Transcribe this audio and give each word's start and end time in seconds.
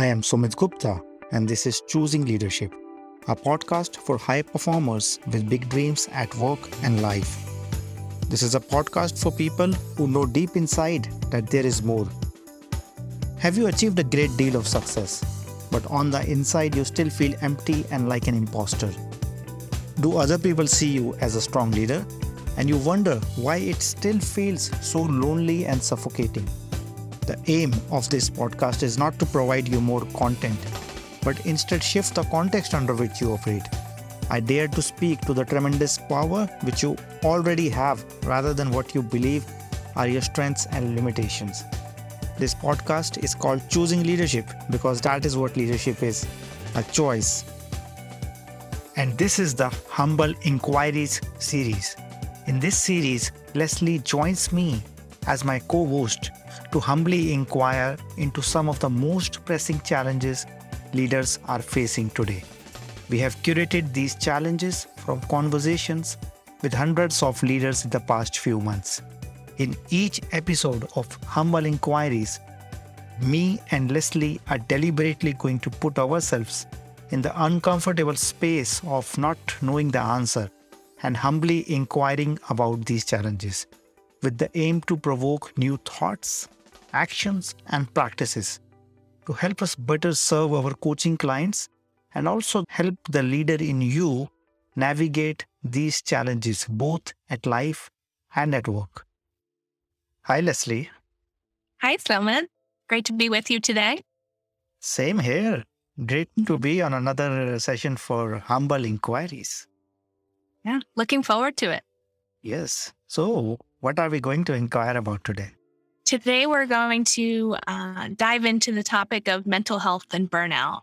I 0.00 0.06
am 0.06 0.22
Sumit 0.22 0.56
Gupta, 0.56 0.98
and 1.30 1.46
this 1.46 1.66
is 1.66 1.82
Choosing 1.86 2.24
Leadership, 2.24 2.72
a 3.28 3.36
podcast 3.36 3.98
for 3.98 4.16
high 4.16 4.40
performers 4.40 5.18
with 5.30 5.50
big 5.50 5.68
dreams 5.68 6.08
at 6.12 6.34
work 6.36 6.58
and 6.82 7.02
life. 7.02 7.36
This 8.30 8.42
is 8.42 8.54
a 8.54 8.60
podcast 8.60 9.22
for 9.22 9.30
people 9.30 9.74
who 9.98 10.08
know 10.08 10.24
deep 10.24 10.56
inside 10.56 11.06
that 11.30 11.48
there 11.48 11.66
is 11.66 11.82
more. 11.82 12.08
Have 13.40 13.58
you 13.58 13.66
achieved 13.66 13.98
a 13.98 14.02
great 14.02 14.34
deal 14.38 14.56
of 14.56 14.66
success, 14.66 15.22
but 15.70 15.84
on 15.90 16.08
the 16.08 16.24
inside 16.30 16.74
you 16.74 16.86
still 16.86 17.10
feel 17.10 17.34
empty 17.42 17.84
and 17.90 18.08
like 18.08 18.26
an 18.26 18.34
imposter? 18.34 18.90
Do 20.00 20.16
other 20.16 20.38
people 20.38 20.66
see 20.66 20.88
you 20.88 21.14
as 21.16 21.36
a 21.36 21.42
strong 21.42 21.72
leader? 21.72 22.06
And 22.56 22.70
you 22.70 22.78
wonder 22.78 23.16
why 23.36 23.56
it 23.56 23.82
still 23.82 24.18
feels 24.18 24.70
so 24.80 25.02
lonely 25.02 25.66
and 25.66 25.82
suffocating. 25.82 26.48
The 27.30 27.38
aim 27.46 27.72
of 27.92 28.10
this 28.10 28.28
podcast 28.28 28.82
is 28.82 28.98
not 28.98 29.16
to 29.20 29.24
provide 29.24 29.68
you 29.68 29.80
more 29.80 30.04
content, 30.14 30.58
but 31.22 31.46
instead 31.46 31.80
shift 31.80 32.16
the 32.16 32.24
context 32.24 32.74
under 32.74 32.92
which 32.92 33.20
you 33.20 33.32
operate. 33.32 33.62
I 34.28 34.40
dare 34.40 34.66
to 34.66 34.82
speak 34.82 35.20
to 35.20 35.32
the 35.32 35.44
tremendous 35.44 35.96
power 35.96 36.46
which 36.62 36.82
you 36.82 36.96
already 37.22 37.68
have 37.68 38.04
rather 38.24 38.52
than 38.52 38.72
what 38.72 38.96
you 38.96 39.02
believe 39.02 39.44
are 39.94 40.08
your 40.08 40.22
strengths 40.22 40.66
and 40.72 40.96
limitations. 40.96 41.62
This 42.36 42.52
podcast 42.52 43.22
is 43.22 43.36
called 43.36 43.62
Choosing 43.68 44.02
Leadership 44.02 44.46
because 44.68 45.00
that 45.02 45.24
is 45.24 45.36
what 45.36 45.56
leadership 45.56 46.02
is 46.02 46.26
a 46.74 46.82
choice. 46.82 47.44
And 48.96 49.16
this 49.16 49.38
is 49.38 49.54
the 49.54 49.68
Humble 49.88 50.34
Inquiries 50.42 51.20
series. 51.38 51.94
In 52.48 52.58
this 52.58 52.76
series, 52.76 53.30
Leslie 53.54 54.00
joins 54.00 54.50
me 54.50 54.82
as 55.28 55.44
my 55.44 55.60
co 55.60 55.86
host 55.86 56.32
to 56.72 56.80
humbly 56.80 57.32
inquire 57.32 57.96
into 58.16 58.42
some 58.42 58.68
of 58.68 58.78
the 58.80 58.90
most 58.90 59.44
pressing 59.44 59.80
challenges 59.80 60.46
leaders 60.92 61.38
are 61.46 61.62
facing 61.62 62.10
today. 62.10 62.42
We 63.08 63.18
have 63.18 63.36
curated 63.42 63.92
these 63.92 64.14
challenges 64.14 64.86
from 64.96 65.20
conversations 65.22 66.16
with 66.62 66.72
hundreds 66.72 67.22
of 67.22 67.42
leaders 67.42 67.84
in 67.84 67.90
the 67.90 68.00
past 68.00 68.38
few 68.38 68.60
months. 68.60 69.02
In 69.58 69.76
each 69.90 70.20
episode 70.32 70.88
of 70.96 71.12
Humble 71.24 71.66
Inquiries, 71.66 72.40
me 73.20 73.60
and 73.70 73.90
Leslie 73.90 74.40
are 74.48 74.58
deliberately 74.58 75.34
going 75.34 75.58
to 75.60 75.70
put 75.70 75.98
ourselves 75.98 76.66
in 77.10 77.20
the 77.22 77.44
uncomfortable 77.44 78.14
space 78.14 78.80
of 78.84 79.16
not 79.18 79.38
knowing 79.60 79.88
the 79.88 80.00
answer 80.00 80.48
and 81.02 81.16
humbly 81.16 81.70
inquiring 81.70 82.38
about 82.48 82.86
these 82.86 83.04
challenges 83.04 83.66
with 84.22 84.38
the 84.38 84.50
aim 84.54 84.80
to 84.82 84.96
provoke 84.96 85.56
new 85.56 85.76
thoughts, 85.78 86.48
actions, 86.92 87.54
and 87.68 87.92
practices 87.94 88.60
to 89.26 89.32
help 89.32 89.62
us 89.62 89.74
better 89.74 90.12
serve 90.14 90.52
our 90.52 90.74
coaching 90.74 91.16
clients 91.16 91.68
and 92.14 92.26
also 92.26 92.64
help 92.68 92.96
the 93.10 93.22
leader 93.22 93.54
in 93.54 93.80
you 93.80 94.28
navigate 94.76 95.46
these 95.62 96.02
challenges 96.02 96.66
both 96.68 97.12
at 97.28 97.46
life 97.46 97.90
and 98.34 98.54
at 98.54 98.68
work. 98.68 99.06
Hi, 100.22 100.40
Leslie. 100.40 100.90
Hi, 101.80 101.96
Sumit. 101.96 102.46
Great 102.88 103.04
to 103.06 103.12
be 103.12 103.28
with 103.28 103.50
you 103.50 103.60
today. 103.60 104.02
Same 104.80 105.18
here. 105.18 105.64
Great 106.06 106.30
to 106.46 106.58
be 106.58 106.82
on 106.82 106.94
another 106.94 107.58
session 107.58 107.96
for 107.96 108.38
Humble 108.38 108.84
Inquiries. 108.84 109.66
Yeah, 110.64 110.80
looking 110.96 111.22
forward 111.22 111.56
to 111.58 111.70
it. 111.70 111.84
Yes. 112.42 112.92
So, 113.06 113.58
what 113.80 113.98
are 113.98 114.08
we 114.08 114.20
going 114.20 114.44
to 114.44 114.54
inquire 114.54 114.96
about 114.96 115.24
today? 115.24 115.50
Today, 116.04 116.46
we're 116.46 116.66
going 116.66 117.04
to 117.04 117.56
uh, 117.66 118.08
dive 118.16 118.44
into 118.44 118.72
the 118.72 118.82
topic 118.82 119.28
of 119.28 119.46
mental 119.46 119.78
health 119.78 120.06
and 120.12 120.30
burnout. 120.30 120.82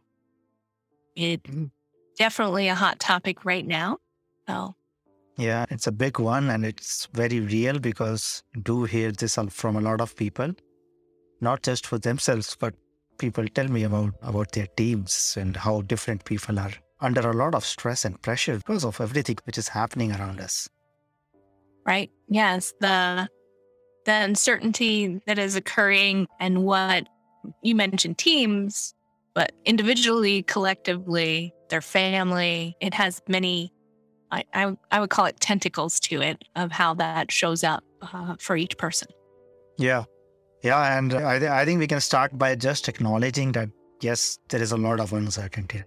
It's 1.15 1.49
Mm. 1.49 1.71
definitely 2.17 2.67
a 2.67 2.75
hot 2.75 2.99
topic 2.99 3.43
right 3.43 3.65
now. 3.65 3.97
So, 4.47 4.75
Yeah, 5.37 5.65
it's 5.69 5.87
a 5.87 5.91
big 5.91 6.19
one 6.19 6.49
and 6.49 6.65
it's 6.65 7.07
very 7.13 7.39
real 7.39 7.79
because 7.79 8.43
I 8.55 8.59
do 8.59 8.85
hear 8.85 9.11
this 9.11 9.37
from 9.49 9.75
a 9.75 9.81
lot 9.81 10.01
of 10.01 10.15
people, 10.15 10.53
not 11.41 11.61
just 11.63 11.85
for 11.85 11.99
themselves, 11.99 12.55
but 12.59 12.73
people 13.17 13.47
tell 13.47 13.67
me 13.67 13.83
about 13.83 14.13
about 14.21 14.51
their 14.53 14.67
teams 14.77 15.35
and 15.37 15.55
how 15.57 15.81
different 15.81 16.23
people 16.25 16.59
are 16.59 16.73
under 17.01 17.29
a 17.29 17.33
lot 17.33 17.53
of 17.55 17.65
stress 17.65 18.05
and 18.05 18.21
pressure 18.21 18.57
because 18.57 18.85
of 18.85 18.99
everything 19.01 19.37
which 19.45 19.57
is 19.57 19.67
happening 19.69 20.11
around 20.11 20.39
us. 20.39 20.69
Right? 21.87 22.11
Yes, 22.27 22.73
the 22.79 23.27
the 24.05 24.13
uncertainty 24.13 25.19
that 25.25 25.39
is 25.39 25.55
occurring 25.55 26.27
and 26.39 26.63
what 26.63 27.07
you 27.61 27.75
mentioned 27.75 28.17
teams, 28.17 28.93
but 29.33 29.51
individually, 29.65 30.43
collectively, 30.43 31.53
their 31.69 31.81
family, 31.81 32.75
it 32.79 32.93
has 32.93 33.21
many. 33.27 33.73
I, 34.31 34.43
I, 34.53 34.75
I 34.91 34.99
would 34.99 35.09
call 35.09 35.25
it 35.25 35.39
tentacles 35.39 35.99
to 36.01 36.21
it 36.21 36.43
of 36.55 36.71
how 36.71 36.93
that 36.95 37.31
shows 37.31 37.63
up 37.63 37.83
uh, 38.01 38.35
for 38.39 38.57
each 38.57 38.77
person. 38.77 39.07
Yeah. 39.77 40.03
Yeah, 40.63 40.97
and 40.97 41.13
I, 41.13 41.39
th- 41.39 41.51
I 41.51 41.63
think 41.63 41.79
we 41.79 41.87
can 41.87 42.01
start 42.01 42.37
by 42.37 42.55
just 42.55 42.89
acknowledging 42.89 43.51
that 43.53 43.69
yes, 44.01 44.37
there 44.49 44.61
is 44.61 44.71
a 44.71 44.77
lot 44.77 44.99
of 44.99 45.13
uncertainty. 45.13 45.83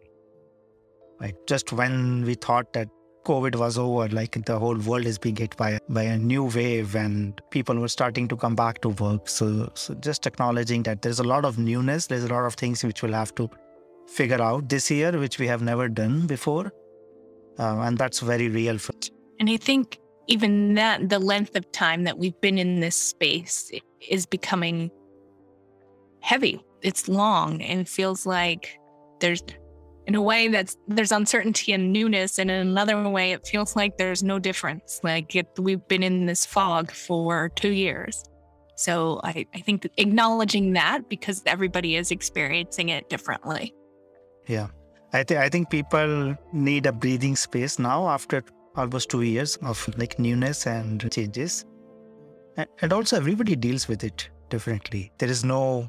Like 1.20 1.34
just 1.46 1.72
when 1.72 2.24
we 2.24 2.34
thought 2.34 2.72
that 2.72 2.88
COVID 3.24 3.56
was 3.56 3.76
over, 3.78 4.08
like 4.08 4.44
the 4.44 4.58
whole 4.58 4.76
world 4.76 5.06
is 5.06 5.18
being 5.18 5.36
hit 5.36 5.56
by 5.56 5.78
by 5.88 6.02
a 6.02 6.18
new 6.18 6.44
wave, 6.44 6.94
and 6.94 7.40
people 7.50 7.76
were 7.76 7.88
starting 7.88 8.28
to 8.28 8.36
come 8.36 8.54
back 8.54 8.80
to 8.82 8.88
work. 8.88 9.28
So, 9.28 9.70
so 9.74 9.94
just 9.94 10.26
acknowledging 10.26 10.82
that 10.84 11.02
there's 11.02 11.20
a 11.20 11.24
lot 11.24 11.44
of 11.44 11.58
newness, 11.58 12.06
there's 12.06 12.24
a 12.24 12.28
lot 12.28 12.46
of 12.46 12.54
things 12.54 12.82
which 12.82 13.02
we'll 13.02 13.12
have 13.12 13.34
to 13.36 13.50
figure 14.06 14.40
out 14.40 14.68
this 14.68 14.90
year, 14.90 15.18
which 15.18 15.38
we 15.38 15.46
have 15.46 15.62
never 15.62 15.88
done 15.88 16.26
before, 16.26 16.72
uh, 17.58 17.80
and 17.80 17.98
that's 17.98 18.20
very 18.20 18.48
real 18.48 18.78
for. 18.78 18.94
And 19.38 19.50
I 19.50 19.56
think 19.56 19.98
even 20.26 20.74
that, 20.74 21.08
the 21.08 21.18
length 21.18 21.56
of 21.56 21.70
time 21.72 22.04
that 22.04 22.18
we've 22.18 22.40
been 22.40 22.58
in 22.58 22.80
this 22.80 22.96
space 22.96 23.70
is 24.08 24.26
becoming 24.26 24.90
heavy. 26.20 26.64
It's 26.82 27.08
long 27.08 27.60
and 27.60 27.88
feels 27.88 28.26
like 28.26 28.78
there's, 29.20 29.42
in 30.10 30.16
a 30.16 30.20
way, 30.20 30.48
that 30.48 30.74
there's 30.88 31.12
uncertainty 31.12 31.72
and 31.72 31.92
newness, 31.92 32.40
and 32.40 32.50
in 32.50 32.66
another 32.66 33.08
way, 33.08 33.30
it 33.30 33.46
feels 33.46 33.76
like 33.76 33.96
there's 33.96 34.24
no 34.24 34.40
difference. 34.40 34.98
Like 35.04 35.36
it, 35.36 35.46
we've 35.56 35.86
been 35.86 36.02
in 36.02 36.26
this 36.26 36.44
fog 36.44 36.90
for 36.90 37.48
two 37.50 37.70
years. 37.70 38.24
So 38.74 39.20
I, 39.22 39.46
I 39.54 39.60
think 39.60 39.82
that 39.82 39.92
acknowledging 39.98 40.72
that 40.72 41.08
because 41.08 41.44
everybody 41.46 41.94
is 41.94 42.10
experiencing 42.10 42.88
it 42.88 43.08
differently. 43.08 43.72
Yeah, 44.48 44.66
I 45.12 45.22
think 45.22 45.38
I 45.38 45.48
think 45.48 45.70
people 45.70 46.36
need 46.52 46.86
a 46.86 46.92
breathing 46.92 47.36
space 47.36 47.78
now 47.78 48.08
after 48.08 48.42
almost 48.74 49.10
two 49.10 49.22
years 49.22 49.54
of 49.62 49.88
like 49.96 50.18
newness 50.18 50.66
and 50.66 51.08
changes, 51.12 51.64
and, 52.56 52.66
and 52.82 52.92
also 52.92 53.16
everybody 53.16 53.54
deals 53.54 53.86
with 53.86 54.02
it 54.02 54.28
differently. 54.48 55.12
There 55.18 55.30
is 55.30 55.44
no 55.44 55.88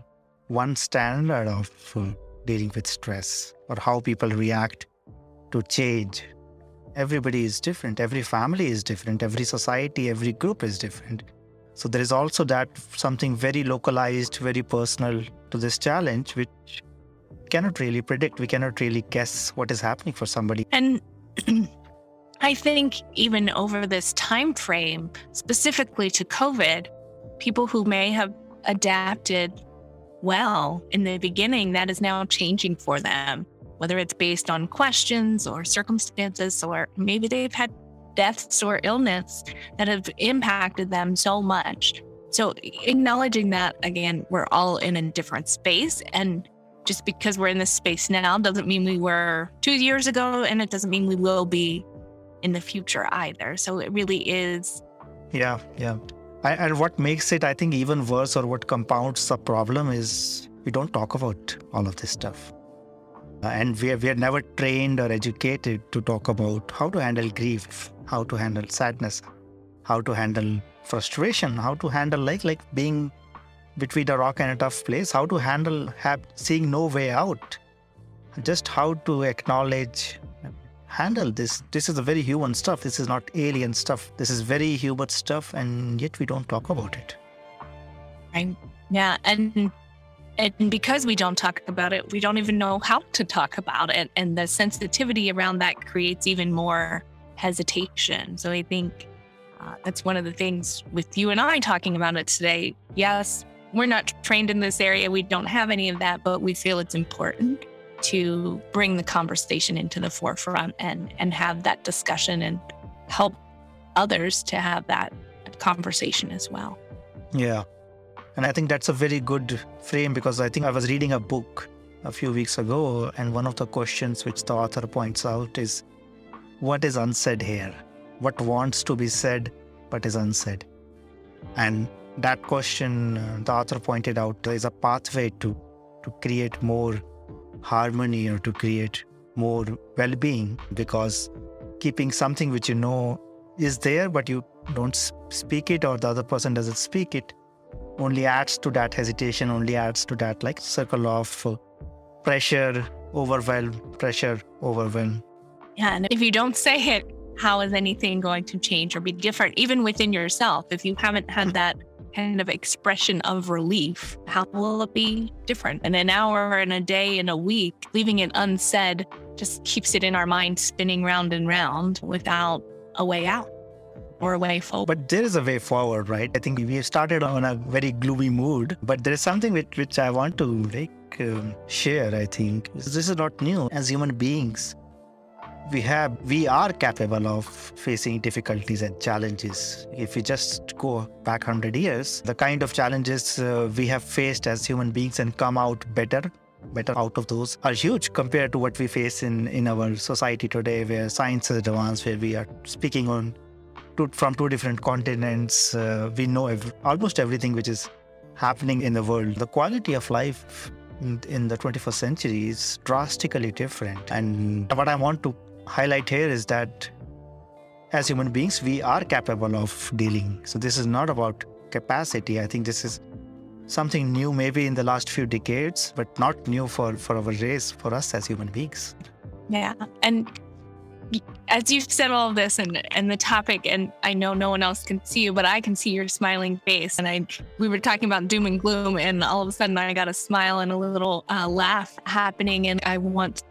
one 0.50 0.76
standard 0.76 1.48
of 1.48 1.72
uh, 1.96 2.12
dealing 2.46 2.72
with 2.76 2.88
stress 2.88 3.54
or 3.70 3.76
how 3.80 4.00
people 4.00 4.30
react 4.30 4.88
to 5.52 5.62
change. 5.64 6.24
Everybody 6.96 7.46
is 7.46 7.62
different. 7.62 8.00
Every 8.00 8.22
family 8.22 8.68
is 8.68 8.84
different. 8.84 9.24
Every 9.24 9.44
society, 9.44 10.10
every 10.10 10.34
group 10.34 10.64
is 10.64 10.78
different. 10.78 11.24
So 11.74 11.88
there 11.88 12.02
is 12.02 12.12
also 12.12 12.44
that 12.46 12.70
something 12.96 13.36
very 13.36 13.64
localized, 13.64 14.38
very 14.38 14.62
personal 14.62 15.24
to 15.52 15.58
this 15.58 15.78
challenge, 15.78 16.36
which 16.36 16.84
cannot 17.50 17.80
really 17.80 18.02
predict. 18.02 18.40
We 18.40 18.48
cannot 18.48 18.80
really 18.80 19.04
guess 19.10 19.52
what 19.52 19.72
is 19.72 19.80
happening 19.80 20.14
for 20.14 20.26
somebody. 20.26 20.68
And 20.72 21.02
I 22.42 22.54
think 22.54 22.96
even 23.14 23.50
over 23.52 23.88
this 23.88 24.14
time 24.14 24.54
frame, 24.54 25.12
specifically 25.32 26.10
to 26.12 26.26
COVID, 26.26 26.88
people 27.40 27.68
who 27.68 27.84
may 27.86 28.12
have 28.12 28.34
adapted 28.66 29.52
well 30.22 30.84
in 30.92 31.04
the 31.04 31.18
beginning, 31.18 31.72
that 31.74 31.90
is 31.90 32.02
now 32.02 32.26
changing 32.26 32.76
for 32.76 33.00
them, 33.00 33.46
whether 33.78 33.98
it's 33.98 34.14
based 34.14 34.50
on 34.50 34.68
questions 34.68 35.48
or 35.48 35.64
circumstances, 35.64 36.64
or 36.64 36.88
maybe 36.98 37.28
they've 37.28 37.54
had 37.54 37.72
deaths 38.16 38.62
or 38.62 38.80
illness 38.84 39.44
that 39.78 39.88
have 39.88 40.10
impacted 40.18 40.90
them 40.90 41.16
so 41.16 41.42
much. 41.42 42.04
So, 42.32 42.54
acknowledging 42.64 43.50
that 43.50 43.76
again, 43.84 44.26
we're 44.30 44.48
all 44.52 44.78
in 44.78 44.96
a 44.96 45.02
different 45.12 45.50
space. 45.50 46.02
And 46.14 46.48
just 46.86 47.06
because 47.06 47.38
we're 47.38 47.48
in 47.50 47.58
this 47.58 47.72
space 47.72 48.10
now 48.10 48.38
doesn't 48.38 48.68
mean 48.68 48.86
we 48.86 48.98
were 48.98 49.52
two 49.62 49.74
years 49.74 50.08
ago, 50.08 50.44
and 50.44 50.62
it 50.62 50.70
doesn't 50.70 50.90
mean 50.90 51.08
we 51.08 51.16
will 51.16 51.46
be 51.46 51.86
in 52.42 52.54
the 52.54 52.62
future 52.62 53.08
either. 53.12 53.58
So, 53.58 53.80
it 53.80 53.92
really 53.92 54.30
is 54.30 54.82
Yeah, 55.32 55.60
yeah. 55.78 55.98
And 56.44 56.80
what 56.80 56.98
makes 56.98 57.32
it, 57.32 57.44
I 57.44 57.54
think, 57.54 57.74
even 57.74 58.06
worse 58.08 58.36
or 58.36 58.48
what 58.48 58.66
compounds 58.68 59.28
the 59.28 59.38
problem 59.38 59.92
is 59.92 60.50
we 60.66 60.72
don't 60.72 60.92
talk 60.92 61.14
about 61.14 61.56
all 61.72 61.88
of 61.88 61.96
this 61.98 62.12
stuff. 62.12 62.52
Uh, 63.44 63.48
and 63.48 63.80
we 63.80 63.92
are, 63.92 63.98
we 63.98 64.10
are 64.10 64.16
never 64.16 64.42
trained 64.42 65.00
or 65.00 65.12
educated 65.12 65.82
to 65.92 66.02
talk 66.02 66.28
about 66.28 66.72
how 66.72 66.90
to 66.90 67.02
handle 67.02 67.30
grief, 67.30 67.92
how 68.06 68.24
to 68.24 68.36
handle 68.36 68.64
sadness, 68.70 69.22
how 69.84 70.02
to 70.02 70.14
handle 70.14 70.62
frustration, 70.84 71.54
how 71.54 71.76
to 71.76 71.88
handle 71.88 72.20
like 72.20 72.44
like 72.44 72.62
being 72.74 73.12
between 73.78 74.10
a 74.10 74.18
rock 74.18 74.40
and 74.40 74.52
a 74.52 74.56
tough 74.56 74.84
place, 74.84 75.12
how 75.12 75.26
to 75.26 75.38
handle 75.38 75.88
have, 75.98 76.22
seeing 76.36 76.70
no 76.70 76.86
way 76.88 77.10
out, 77.12 77.58
just 78.44 78.68
how 78.68 78.94
to 78.94 79.24
acknowledge, 79.24 80.20
handle 80.92 81.32
this. 81.32 81.64
This 81.72 81.88
is 81.90 81.98
a 81.98 82.02
very 82.02 82.22
human 82.22 82.54
stuff. 82.54 82.82
This 82.82 83.00
is 83.00 83.08
not 83.08 83.24
alien 83.34 83.74
stuff. 83.74 84.12
This 84.18 84.30
is 84.30 84.42
very 84.42 84.76
human 84.76 85.10
stuff, 85.10 85.54
and 85.54 86.02
yet 86.02 86.20
we 86.20 86.26
don't 86.26 86.48
talk 86.50 86.70
about 86.70 86.98
it. 86.98 87.16
Right. 88.36 88.56
Yeah. 88.90 89.18
And 89.24 89.72
and 90.38 90.72
because 90.72 91.06
we 91.06 91.16
don't 91.16 91.38
talk 91.38 91.62
about 91.68 91.94
it, 91.94 92.12
we 92.12 92.20
don't 92.20 92.38
even 92.38 92.58
know 92.58 92.80
how 92.80 93.02
to 93.14 93.24
talk 93.24 93.58
about 93.58 93.90
it. 93.94 94.12
And 94.16 94.38
the 94.38 94.48
sensitivity 94.48 95.32
around 95.32 95.60
that 95.60 95.86
creates 95.86 96.28
even 96.28 96.52
more 96.52 97.04
hesitation. 97.36 98.38
So 98.38 98.52
I 98.52 98.64
think 98.64 99.08
uh, 99.60 99.76
that's 99.84 100.04
one 100.06 100.18
of 100.18 100.26
the 100.26 100.32
things 100.32 100.84
with 100.92 101.18
you 101.18 101.30
and 101.30 101.40
I 101.40 101.60
talking 101.60 101.96
about 101.96 102.16
it 102.16 102.28
today. 102.28 102.76
Yes, 102.96 103.46
we're 103.74 103.86
not 103.86 104.14
trained 104.24 104.50
in 104.50 104.60
this 104.60 104.82
area. 104.82 105.12
We 105.12 105.22
don't 105.22 105.46
have 105.46 105.70
any 105.70 105.90
of 105.90 106.00
that, 106.00 106.24
but 106.24 106.42
we 106.42 106.54
feel 106.54 106.80
it's 106.80 106.96
important 106.96 107.66
to 108.04 108.62
bring 108.72 108.98
the 108.98 109.04
conversation 109.04 109.78
into 109.78 110.00
the 110.00 110.10
forefront 110.10 110.76
and 110.80 111.14
and 111.20 111.34
have 111.34 111.64
that 111.64 111.84
discussion 111.84 112.42
and 112.42 112.60
help 113.08 113.34
others 113.96 114.44
to 114.44 114.56
have 114.58 114.88
that 114.88 115.14
conversation 115.60 116.32
as 116.32 116.50
well. 116.50 116.78
Yeah. 117.34 117.64
And 118.36 118.46
I 118.46 118.52
think 118.52 118.70
that's 118.70 118.90
a 118.90 118.94
very 118.94 119.20
good 119.20 119.60
frame 119.82 120.14
because 120.14 120.40
I 120.40 120.50
think 120.50 120.66
I 120.66 120.72
was 120.72 120.90
reading 120.90 121.12
a 121.12 121.20
book 121.20 121.70
a 122.04 122.12
few 122.12 122.32
weeks 122.32 122.58
ago, 122.58 123.12
and 123.18 123.34
one 123.34 123.46
of 123.46 123.56
the 123.56 123.68
questions 123.68 124.26
which 124.26 124.44
the 124.44 124.54
author 124.54 124.88
points 124.88 125.26
out 125.26 125.58
is 125.58 125.84
what 126.60 126.84
is 126.84 126.96
unsaid 126.96 127.42
here? 127.42 127.74
What 128.20 128.40
wants 128.42 128.84
to 128.84 128.96
be 128.96 129.08
said 129.08 129.52
but 129.90 130.06
is 130.06 130.16
unsaid? 130.16 130.66
And 131.56 131.88
that 132.18 132.42
question, 132.44 133.18
uh, 133.18 133.40
the 133.44 133.52
author 133.52 133.80
pointed 133.80 134.18
out, 134.18 134.48
is 134.48 134.66
a 134.66 134.72
pathway 134.72 135.30
to, 135.42 135.56
to 136.04 136.12
create 136.22 136.62
more 136.62 137.02
harmony 137.62 138.28
or 138.28 138.40
to 138.40 138.52
create 138.52 139.04
more 139.36 139.66
well 139.98 140.16
being 140.16 140.60
because 140.74 141.30
keeping 141.80 142.12
something 142.12 142.52
which 142.52 142.70
you 142.70 142.76
know 142.76 143.20
is 143.58 143.78
there 143.78 144.10
but 144.10 144.28
you 144.30 144.44
don't 144.74 145.12
speak 145.30 145.72
it 145.72 145.86
or 145.86 145.98
the 145.98 146.08
other 146.08 146.24
person 146.24 146.54
doesn't 146.54 146.78
speak 146.78 147.16
it 147.16 147.34
only 148.00 148.26
adds 148.26 148.58
to 148.60 148.72
that 148.72 148.94
hesitation, 148.94 149.50
only 149.50 149.76
adds 149.76 150.06
to 150.06 150.16
that 150.18 150.44
like 150.44 150.60
circle 150.60 151.08
of 151.08 151.58
pressure, 152.24 152.86
overwhelm, 153.14 153.74
pressure, 153.98 154.42
overwhelm. 154.62 155.24
Yeah. 155.76 155.96
And 155.96 156.08
if 156.12 156.22
you 156.22 156.32
don't 156.32 156.56
say 156.56 156.76
it, 156.96 157.16
how 157.38 157.62
is 157.62 157.74
anything 157.74 158.20
going 158.20 158.44
to 158.46 158.58
change 158.58 158.96
or 158.96 159.00
be 159.00 159.12
different, 159.12 159.54
even 159.58 159.84
within 159.84 160.14
yourself? 160.14 160.66
If 160.70 160.86
you 160.86 160.96
haven't 160.98 161.30
had 161.30 161.54
that 161.54 161.78
kind 162.14 162.42
of 162.42 162.50
expression 162.50 163.22
of 163.22 163.50
relief, 163.50 164.18
how 164.28 164.46
will 164.54 164.82
it 164.82 164.94
be 164.94 165.32
different? 165.46 165.86
In 165.86 165.96
an 165.96 166.10
hour, 166.10 166.60
in 166.60 166.72
a 166.72 166.82
day, 166.82 167.20
in 167.20 167.30
a 167.30 167.38
week, 167.38 167.76
leaving 167.94 168.20
it 168.20 168.32
unsaid 168.36 169.06
just 169.36 169.64
keeps 169.64 169.96
it 169.96 170.04
in 170.04 170.16
our 170.16 170.26
mind 170.26 170.60
spinning 170.60 171.04
round 171.04 171.34
and 171.34 171.48
round 171.48 172.00
without 172.04 172.64
a 172.96 173.06
way 173.06 173.26
out 173.26 173.50
or 174.20 174.34
a 174.34 174.40
way 174.40 174.60
forward. 174.60 174.86
But 174.86 175.10
there 175.10 175.24
is 175.24 175.36
a 175.36 175.42
way 175.42 175.60
forward, 175.60 176.10
right? 176.10 176.30
I 176.36 176.40
think 176.40 176.60
we 176.60 176.82
started 176.82 177.24
on 177.24 177.44
a 177.44 177.56
very 177.56 177.92
gloomy 177.92 178.30
mood, 178.30 178.78
but 178.84 179.04
there 179.04 179.14
is 179.14 179.22
something 179.22 179.54
which, 179.54 179.78
which 179.78 179.98
I 180.00 180.12
want 180.12 180.38
to 180.38 180.46
like 180.46 180.92
um, 181.20 181.56
share. 181.68 182.14
I 182.14 182.26
think 182.26 182.72
this 182.76 182.96
is 182.96 183.16
not 183.16 183.42
new. 183.42 183.68
As 183.72 183.90
human 183.90 184.16
beings, 184.16 184.76
we 185.72 185.82
have 185.82 186.12
we 186.30 186.48
are 186.48 186.74
capable 186.74 187.28
of 187.28 187.46
facing 187.46 188.20
difficulties 188.20 188.82
and 188.82 189.00
challenges. 189.00 189.88
If 189.94 190.16
we 190.16 190.22
just 190.22 190.76
go 190.78 191.08
back 191.24 191.44
hundred 191.44 191.76
years, 191.76 192.22
the 192.22 192.36
kind 192.36 192.64
of 192.64 192.74
challenges 192.74 193.40
uh, 193.40 193.72
we 193.76 193.88
have 193.88 194.04
faced 194.04 194.48
as 194.48 194.66
human 194.66 194.92
beings 194.92 195.20
and 195.20 195.36
come 195.38 195.58
out 195.58 195.86
better 195.96 196.22
better 196.74 196.96
out 196.96 197.18
of 197.18 197.26
those 197.26 197.58
are 197.64 197.74
huge 197.74 198.14
compared 198.14 198.52
to 198.52 198.60
what 198.60 198.78
we 198.78 198.86
face 198.86 199.24
in, 199.24 199.48
in 199.48 199.68
our 199.68 199.96
society 199.96 200.48
today 200.48 200.84
where 200.84 201.10
science 201.10 201.50
is 201.50 201.58
advanced 201.58 202.06
where 202.06 202.18
we 202.18 202.36
are 202.36 202.48
speaking 202.66 203.10
on 203.10 203.34
two, 203.98 204.08
from 204.12 204.36
two 204.36 204.48
different 204.48 204.80
continents. 204.82 205.74
Uh, 205.74 206.12
we 206.16 206.28
know 206.28 206.48
ev- 206.48 206.74
almost 206.84 207.20
everything 207.20 207.54
which 207.54 207.68
is 207.68 207.90
happening 208.36 208.82
in 208.82 208.94
the 208.94 209.04
world. 209.04 209.36
The 209.36 209.48
quality 209.48 209.94
of 209.94 210.10
life 210.10 210.72
in 211.02 211.48
the 211.48 211.58
21st 211.58 211.94
century 211.94 212.50
is 212.50 212.80
drastically 212.84 213.52
different. 213.52 214.12
And 214.12 214.72
what 214.74 214.88
I 214.88 214.96
want 214.96 215.24
to 215.24 215.36
highlight 215.68 216.10
here 216.10 216.30
is 216.30 216.46
that 216.48 216.90
as 217.94 218.08
human 218.08 218.32
beings, 218.32 218.62
we 218.64 218.82
are 218.82 219.04
capable 219.04 219.56
of 219.56 219.92
dealing. 219.96 220.42
So 220.46 220.60
this 220.60 220.78
is 220.78 220.88
not 220.88 221.10
about 221.10 221.44
capacity. 221.72 222.40
I 222.40 222.48
think 222.48 222.66
this 222.66 222.86
is 222.86 223.02
something 223.68 224.12
new 224.12 224.34
maybe 224.34 224.66
in 224.66 224.74
the 224.74 224.84
last 224.84 225.10
few 225.10 225.26
decades, 225.26 225.94
but 225.96 226.18
not 226.20 226.48
new 226.48 226.68
for, 226.68 226.96
for 226.96 227.18
our 227.18 227.24
race, 227.24 227.72
for 227.72 227.94
us 227.94 228.14
as 228.14 228.28
human 228.28 228.48
beings. 228.48 228.96
Yeah. 229.50 229.74
And 230.04 230.40
as 231.50 231.72
you've 231.72 231.92
said 231.92 232.12
all 232.12 232.30
of 232.30 232.36
this 232.36 232.60
and 232.60 232.82
and 232.96 233.12
the 233.12 233.18
topic, 233.18 233.62
and 233.66 233.92
I 234.04 234.14
know 234.14 234.34
no 234.34 234.50
one 234.50 234.64
else 234.64 234.84
can 234.84 235.04
see 235.04 235.24
you, 235.24 235.34
but 235.34 235.46
I 235.46 235.60
can 235.60 235.76
see 235.76 235.90
your 235.92 236.08
smiling 236.08 236.62
face. 236.66 237.00
And 237.00 237.08
I 237.08 237.26
we 237.58 237.68
were 237.68 237.80
talking 237.80 238.06
about 238.06 238.28
doom 238.28 238.46
and 238.46 238.60
gloom, 238.60 238.98
and 238.98 239.24
all 239.24 239.42
of 239.42 239.48
a 239.48 239.52
sudden 239.52 239.78
I 239.78 239.94
got 239.94 240.08
a 240.08 240.14
smile 240.14 240.60
and 240.60 240.72
a 240.72 240.78
little 240.78 241.26
uh, 241.30 241.48
laugh 241.48 241.98
happening, 242.06 242.68
and 242.68 242.80
I 242.86 242.98
want. 242.98 243.44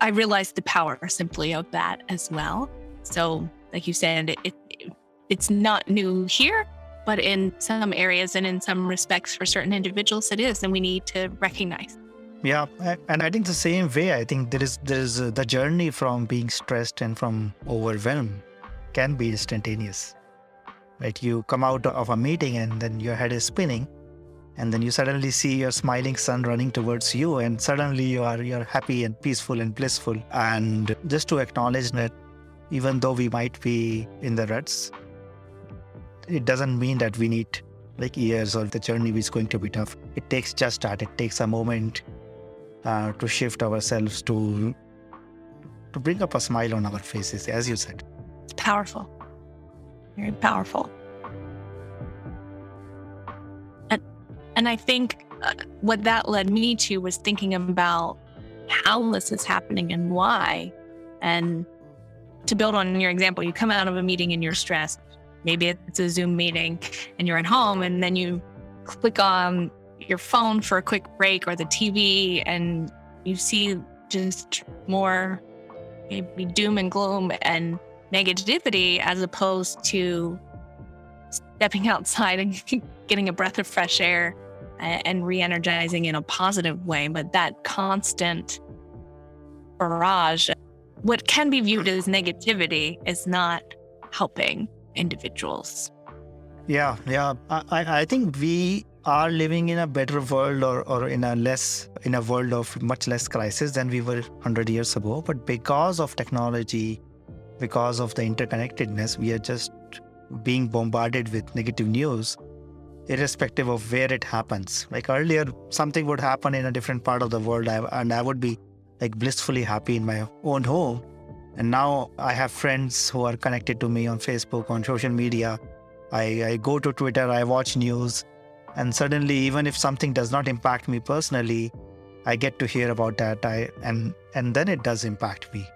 I 0.00 0.08
realized 0.08 0.54
the 0.54 0.62
power 0.62 0.98
simply 1.08 1.54
of 1.54 1.70
that 1.72 2.02
as 2.08 2.30
well. 2.30 2.70
So, 3.02 3.48
like 3.72 3.86
you 3.86 3.94
said, 3.94 4.30
it, 4.30 4.54
it 4.70 4.92
it's 5.28 5.50
not 5.50 5.88
new 5.88 6.24
here, 6.26 6.66
but 7.04 7.18
in 7.18 7.52
some 7.58 7.92
areas 7.92 8.36
and 8.36 8.46
in 8.46 8.60
some 8.60 8.86
respects 8.86 9.34
for 9.34 9.44
certain 9.44 9.72
individuals 9.72 10.32
it 10.32 10.40
is, 10.40 10.62
and 10.62 10.72
we 10.72 10.80
need 10.80 11.06
to 11.06 11.28
recognize. 11.40 11.98
Yeah, 12.42 12.66
and 13.08 13.22
I 13.22 13.30
think 13.30 13.46
the 13.46 13.54
same 13.54 13.90
way. 13.92 14.14
I 14.14 14.24
think 14.24 14.50
there 14.50 14.62
is 14.62 14.78
there 14.84 15.00
is 15.00 15.20
uh, 15.20 15.30
the 15.30 15.44
journey 15.44 15.90
from 15.90 16.26
being 16.26 16.48
stressed 16.48 17.00
and 17.00 17.18
from 17.18 17.52
overwhelmed 17.66 18.42
can 18.92 19.16
be 19.16 19.30
instantaneous. 19.30 20.14
Right, 21.00 21.20
you 21.22 21.42
come 21.44 21.62
out 21.62 21.86
of 21.86 22.08
a 22.10 22.16
meeting 22.16 22.56
and 22.56 22.80
then 22.80 23.00
your 23.00 23.14
head 23.14 23.32
is 23.32 23.44
spinning, 23.44 23.86
and 24.58 24.72
then 24.72 24.82
you 24.82 24.90
suddenly 24.90 25.30
see 25.30 25.54
your 25.54 25.70
smiling 25.70 26.16
son 26.16 26.42
running 26.42 26.72
towards 26.72 27.14
you, 27.14 27.38
and 27.38 27.60
suddenly 27.60 28.04
you 28.04 28.24
are 28.24 28.42
you're 28.42 28.64
happy 28.64 29.04
and 29.04 29.18
peaceful 29.20 29.60
and 29.60 29.74
blissful. 29.74 30.16
And 30.32 30.94
just 31.06 31.28
to 31.28 31.38
acknowledge 31.38 31.92
that, 31.92 32.12
even 32.70 32.98
though 32.98 33.12
we 33.12 33.28
might 33.28 33.60
be 33.60 34.08
in 34.20 34.34
the 34.34 34.46
ruts, 34.48 34.90
it 36.26 36.44
doesn't 36.44 36.78
mean 36.78 36.98
that 36.98 37.16
we 37.18 37.28
need 37.28 37.60
like 37.98 38.16
years 38.16 38.56
or 38.56 38.64
the 38.64 38.80
journey 38.80 39.16
is 39.16 39.30
going 39.30 39.46
to 39.48 39.58
be 39.58 39.70
tough. 39.70 39.96
It 40.16 40.28
takes 40.28 40.52
just 40.52 40.82
that. 40.82 41.02
It 41.02 41.16
takes 41.16 41.40
a 41.40 41.46
moment 41.46 42.02
uh, 42.84 43.12
to 43.12 43.28
shift 43.28 43.62
ourselves 43.62 44.22
to 44.22 44.74
to 45.92 46.00
bring 46.00 46.20
up 46.20 46.34
a 46.34 46.40
smile 46.40 46.74
on 46.74 46.84
our 46.84 46.98
faces, 46.98 47.48
as 47.48 47.68
you 47.68 47.76
said. 47.76 48.02
Powerful, 48.56 49.08
very 50.16 50.32
powerful. 50.32 50.90
And 54.58 54.68
I 54.68 54.74
think 54.74 55.24
uh, 55.42 55.54
what 55.82 56.02
that 56.02 56.28
led 56.28 56.50
me 56.50 56.74
to 56.74 56.98
was 56.98 57.16
thinking 57.16 57.54
about 57.54 58.18
how 58.68 59.08
this 59.12 59.30
is 59.30 59.44
happening 59.44 59.92
and 59.92 60.10
why. 60.10 60.72
And 61.22 61.64
to 62.46 62.56
build 62.56 62.74
on 62.74 63.00
your 63.00 63.12
example, 63.12 63.44
you 63.44 63.52
come 63.52 63.70
out 63.70 63.86
of 63.86 63.96
a 63.96 64.02
meeting 64.02 64.32
and 64.32 64.42
you're 64.42 64.56
stressed. 64.56 64.98
Maybe 65.44 65.68
it's 65.68 66.00
a 66.00 66.10
Zoom 66.10 66.34
meeting 66.34 66.80
and 67.20 67.28
you're 67.28 67.38
at 67.38 67.46
home, 67.46 67.82
and 67.82 68.02
then 68.02 68.16
you 68.16 68.42
click 68.84 69.20
on 69.20 69.70
your 70.00 70.18
phone 70.18 70.60
for 70.60 70.78
a 70.78 70.82
quick 70.82 71.04
break 71.16 71.46
or 71.46 71.54
the 71.54 71.66
TV 71.66 72.42
and 72.44 72.92
you 73.24 73.36
see 73.36 73.78
just 74.08 74.64
more 74.88 75.40
maybe 76.10 76.46
doom 76.46 76.78
and 76.78 76.90
gloom 76.90 77.30
and 77.42 77.78
negativity 78.12 78.98
as 79.00 79.22
opposed 79.22 79.84
to 79.84 80.36
stepping 81.30 81.86
outside 81.94 82.40
and 82.40 82.60
getting 83.06 83.28
a 83.28 83.32
breath 83.32 83.60
of 83.60 83.66
fresh 83.66 84.00
air 84.00 84.34
and 84.80 85.26
re-energizing 85.26 86.04
in 86.04 86.14
a 86.14 86.22
positive 86.22 86.84
way 86.86 87.08
but 87.08 87.32
that 87.32 87.64
constant 87.64 88.60
barrage 89.78 90.50
what 91.02 91.26
can 91.28 91.50
be 91.50 91.60
viewed 91.60 91.88
as 91.88 92.06
negativity 92.06 92.96
is 93.06 93.26
not 93.26 93.62
helping 94.10 94.68
individuals. 94.94 95.90
Yeah 96.66 96.96
yeah. 97.06 97.34
I 97.48 98.00
i 98.00 98.04
think 98.04 98.36
we 98.38 98.84
are 99.04 99.30
living 99.30 99.70
in 99.70 99.78
a 99.78 99.86
better 99.86 100.20
world 100.20 100.62
or, 100.62 100.82
or 100.86 101.08
in 101.08 101.24
a 101.24 101.34
less 101.34 101.88
in 102.02 102.14
a 102.14 102.20
world 102.20 102.52
of 102.52 102.80
much 102.82 103.06
less 103.08 103.26
crisis 103.26 103.72
than 103.72 103.88
we 103.88 104.00
were 104.00 104.20
100 104.20 104.68
years 104.68 104.96
ago 104.96 105.22
but 105.22 105.46
because 105.46 106.00
of 106.00 106.14
technology 106.16 107.00
because 107.58 108.00
of 108.00 108.14
the 108.16 108.22
interconnectedness 108.22 109.16
we 109.18 109.32
are 109.32 109.38
just 109.38 109.72
being 110.42 110.68
bombarded 110.68 111.32
with 111.32 111.54
negative 111.54 111.88
news 111.88 112.36
irrespective 113.08 113.68
of 113.68 113.90
where 113.92 114.12
it 114.12 114.24
happens 114.24 114.86
like 114.90 115.08
earlier 115.08 115.44
something 115.70 116.06
would 116.06 116.20
happen 116.20 116.54
in 116.54 116.66
a 116.66 116.72
different 116.72 117.02
part 117.04 117.22
of 117.22 117.30
the 117.30 117.40
world 117.40 117.68
and 117.68 118.12
i 118.12 118.22
would 118.22 118.40
be 118.40 118.58
like 119.00 119.16
blissfully 119.18 119.62
happy 119.62 119.96
in 119.96 120.04
my 120.04 120.26
own 120.44 120.62
home 120.64 121.02
and 121.56 121.70
now 121.70 122.10
i 122.18 122.32
have 122.32 122.50
friends 122.50 123.08
who 123.10 123.24
are 123.24 123.36
connected 123.36 123.80
to 123.80 123.88
me 123.88 124.06
on 124.06 124.18
facebook 124.18 124.70
on 124.70 124.84
social 124.84 125.10
media 125.10 125.58
i, 126.12 126.24
I 126.50 126.56
go 126.56 126.78
to 126.78 126.92
twitter 126.92 127.30
i 127.30 127.44
watch 127.44 127.76
news 127.76 128.24
And 128.76 128.94
suddenly, 128.94 129.34
even 129.34 129.66
if 129.66 129.76
something 129.76 130.12
does 130.12 130.30
not 130.30 130.48
impact 130.48 130.88
me 130.88 131.00
personally, 131.00 131.72
I 132.26 132.36
get 132.36 132.58
to 132.60 132.66
hear 132.66 132.90
about 132.90 133.16
that. 133.18 133.44
I 133.44 133.70
and 133.82 134.14
and 134.34 134.54
then 134.54 134.68
it 134.68 134.84
does 134.84 135.04
impact 135.04 135.52
me. 135.52 135.66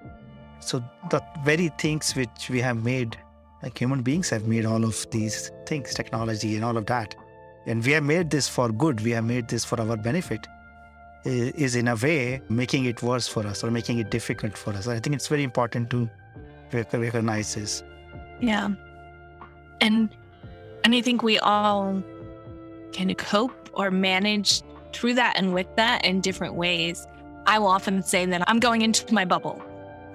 So 0.61 0.83
the 1.11 1.21
very 1.45 1.69
things 1.79 2.15
which 2.15 2.49
we 2.49 2.61
have 2.61 2.85
made, 2.85 3.17
like 3.63 3.77
human 3.77 4.03
beings 4.03 4.31
have 4.31 4.47
made 4.47 4.65
all 4.65 4.85
of 4.85 5.01
these 5.11 5.51
things, 5.67 5.95
technology 5.95 6.55
and 6.55 6.65
all 6.65 6.77
of 6.77 6.87
that. 6.87 7.17
And 7.67 7.85
we 7.85 7.93
have 7.93 8.05
made 8.05 8.31
this 8.31 8.49
for 8.49 8.71
good. 8.71 9.01
We 9.01 9.13
have 9.13 9.25
made 9.25 9.49
this 9.49 9.65
for 9.65 9.81
our 9.81 9.97
benefit 9.97 10.49
is 11.25 11.77
in 11.77 11.89
a 11.89 11.97
way 11.97 12.43
making 12.49 12.85
it 12.87 13.03
worse 13.03 13.29
for 13.29 13.47
us 13.47 13.63
or 13.63 13.71
making 13.71 13.99
it 13.99 14.11
difficult 14.11 14.57
for 14.57 14.73
us. 14.73 14.89
I 14.89 14.99
think 14.99 15.15
it's 15.15 15.29
very 15.29 15.43
important 15.43 15.91
to 15.91 16.09
recognize 16.73 17.55
this. 17.55 17.83
Yeah. 18.41 18.71
And 19.81 20.09
and 20.85 20.95
I 20.95 21.01
think 21.01 21.23
we 21.23 21.39
all 21.39 22.03
can 22.93 23.15
cope 23.15 23.71
or 23.73 23.91
manage 23.91 24.63
through 24.93 25.15
that 25.15 25.35
and 25.37 25.55
with 25.55 25.69
that 25.77 26.05
in 26.05 26.21
different 26.21 26.55
ways. 26.55 27.07
I 27.47 27.59
will 27.59 27.69
often 27.69 28.03
say 28.03 28.27
that 28.27 28.43
I'm 28.49 28.59
going 28.59 28.83
into 28.83 29.13
my 29.15 29.25
bubble. 29.25 29.63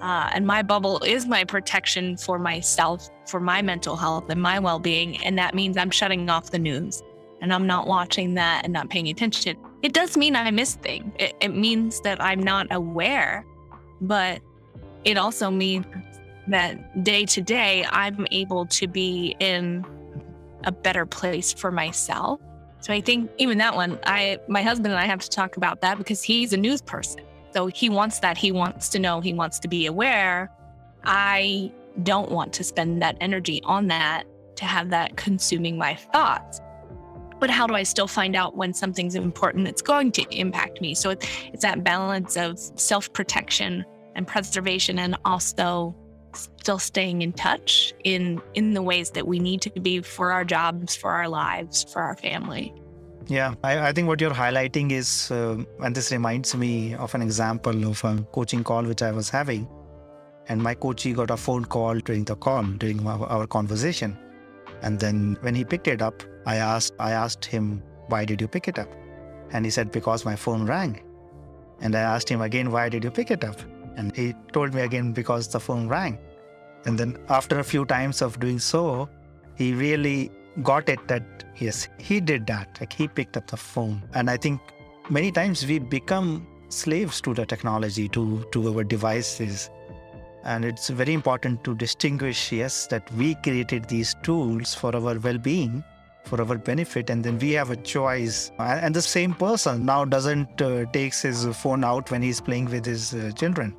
Uh, 0.00 0.30
and 0.32 0.46
my 0.46 0.62
bubble 0.62 1.02
is 1.02 1.26
my 1.26 1.42
protection 1.42 2.16
for 2.16 2.38
myself, 2.38 3.08
for 3.26 3.40
my 3.40 3.62
mental 3.62 3.96
health 3.96 4.30
and 4.30 4.40
my 4.40 4.58
well 4.58 4.78
being. 4.78 5.22
And 5.24 5.38
that 5.38 5.54
means 5.54 5.76
I'm 5.76 5.90
shutting 5.90 6.28
off 6.30 6.50
the 6.50 6.58
news 6.58 7.02
and 7.40 7.52
I'm 7.52 7.66
not 7.66 7.86
watching 7.86 8.34
that 8.34 8.64
and 8.64 8.72
not 8.72 8.90
paying 8.90 9.08
attention. 9.08 9.56
It 9.82 9.92
does 9.92 10.16
mean 10.16 10.36
I 10.36 10.50
miss 10.50 10.74
things. 10.74 11.12
It, 11.18 11.34
it 11.40 11.54
means 11.54 12.00
that 12.00 12.22
I'm 12.22 12.42
not 12.42 12.66
aware, 12.70 13.44
but 14.00 14.40
it 15.04 15.16
also 15.16 15.50
means 15.50 15.86
that 16.48 17.04
day 17.04 17.24
to 17.26 17.40
day, 17.40 17.84
I'm 17.90 18.26
able 18.30 18.66
to 18.66 18.88
be 18.88 19.36
in 19.38 19.84
a 20.64 20.72
better 20.72 21.06
place 21.06 21.52
for 21.52 21.70
myself. 21.70 22.40
So 22.80 22.92
I 22.92 23.00
think 23.00 23.30
even 23.38 23.58
that 23.58 23.74
one, 23.74 23.98
I 24.04 24.38
my 24.48 24.62
husband 24.62 24.92
and 24.92 25.00
I 25.00 25.06
have 25.06 25.20
to 25.20 25.28
talk 25.28 25.56
about 25.56 25.80
that 25.82 25.98
because 25.98 26.22
he's 26.22 26.52
a 26.52 26.56
news 26.56 26.80
person. 26.80 27.22
So 27.52 27.66
he 27.66 27.88
wants 27.88 28.18
that. 28.20 28.36
He 28.36 28.52
wants 28.52 28.88
to 28.90 28.98
know. 28.98 29.20
He 29.20 29.34
wants 29.34 29.58
to 29.60 29.68
be 29.68 29.86
aware. 29.86 30.50
I 31.04 31.72
don't 32.02 32.30
want 32.30 32.52
to 32.54 32.64
spend 32.64 33.02
that 33.02 33.16
energy 33.20 33.60
on 33.64 33.88
that 33.88 34.24
to 34.56 34.64
have 34.64 34.90
that 34.90 35.16
consuming 35.16 35.76
my 35.76 35.94
thoughts 35.94 36.60
but 37.40 37.50
how 37.50 37.66
do 37.66 37.74
I 37.74 37.82
still 37.82 38.08
find 38.08 38.34
out 38.36 38.56
when 38.56 38.72
something's 38.72 39.14
important 39.14 39.64
that's 39.64 39.82
going 39.82 40.12
to 40.12 40.22
impact 40.36 40.80
me? 40.80 40.94
So 40.94 41.10
it's 41.10 41.62
that 41.62 41.84
balance 41.84 42.36
of 42.36 42.58
self 42.58 43.12
protection 43.12 43.84
and 44.14 44.26
preservation, 44.26 44.98
and 44.98 45.16
also 45.24 45.94
still 46.34 46.78
staying 46.78 47.22
in 47.22 47.32
touch 47.32 47.94
in 48.04 48.40
in 48.54 48.74
the 48.74 48.82
ways 48.82 49.10
that 49.10 49.26
we 49.26 49.38
need 49.38 49.60
to 49.62 49.70
be 49.80 50.00
for 50.00 50.32
our 50.32 50.44
jobs, 50.44 50.96
for 50.96 51.10
our 51.10 51.28
lives, 51.28 51.84
for 51.92 52.02
our 52.02 52.16
family. 52.16 52.74
Yeah, 53.26 53.54
I, 53.62 53.88
I 53.88 53.92
think 53.92 54.08
what 54.08 54.22
you're 54.22 54.30
highlighting 54.30 54.90
is, 54.90 55.30
uh, 55.30 55.62
and 55.82 55.94
this 55.94 56.10
reminds 56.10 56.56
me 56.56 56.94
of 56.94 57.14
an 57.14 57.20
example 57.20 57.84
of 57.86 58.02
a 58.02 58.26
coaching 58.32 58.64
call 58.64 58.84
which 58.84 59.02
I 59.02 59.12
was 59.12 59.28
having, 59.28 59.68
and 60.48 60.62
my 60.62 60.74
coachee 60.74 61.12
got 61.12 61.30
a 61.30 61.36
phone 61.36 61.66
call 61.66 61.98
during 61.98 62.24
the 62.24 62.36
call 62.36 62.62
during 62.64 63.06
our, 63.06 63.26
our 63.26 63.46
conversation, 63.46 64.16
and 64.82 64.98
then 64.98 65.36
when 65.42 65.54
he 65.54 65.64
picked 65.64 65.88
it 65.88 66.00
up, 66.00 66.22
I 66.52 66.56
asked 66.56 66.94
I 66.98 67.12
asked 67.12 67.44
him, 67.44 67.82
why 68.12 68.24
did 68.24 68.40
you 68.40 68.48
pick 68.48 68.68
it 68.68 68.78
up? 68.78 68.90
And 69.52 69.64
he 69.66 69.70
said, 69.70 69.92
because 69.92 70.24
my 70.24 70.36
phone 70.44 70.64
rang. 70.66 71.00
And 71.80 71.94
I 71.94 72.00
asked 72.00 72.28
him 72.28 72.40
again, 72.40 72.70
why 72.72 72.88
did 72.88 73.04
you 73.04 73.10
pick 73.10 73.30
it 73.30 73.44
up? 73.44 73.60
And 73.96 74.16
he 74.16 74.34
told 74.52 74.74
me 74.74 74.80
again, 74.82 75.12
because 75.12 75.48
the 75.48 75.60
phone 75.60 75.88
rang. 75.88 76.18
And 76.86 76.98
then 76.98 77.18
after 77.28 77.58
a 77.58 77.64
few 77.64 77.84
times 77.84 78.22
of 78.22 78.40
doing 78.40 78.58
so, 78.58 79.08
he 79.56 79.74
really 79.74 80.30
got 80.62 80.88
it 80.88 81.06
that 81.08 81.44
yes, 81.58 81.88
he 81.98 82.20
did 82.20 82.46
that. 82.46 82.78
Like 82.80 82.92
he 82.92 83.08
picked 83.08 83.36
up 83.36 83.48
the 83.48 83.56
phone. 83.56 84.02
And 84.14 84.30
I 84.30 84.36
think 84.36 84.60
many 85.10 85.30
times 85.30 85.66
we 85.66 85.78
become 85.78 86.46
slaves 86.70 87.20
to 87.22 87.34
the 87.34 87.44
technology, 87.44 88.08
to, 88.10 88.46
to 88.52 88.72
our 88.72 88.84
devices. 88.84 89.70
And 90.44 90.64
it's 90.64 90.88
very 90.88 91.12
important 91.12 91.62
to 91.64 91.74
distinguish, 91.74 92.52
yes, 92.52 92.86
that 92.86 93.12
we 93.14 93.34
created 93.36 93.84
these 93.86 94.14
tools 94.22 94.74
for 94.74 94.94
our 94.96 95.18
well 95.18 95.38
being, 95.38 95.84
for 96.28 96.40
our 96.40 96.58
benefit, 96.58 97.10
and 97.10 97.24
then 97.24 97.38
we 97.38 97.52
have 97.52 97.70
a 97.70 97.76
choice. 97.76 98.52
And 98.58 98.94
the 98.94 99.02
same 99.02 99.34
person 99.34 99.84
now 99.86 100.04
doesn't 100.04 100.62
uh, 100.62 100.84
takes 100.92 101.22
his 101.22 101.46
phone 101.56 101.84
out 101.84 102.10
when 102.10 102.22
he's 102.22 102.40
playing 102.40 102.66
with 102.66 102.84
his 102.84 103.14
uh, 103.14 103.30
children. 103.34 103.76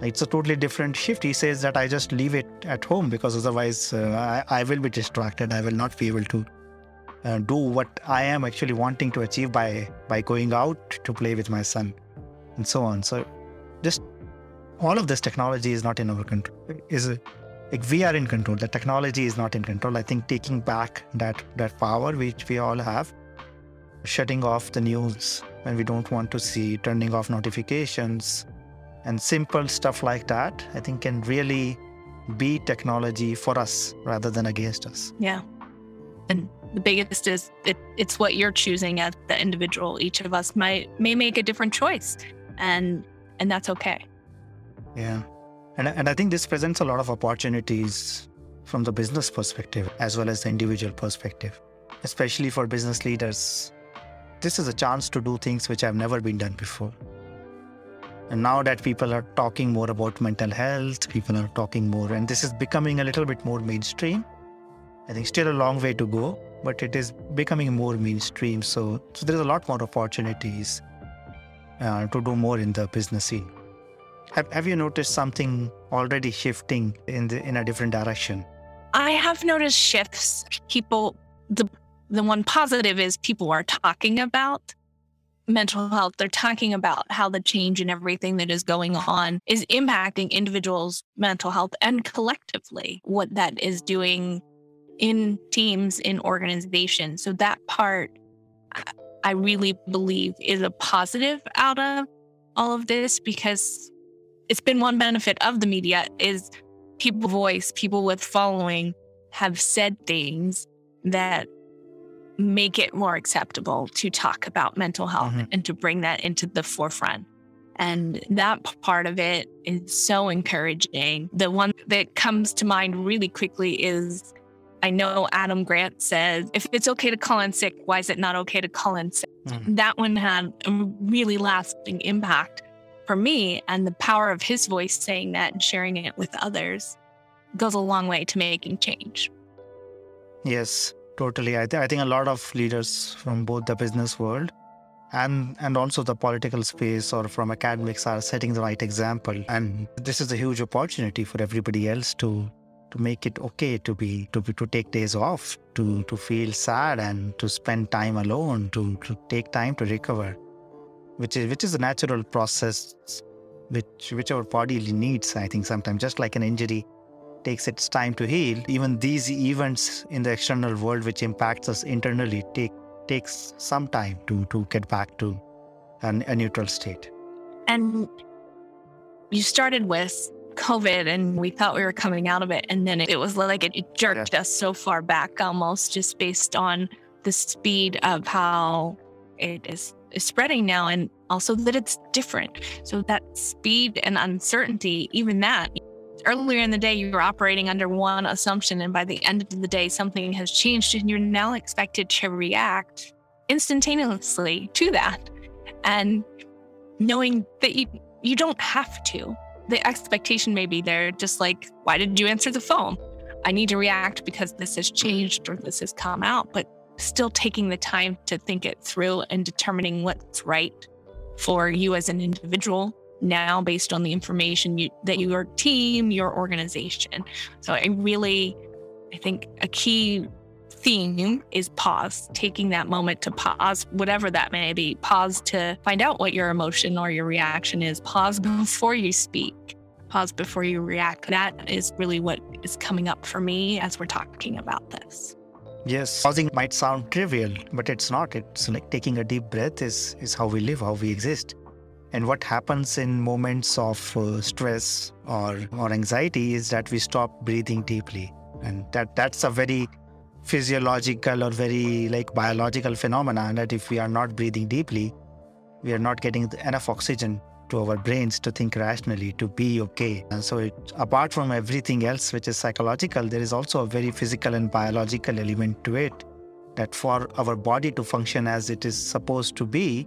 It's 0.00 0.22
a 0.22 0.26
totally 0.26 0.56
different 0.56 0.96
shift. 0.96 1.22
He 1.22 1.32
says 1.32 1.60
that 1.62 1.76
I 1.76 1.86
just 1.86 2.12
leave 2.12 2.34
it 2.34 2.46
at 2.64 2.84
home 2.84 3.10
because 3.10 3.36
otherwise 3.36 3.92
uh, 3.92 4.44
I, 4.48 4.60
I, 4.60 4.62
will 4.64 4.80
be 4.80 4.88
distracted. 4.88 5.52
I 5.52 5.60
will 5.60 5.78
not 5.82 5.98
be 5.98 6.06
able 6.06 6.24
to 6.24 6.46
uh, 7.24 7.38
do 7.38 7.56
what 7.56 8.00
I 8.06 8.22
am 8.22 8.44
actually 8.44 8.72
wanting 8.72 9.12
to 9.12 9.20
achieve 9.20 9.52
by 9.52 9.88
by 10.08 10.22
going 10.22 10.52
out 10.52 10.98
to 11.04 11.12
play 11.12 11.34
with 11.34 11.50
my 11.50 11.62
son, 11.62 11.92
and 12.56 12.66
so 12.66 12.82
on. 12.84 13.02
So, 13.02 13.26
just 13.82 14.02
all 14.80 14.98
of 14.98 15.06
this 15.06 15.20
technology 15.20 15.72
is 15.72 15.84
not 15.84 16.00
in 16.00 16.10
our 16.10 16.24
control. 16.24 16.58
Is 16.88 17.08
like 17.72 17.88
we 17.90 18.04
are 18.04 18.14
in 18.14 18.26
control. 18.26 18.56
The 18.56 18.68
technology 18.68 19.24
is 19.24 19.36
not 19.36 19.54
in 19.56 19.64
control. 19.64 19.96
I 19.96 20.02
think 20.02 20.28
taking 20.28 20.60
back 20.60 21.04
that 21.14 21.42
that 21.56 21.78
power 21.78 22.14
which 22.14 22.48
we 22.48 22.58
all 22.58 22.78
have, 22.78 23.12
shutting 24.04 24.44
off 24.44 24.72
the 24.72 24.80
news 24.80 25.42
when 25.62 25.76
we 25.76 25.84
don't 25.84 26.10
want 26.10 26.30
to 26.32 26.38
see, 26.38 26.76
turning 26.76 27.14
off 27.14 27.30
notifications, 27.30 28.46
and 29.04 29.20
simple 29.20 29.66
stuff 29.68 30.02
like 30.02 30.26
that, 30.28 30.66
I 30.74 30.80
think 30.80 31.00
can 31.00 31.22
really 31.22 31.78
be 32.36 32.58
technology 32.60 33.34
for 33.34 33.58
us 33.58 33.94
rather 34.04 34.30
than 34.30 34.46
against 34.46 34.86
us. 34.86 35.12
Yeah. 35.18 35.40
And 36.28 36.48
the 36.74 36.80
biggest 36.80 37.26
is 37.26 37.50
it, 37.64 37.76
it's 37.96 38.18
what 38.18 38.36
you're 38.36 38.52
choosing 38.52 39.00
as 39.00 39.14
the 39.28 39.40
individual. 39.40 40.00
Each 40.00 40.20
of 40.20 40.32
us 40.32 40.54
might 40.54 40.88
may 41.00 41.14
make 41.14 41.38
a 41.38 41.42
different 41.42 41.72
choice 41.72 42.16
and 42.58 43.04
and 43.40 43.50
that's 43.50 43.68
okay. 43.70 44.04
Yeah. 44.96 45.22
And, 45.76 45.88
and 45.88 46.08
I 46.08 46.14
think 46.14 46.30
this 46.30 46.46
presents 46.46 46.80
a 46.80 46.84
lot 46.84 47.00
of 47.00 47.08
opportunities 47.08 48.28
from 48.64 48.84
the 48.84 48.92
business 48.92 49.30
perspective 49.30 49.90
as 49.98 50.16
well 50.16 50.28
as 50.28 50.42
the 50.42 50.48
individual 50.48 50.92
perspective, 50.92 51.60
especially 52.04 52.50
for 52.50 52.66
business 52.66 53.04
leaders. 53.04 53.72
This 54.40 54.58
is 54.58 54.68
a 54.68 54.72
chance 54.72 55.08
to 55.10 55.20
do 55.20 55.38
things 55.38 55.68
which 55.68 55.80
have 55.80 55.94
never 55.94 56.20
been 56.20 56.36
done 56.36 56.52
before. 56.52 56.92
And 58.30 58.42
now 58.42 58.62
that 58.62 58.82
people 58.82 59.12
are 59.12 59.22
talking 59.36 59.72
more 59.72 59.90
about 59.90 60.20
mental 60.20 60.50
health, 60.50 61.08
people 61.08 61.36
are 61.36 61.48
talking 61.54 61.88
more, 61.88 62.12
and 62.12 62.26
this 62.26 62.44
is 62.44 62.52
becoming 62.52 63.00
a 63.00 63.04
little 63.04 63.24
bit 63.24 63.44
more 63.44 63.60
mainstream. 63.60 64.24
I 65.08 65.12
think 65.12 65.26
still 65.26 65.50
a 65.50 65.52
long 65.52 65.80
way 65.80 65.94
to 65.94 66.06
go, 66.06 66.38
but 66.64 66.82
it 66.82 66.96
is 66.96 67.12
becoming 67.34 67.72
more 67.74 67.96
mainstream. 67.96 68.62
So, 68.62 69.02
so 69.14 69.26
there's 69.26 69.40
a 69.40 69.44
lot 69.44 69.68
more 69.68 69.82
opportunities 69.82 70.80
uh, 71.80 72.06
to 72.06 72.20
do 72.20 72.36
more 72.36 72.58
in 72.58 72.72
the 72.72 72.86
business 72.86 73.26
scene. 73.26 73.50
Have, 74.32 74.50
have 74.50 74.66
you 74.66 74.76
noticed 74.76 75.12
something 75.12 75.70
already 75.92 76.30
shifting 76.30 76.96
in 77.06 77.28
the 77.28 77.42
in 77.46 77.58
a 77.58 77.64
different 77.64 77.92
direction? 77.92 78.44
I 78.94 79.10
have 79.10 79.44
noticed 79.44 79.78
shifts. 79.78 80.44
People 80.68 81.16
the 81.50 81.68
the 82.08 82.22
one 82.22 82.42
positive 82.42 82.98
is 82.98 83.18
people 83.18 83.50
are 83.50 83.62
talking 83.62 84.18
about 84.18 84.74
mental 85.46 85.88
health. 85.88 86.14
They're 86.16 86.28
talking 86.28 86.72
about 86.72 87.04
how 87.10 87.28
the 87.28 87.40
change 87.40 87.80
and 87.80 87.90
everything 87.90 88.38
that 88.38 88.50
is 88.50 88.62
going 88.62 88.96
on 88.96 89.40
is 89.46 89.66
impacting 89.66 90.30
individuals' 90.30 91.02
mental 91.16 91.50
health 91.50 91.72
and 91.82 92.02
collectively 92.04 93.02
what 93.04 93.34
that 93.34 93.62
is 93.62 93.82
doing 93.82 94.40
in 94.98 95.38
teams, 95.50 96.00
in 96.00 96.20
organizations. 96.20 97.22
So 97.22 97.34
that 97.34 97.58
part 97.66 98.10
I 99.24 99.32
really 99.32 99.74
believe 99.90 100.32
is 100.40 100.62
a 100.62 100.70
positive 100.70 101.40
out 101.54 101.78
of 101.78 102.06
all 102.56 102.74
of 102.74 102.86
this 102.86 103.20
because 103.20 103.91
it's 104.52 104.60
been 104.60 104.80
one 104.80 104.98
benefit 104.98 105.38
of 105.42 105.60
the 105.60 105.66
media 105.66 106.04
is 106.18 106.50
people 106.98 107.26
voice, 107.26 107.72
people 107.74 108.04
with 108.04 108.22
following 108.22 108.92
have 109.30 109.58
said 109.58 109.96
things 110.06 110.66
that 111.04 111.48
make 112.36 112.78
it 112.78 112.92
more 112.92 113.16
acceptable 113.16 113.88
to 113.94 114.10
talk 114.10 114.46
about 114.46 114.76
mental 114.76 115.06
health 115.06 115.32
mm-hmm. 115.32 115.50
and 115.52 115.64
to 115.64 115.72
bring 115.72 116.02
that 116.02 116.20
into 116.20 116.46
the 116.46 116.62
forefront. 116.62 117.24
And 117.76 118.22
that 118.28 118.78
part 118.82 119.06
of 119.06 119.18
it 119.18 119.48
is 119.64 119.98
so 119.98 120.28
encouraging. 120.28 121.30
The 121.32 121.50
one 121.50 121.72
that 121.86 122.14
comes 122.14 122.52
to 122.52 122.66
mind 122.66 123.06
really 123.06 123.28
quickly 123.28 123.82
is 123.82 124.34
I 124.82 124.90
know 124.90 125.28
Adam 125.32 125.64
Grant 125.64 126.02
says, 126.02 126.50
if 126.52 126.66
it's 126.72 126.88
okay 126.88 127.08
to 127.08 127.16
call 127.16 127.40
in 127.40 127.54
sick, 127.54 127.74
why 127.86 128.00
is 128.00 128.10
it 128.10 128.18
not 128.18 128.36
okay 128.36 128.60
to 128.60 128.68
call 128.68 128.96
in 128.96 129.12
sick? 129.12 129.30
Mm-hmm. 129.46 129.76
That 129.76 129.96
one 129.96 130.14
had 130.14 130.52
a 130.66 130.70
really 131.00 131.38
lasting 131.38 132.02
impact 132.02 132.62
for 133.06 133.16
me. 133.16 133.62
And 133.68 133.86
the 133.86 133.92
power 133.92 134.30
of 134.30 134.42
his 134.42 134.66
voice 134.66 134.94
saying 134.94 135.32
that 135.32 135.52
and 135.52 135.62
sharing 135.62 135.96
it 135.96 136.16
with 136.16 136.30
others 136.42 136.96
goes 137.56 137.74
a 137.74 137.78
long 137.78 138.08
way 138.08 138.24
to 138.24 138.38
making 138.38 138.78
change. 138.78 139.30
Yes, 140.44 140.94
totally. 141.16 141.58
I, 141.58 141.66
th- 141.66 141.80
I 141.82 141.86
think 141.86 142.02
a 142.02 142.06
lot 142.06 142.28
of 142.28 142.54
leaders 142.54 143.14
from 143.14 143.44
both 143.44 143.66
the 143.66 143.76
business 143.76 144.18
world 144.18 144.50
and 145.12 145.56
and 145.60 145.76
also 145.76 146.02
the 146.02 146.14
political 146.14 146.62
space 146.62 147.12
or 147.12 147.28
from 147.28 147.50
academics 147.50 148.06
are 148.06 148.22
setting 148.22 148.54
the 148.54 148.62
right 148.62 148.80
example 148.80 149.44
and 149.50 149.86
this 149.96 150.22
is 150.22 150.32
a 150.32 150.36
huge 150.38 150.62
opportunity 150.62 151.22
for 151.22 151.42
everybody 151.42 151.86
else 151.86 152.14
to 152.14 152.50
to 152.92 153.00
make 153.00 153.26
it 153.26 153.38
okay 153.38 153.78
to 153.78 153.94
be 153.94 154.28
to 154.32 154.40
be 154.40 154.52
to 154.52 154.66
take 154.66 154.90
days 154.90 155.14
off, 155.16 155.58
to 155.74 156.02
to 156.04 156.16
feel 156.16 156.52
sad 156.52 157.00
and 157.00 157.36
to 157.38 157.48
spend 157.48 157.90
time 157.90 158.16
alone, 158.18 158.68
to, 158.70 158.96
to 159.08 159.16
take 159.28 159.50
time 159.50 159.74
to 159.76 159.86
recover, 159.86 160.36
which 161.16 161.36
is 161.36 161.48
which 161.48 161.64
is 161.64 161.74
a 161.74 161.78
natural 161.78 162.22
process 162.22 162.94
which 163.68 164.12
which 164.12 164.30
our 164.30 164.42
body 164.42 164.78
needs, 164.92 165.34
I 165.36 165.48
think 165.48 165.66
sometimes 165.66 166.00
just 166.00 166.18
like 166.18 166.36
an 166.36 166.42
injury 166.42 166.84
takes 167.44 167.66
its 167.68 167.88
time 167.88 168.14
to 168.14 168.26
heal. 168.26 168.62
Even 168.68 168.98
these 168.98 169.30
events 169.30 170.06
in 170.10 170.22
the 170.22 170.32
external 170.32 170.76
world 170.76 171.04
which 171.04 171.22
impacts 171.22 171.68
us 171.68 171.82
internally 171.82 172.44
take 172.54 172.72
takes 173.08 173.54
some 173.58 173.88
time 173.88 174.18
to 174.26 174.44
to 174.46 174.66
get 174.70 174.88
back 174.88 175.16
to 175.18 175.40
an, 176.02 176.22
a 176.26 176.36
neutral 176.36 176.66
state. 176.66 177.10
And 177.68 178.08
you 179.30 179.42
started 179.42 179.86
with 179.86 180.30
COVID 180.54 181.06
and 181.06 181.36
we 181.36 181.50
thought 181.50 181.74
we 181.74 181.82
were 181.82 181.92
coming 181.92 182.28
out 182.28 182.42
of 182.42 182.50
it. 182.50 182.66
And 182.68 182.86
then 182.86 183.00
it 183.00 183.18
was 183.18 183.36
like 183.36 183.64
it, 183.64 183.94
jerked 183.94 184.34
us 184.34 184.48
so 184.48 184.72
far 184.72 185.02
back 185.02 185.40
almost 185.40 185.92
just 185.92 186.18
based 186.18 186.54
on 186.56 186.88
the 187.22 187.32
speed 187.32 187.98
of 188.02 188.26
how 188.26 188.96
it 189.38 189.66
is, 189.66 189.94
is 190.14 190.24
spreading 190.24 190.66
now 190.66 190.88
and 190.88 191.10
also 191.30 191.54
that 191.54 191.76
it's 191.76 191.98
different. 192.12 192.60
So 192.84 193.02
that 193.02 193.22
speed 193.36 194.00
and 194.02 194.18
uncertainty, 194.18 195.08
even 195.12 195.40
that, 195.40 195.70
earlier 196.26 196.60
in 196.60 196.70
the 196.70 196.78
day 196.78 196.94
you 196.94 197.10
were 197.10 197.20
operating 197.20 197.68
under 197.68 197.88
one 197.88 198.26
assumption 198.26 198.80
and 198.80 198.92
by 198.92 199.04
the 199.04 199.24
end 199.24 199.42
of 199.42 199.60
the 199.60 199.68
day 199.68 199.88
something 199.88 200.32
has 200.32 200.50
changed 200.50 200.94
and 200.94 201.10
you're 201.10 201.18
now 201.18 201.54
expected 201.54 202.08
to 202.08 202.30
react 202.30 203.12
instantaneously 203.48 204.70
to 204.72 204.90
that 204.90 205.30
and 205.84 206.24
knowing 206.98 207.44
that 207.60 207.74
you 207.74 207.86
you 208.22 208.36
don't 208.36 208.60
have 208.60 209.02
to. 209.02 209.36
The 209.68 209.84
expectation 209.84 210.54
may 210.54 210.66
be 210.66 210.80
there, 210.80 211.10
just 211.10 211.40
like, 211.40 211.68
why 211.82 211.98
did 211.98 212.20
you 212.20 212.28
answer 212.28 212.52
the 212.52 212.60
phone? 212.60 212.96
I 213.44 213.50
need 213.50 213.68
to 213.70 213.76
react 213.76 214.24
because 214.24 214.52
this 214.52 214.76
has 214.76 214.90
changed 214.90 215.48
or 215.48 215.56
this 215.56 215.80
has 215.80 215.92
come 215.92 216.22
out, 216.22 216.52
but 216.52 216.68
still 216.96 217.30
taking 217.30 217.68
the 217.68 217.76
time 217.76 218.16
to 218.26 218.38
think 218.38 218.64
it 218.64 218.82
through 218.82 219.22
and 219.30 219.44
determining 219.44 220.02
what's 220.02 220.44
right 220.44 220.86
for 221.38 221.68
you 221.68 221.94
as 221.94 222.08
an 222.08 222.20
individual 222.20 222.94
now 223.20 223.60
based 223.62 223.92
on 223.92 224.02
the 224.02 224.12
information 224.12 224.78
you, 224.78 224.90
that 225.04 225.18
your 225.18 225.44
team, 225.44 226.10
your 226.10 226.36
organization. 226.36 227.24
So 227.60 227.72
I 227.74 227.86
really, 227.90 228.56
I 229.14 229.18
think 229.18 229.46
a 229.60 229.68
key 229.68 230.26
theme 230.70 231.42
is 231.52 231.68
pause, 231.70 232.28
taking 232.34 232.70
that 232.70 232.88
moment 232.88 233.22
to 233.22 233.30
pause, 233.30 233.86
whatever 233.92 234.30
that 234.30 234.50
may 234.52 234.72
be. 234.72 234.96
Pause 234.96 235.40
to 235.42 235.78
find 235.84 236.02
out 236.02 236.18
what 236.18 236.32
your 236.32 236.50
emotion 236.50 236.98
or 236.98 237.10
your 237.10 237.24
reaction 237.24 237.82
is. 237.82 238.00
Pause 238.00 238.40
before 238.60 238.94
you 238.94 239.12
speak. 239.12 239.76
Pause 240.08 240.32
before 240.32 240.64
you 240.64 240.80
react. 240.80 241.28
That 241.28 241.70
is 241.70 241.92
really 241.96 242.20
what 242.20 242.40
is 242.62 242.76
coming 242.76 243.08
up 243.08 243.24
for 243.24 243.40
me 243.40 243.80
as 243.80 243.98
we're 243.98 244.06
talking 244.06 244.58
about 244.58 244.90
this. 244.90 245.36
Yes, 245.84 246.22
pausing 246.22 246.48
might 246.52 246.72
sound 246.72 247.10
trivial, 247.10 247.52
but 247.72 247.88
it's 247.88 248.10
not. 248.10 248.36
It's 248.36 248.68
like 248.68 248.88
taking 248.90 249.18
a 249.18 249.24
deep 249.24 249.44
breath 249.50 249.82
is, 249.82 250.14
is 250.20 250.32
how 250.32 250.46
we 250.46 250.60
live, 250.60 250.80
how 250.80 250.92
we 250.92 251.10
exist. 251.10 251.56
And 252.12 252.28
what 252.28 252.44
happens 252.44 252.98
in 252.98 253.20
moments 253.20 253.78
of 253.78 254.16
uh, 254.16 254.40
stress 254.40 255.12
or, 255.26 255.58
or 255.72 255.92
anxiety 255.92 256.54
is 256.54 256.70
that 256.70 256.90
we 256.92 256.98
stop 257.00 257.44
breathing 257.44 257.82
deeply. 257.82 258.32
And 258.62 258.84
that, 258.92 259.16
that's 259.16 259.42
a 259.42 259.50
very 259.50 259.88
physiological 260.44 261.42
or 261.42 261.50
very 261.50 262.08
like 262.08 262.32
biological 262.32 262.94
phenomena 262.94 263.52
that 263.54 263.72
if 263.72 263.90
we 263.90 263.98
are 263.98 264.08
not 264.08 264.36
breathing 264.36 264.68
deeply, 264.68 265.12
we 265.82 265.92
are 265.92 265.98
not 265.98 266.20
getting 266.20 266.48
enough 266.64 266.88
oxygen 266.88 267.40
to 267.72 267.80
our 267.84 267.96
brains 267.96 268.38
to 268.38 268.50
think 268.50 268.76
rationally, 268.76 269.32
to 269.32 269.48
be 269.48 269.80
okay. 269.80 270.24
And 270.30 270.44
so, 270.44 270.58
it, 270.58 270.92
apart 270.96 271.32
from 271.32 271.50
everything 271.50 272.04
else 272.04 272.32
which 272.32 272.46
is 272.46 272.56
psychological, 272.56 273.24
there 273.24 273.40
is 273.40 273.52
also 273.52 273.80
a 273.82 273.86
very 273.86 274.10
physical 274.10 274.54
and 274.54 274.70
biological 274.70 275.38
element 275.38 275.82
to 275.84 275.96
it. 275.96 276.24
That 276.76 276.94
for 276.94 277.28
our 277.38 277.56
body 277.56 277.90
to 277.92 278.04
function 278.04 278.46
as 278.46 278.68
it 278.70 278.84
is 278.84 278.96
supposed 278.96 279.56
to 279.56 279.66
be, 279.66 280.06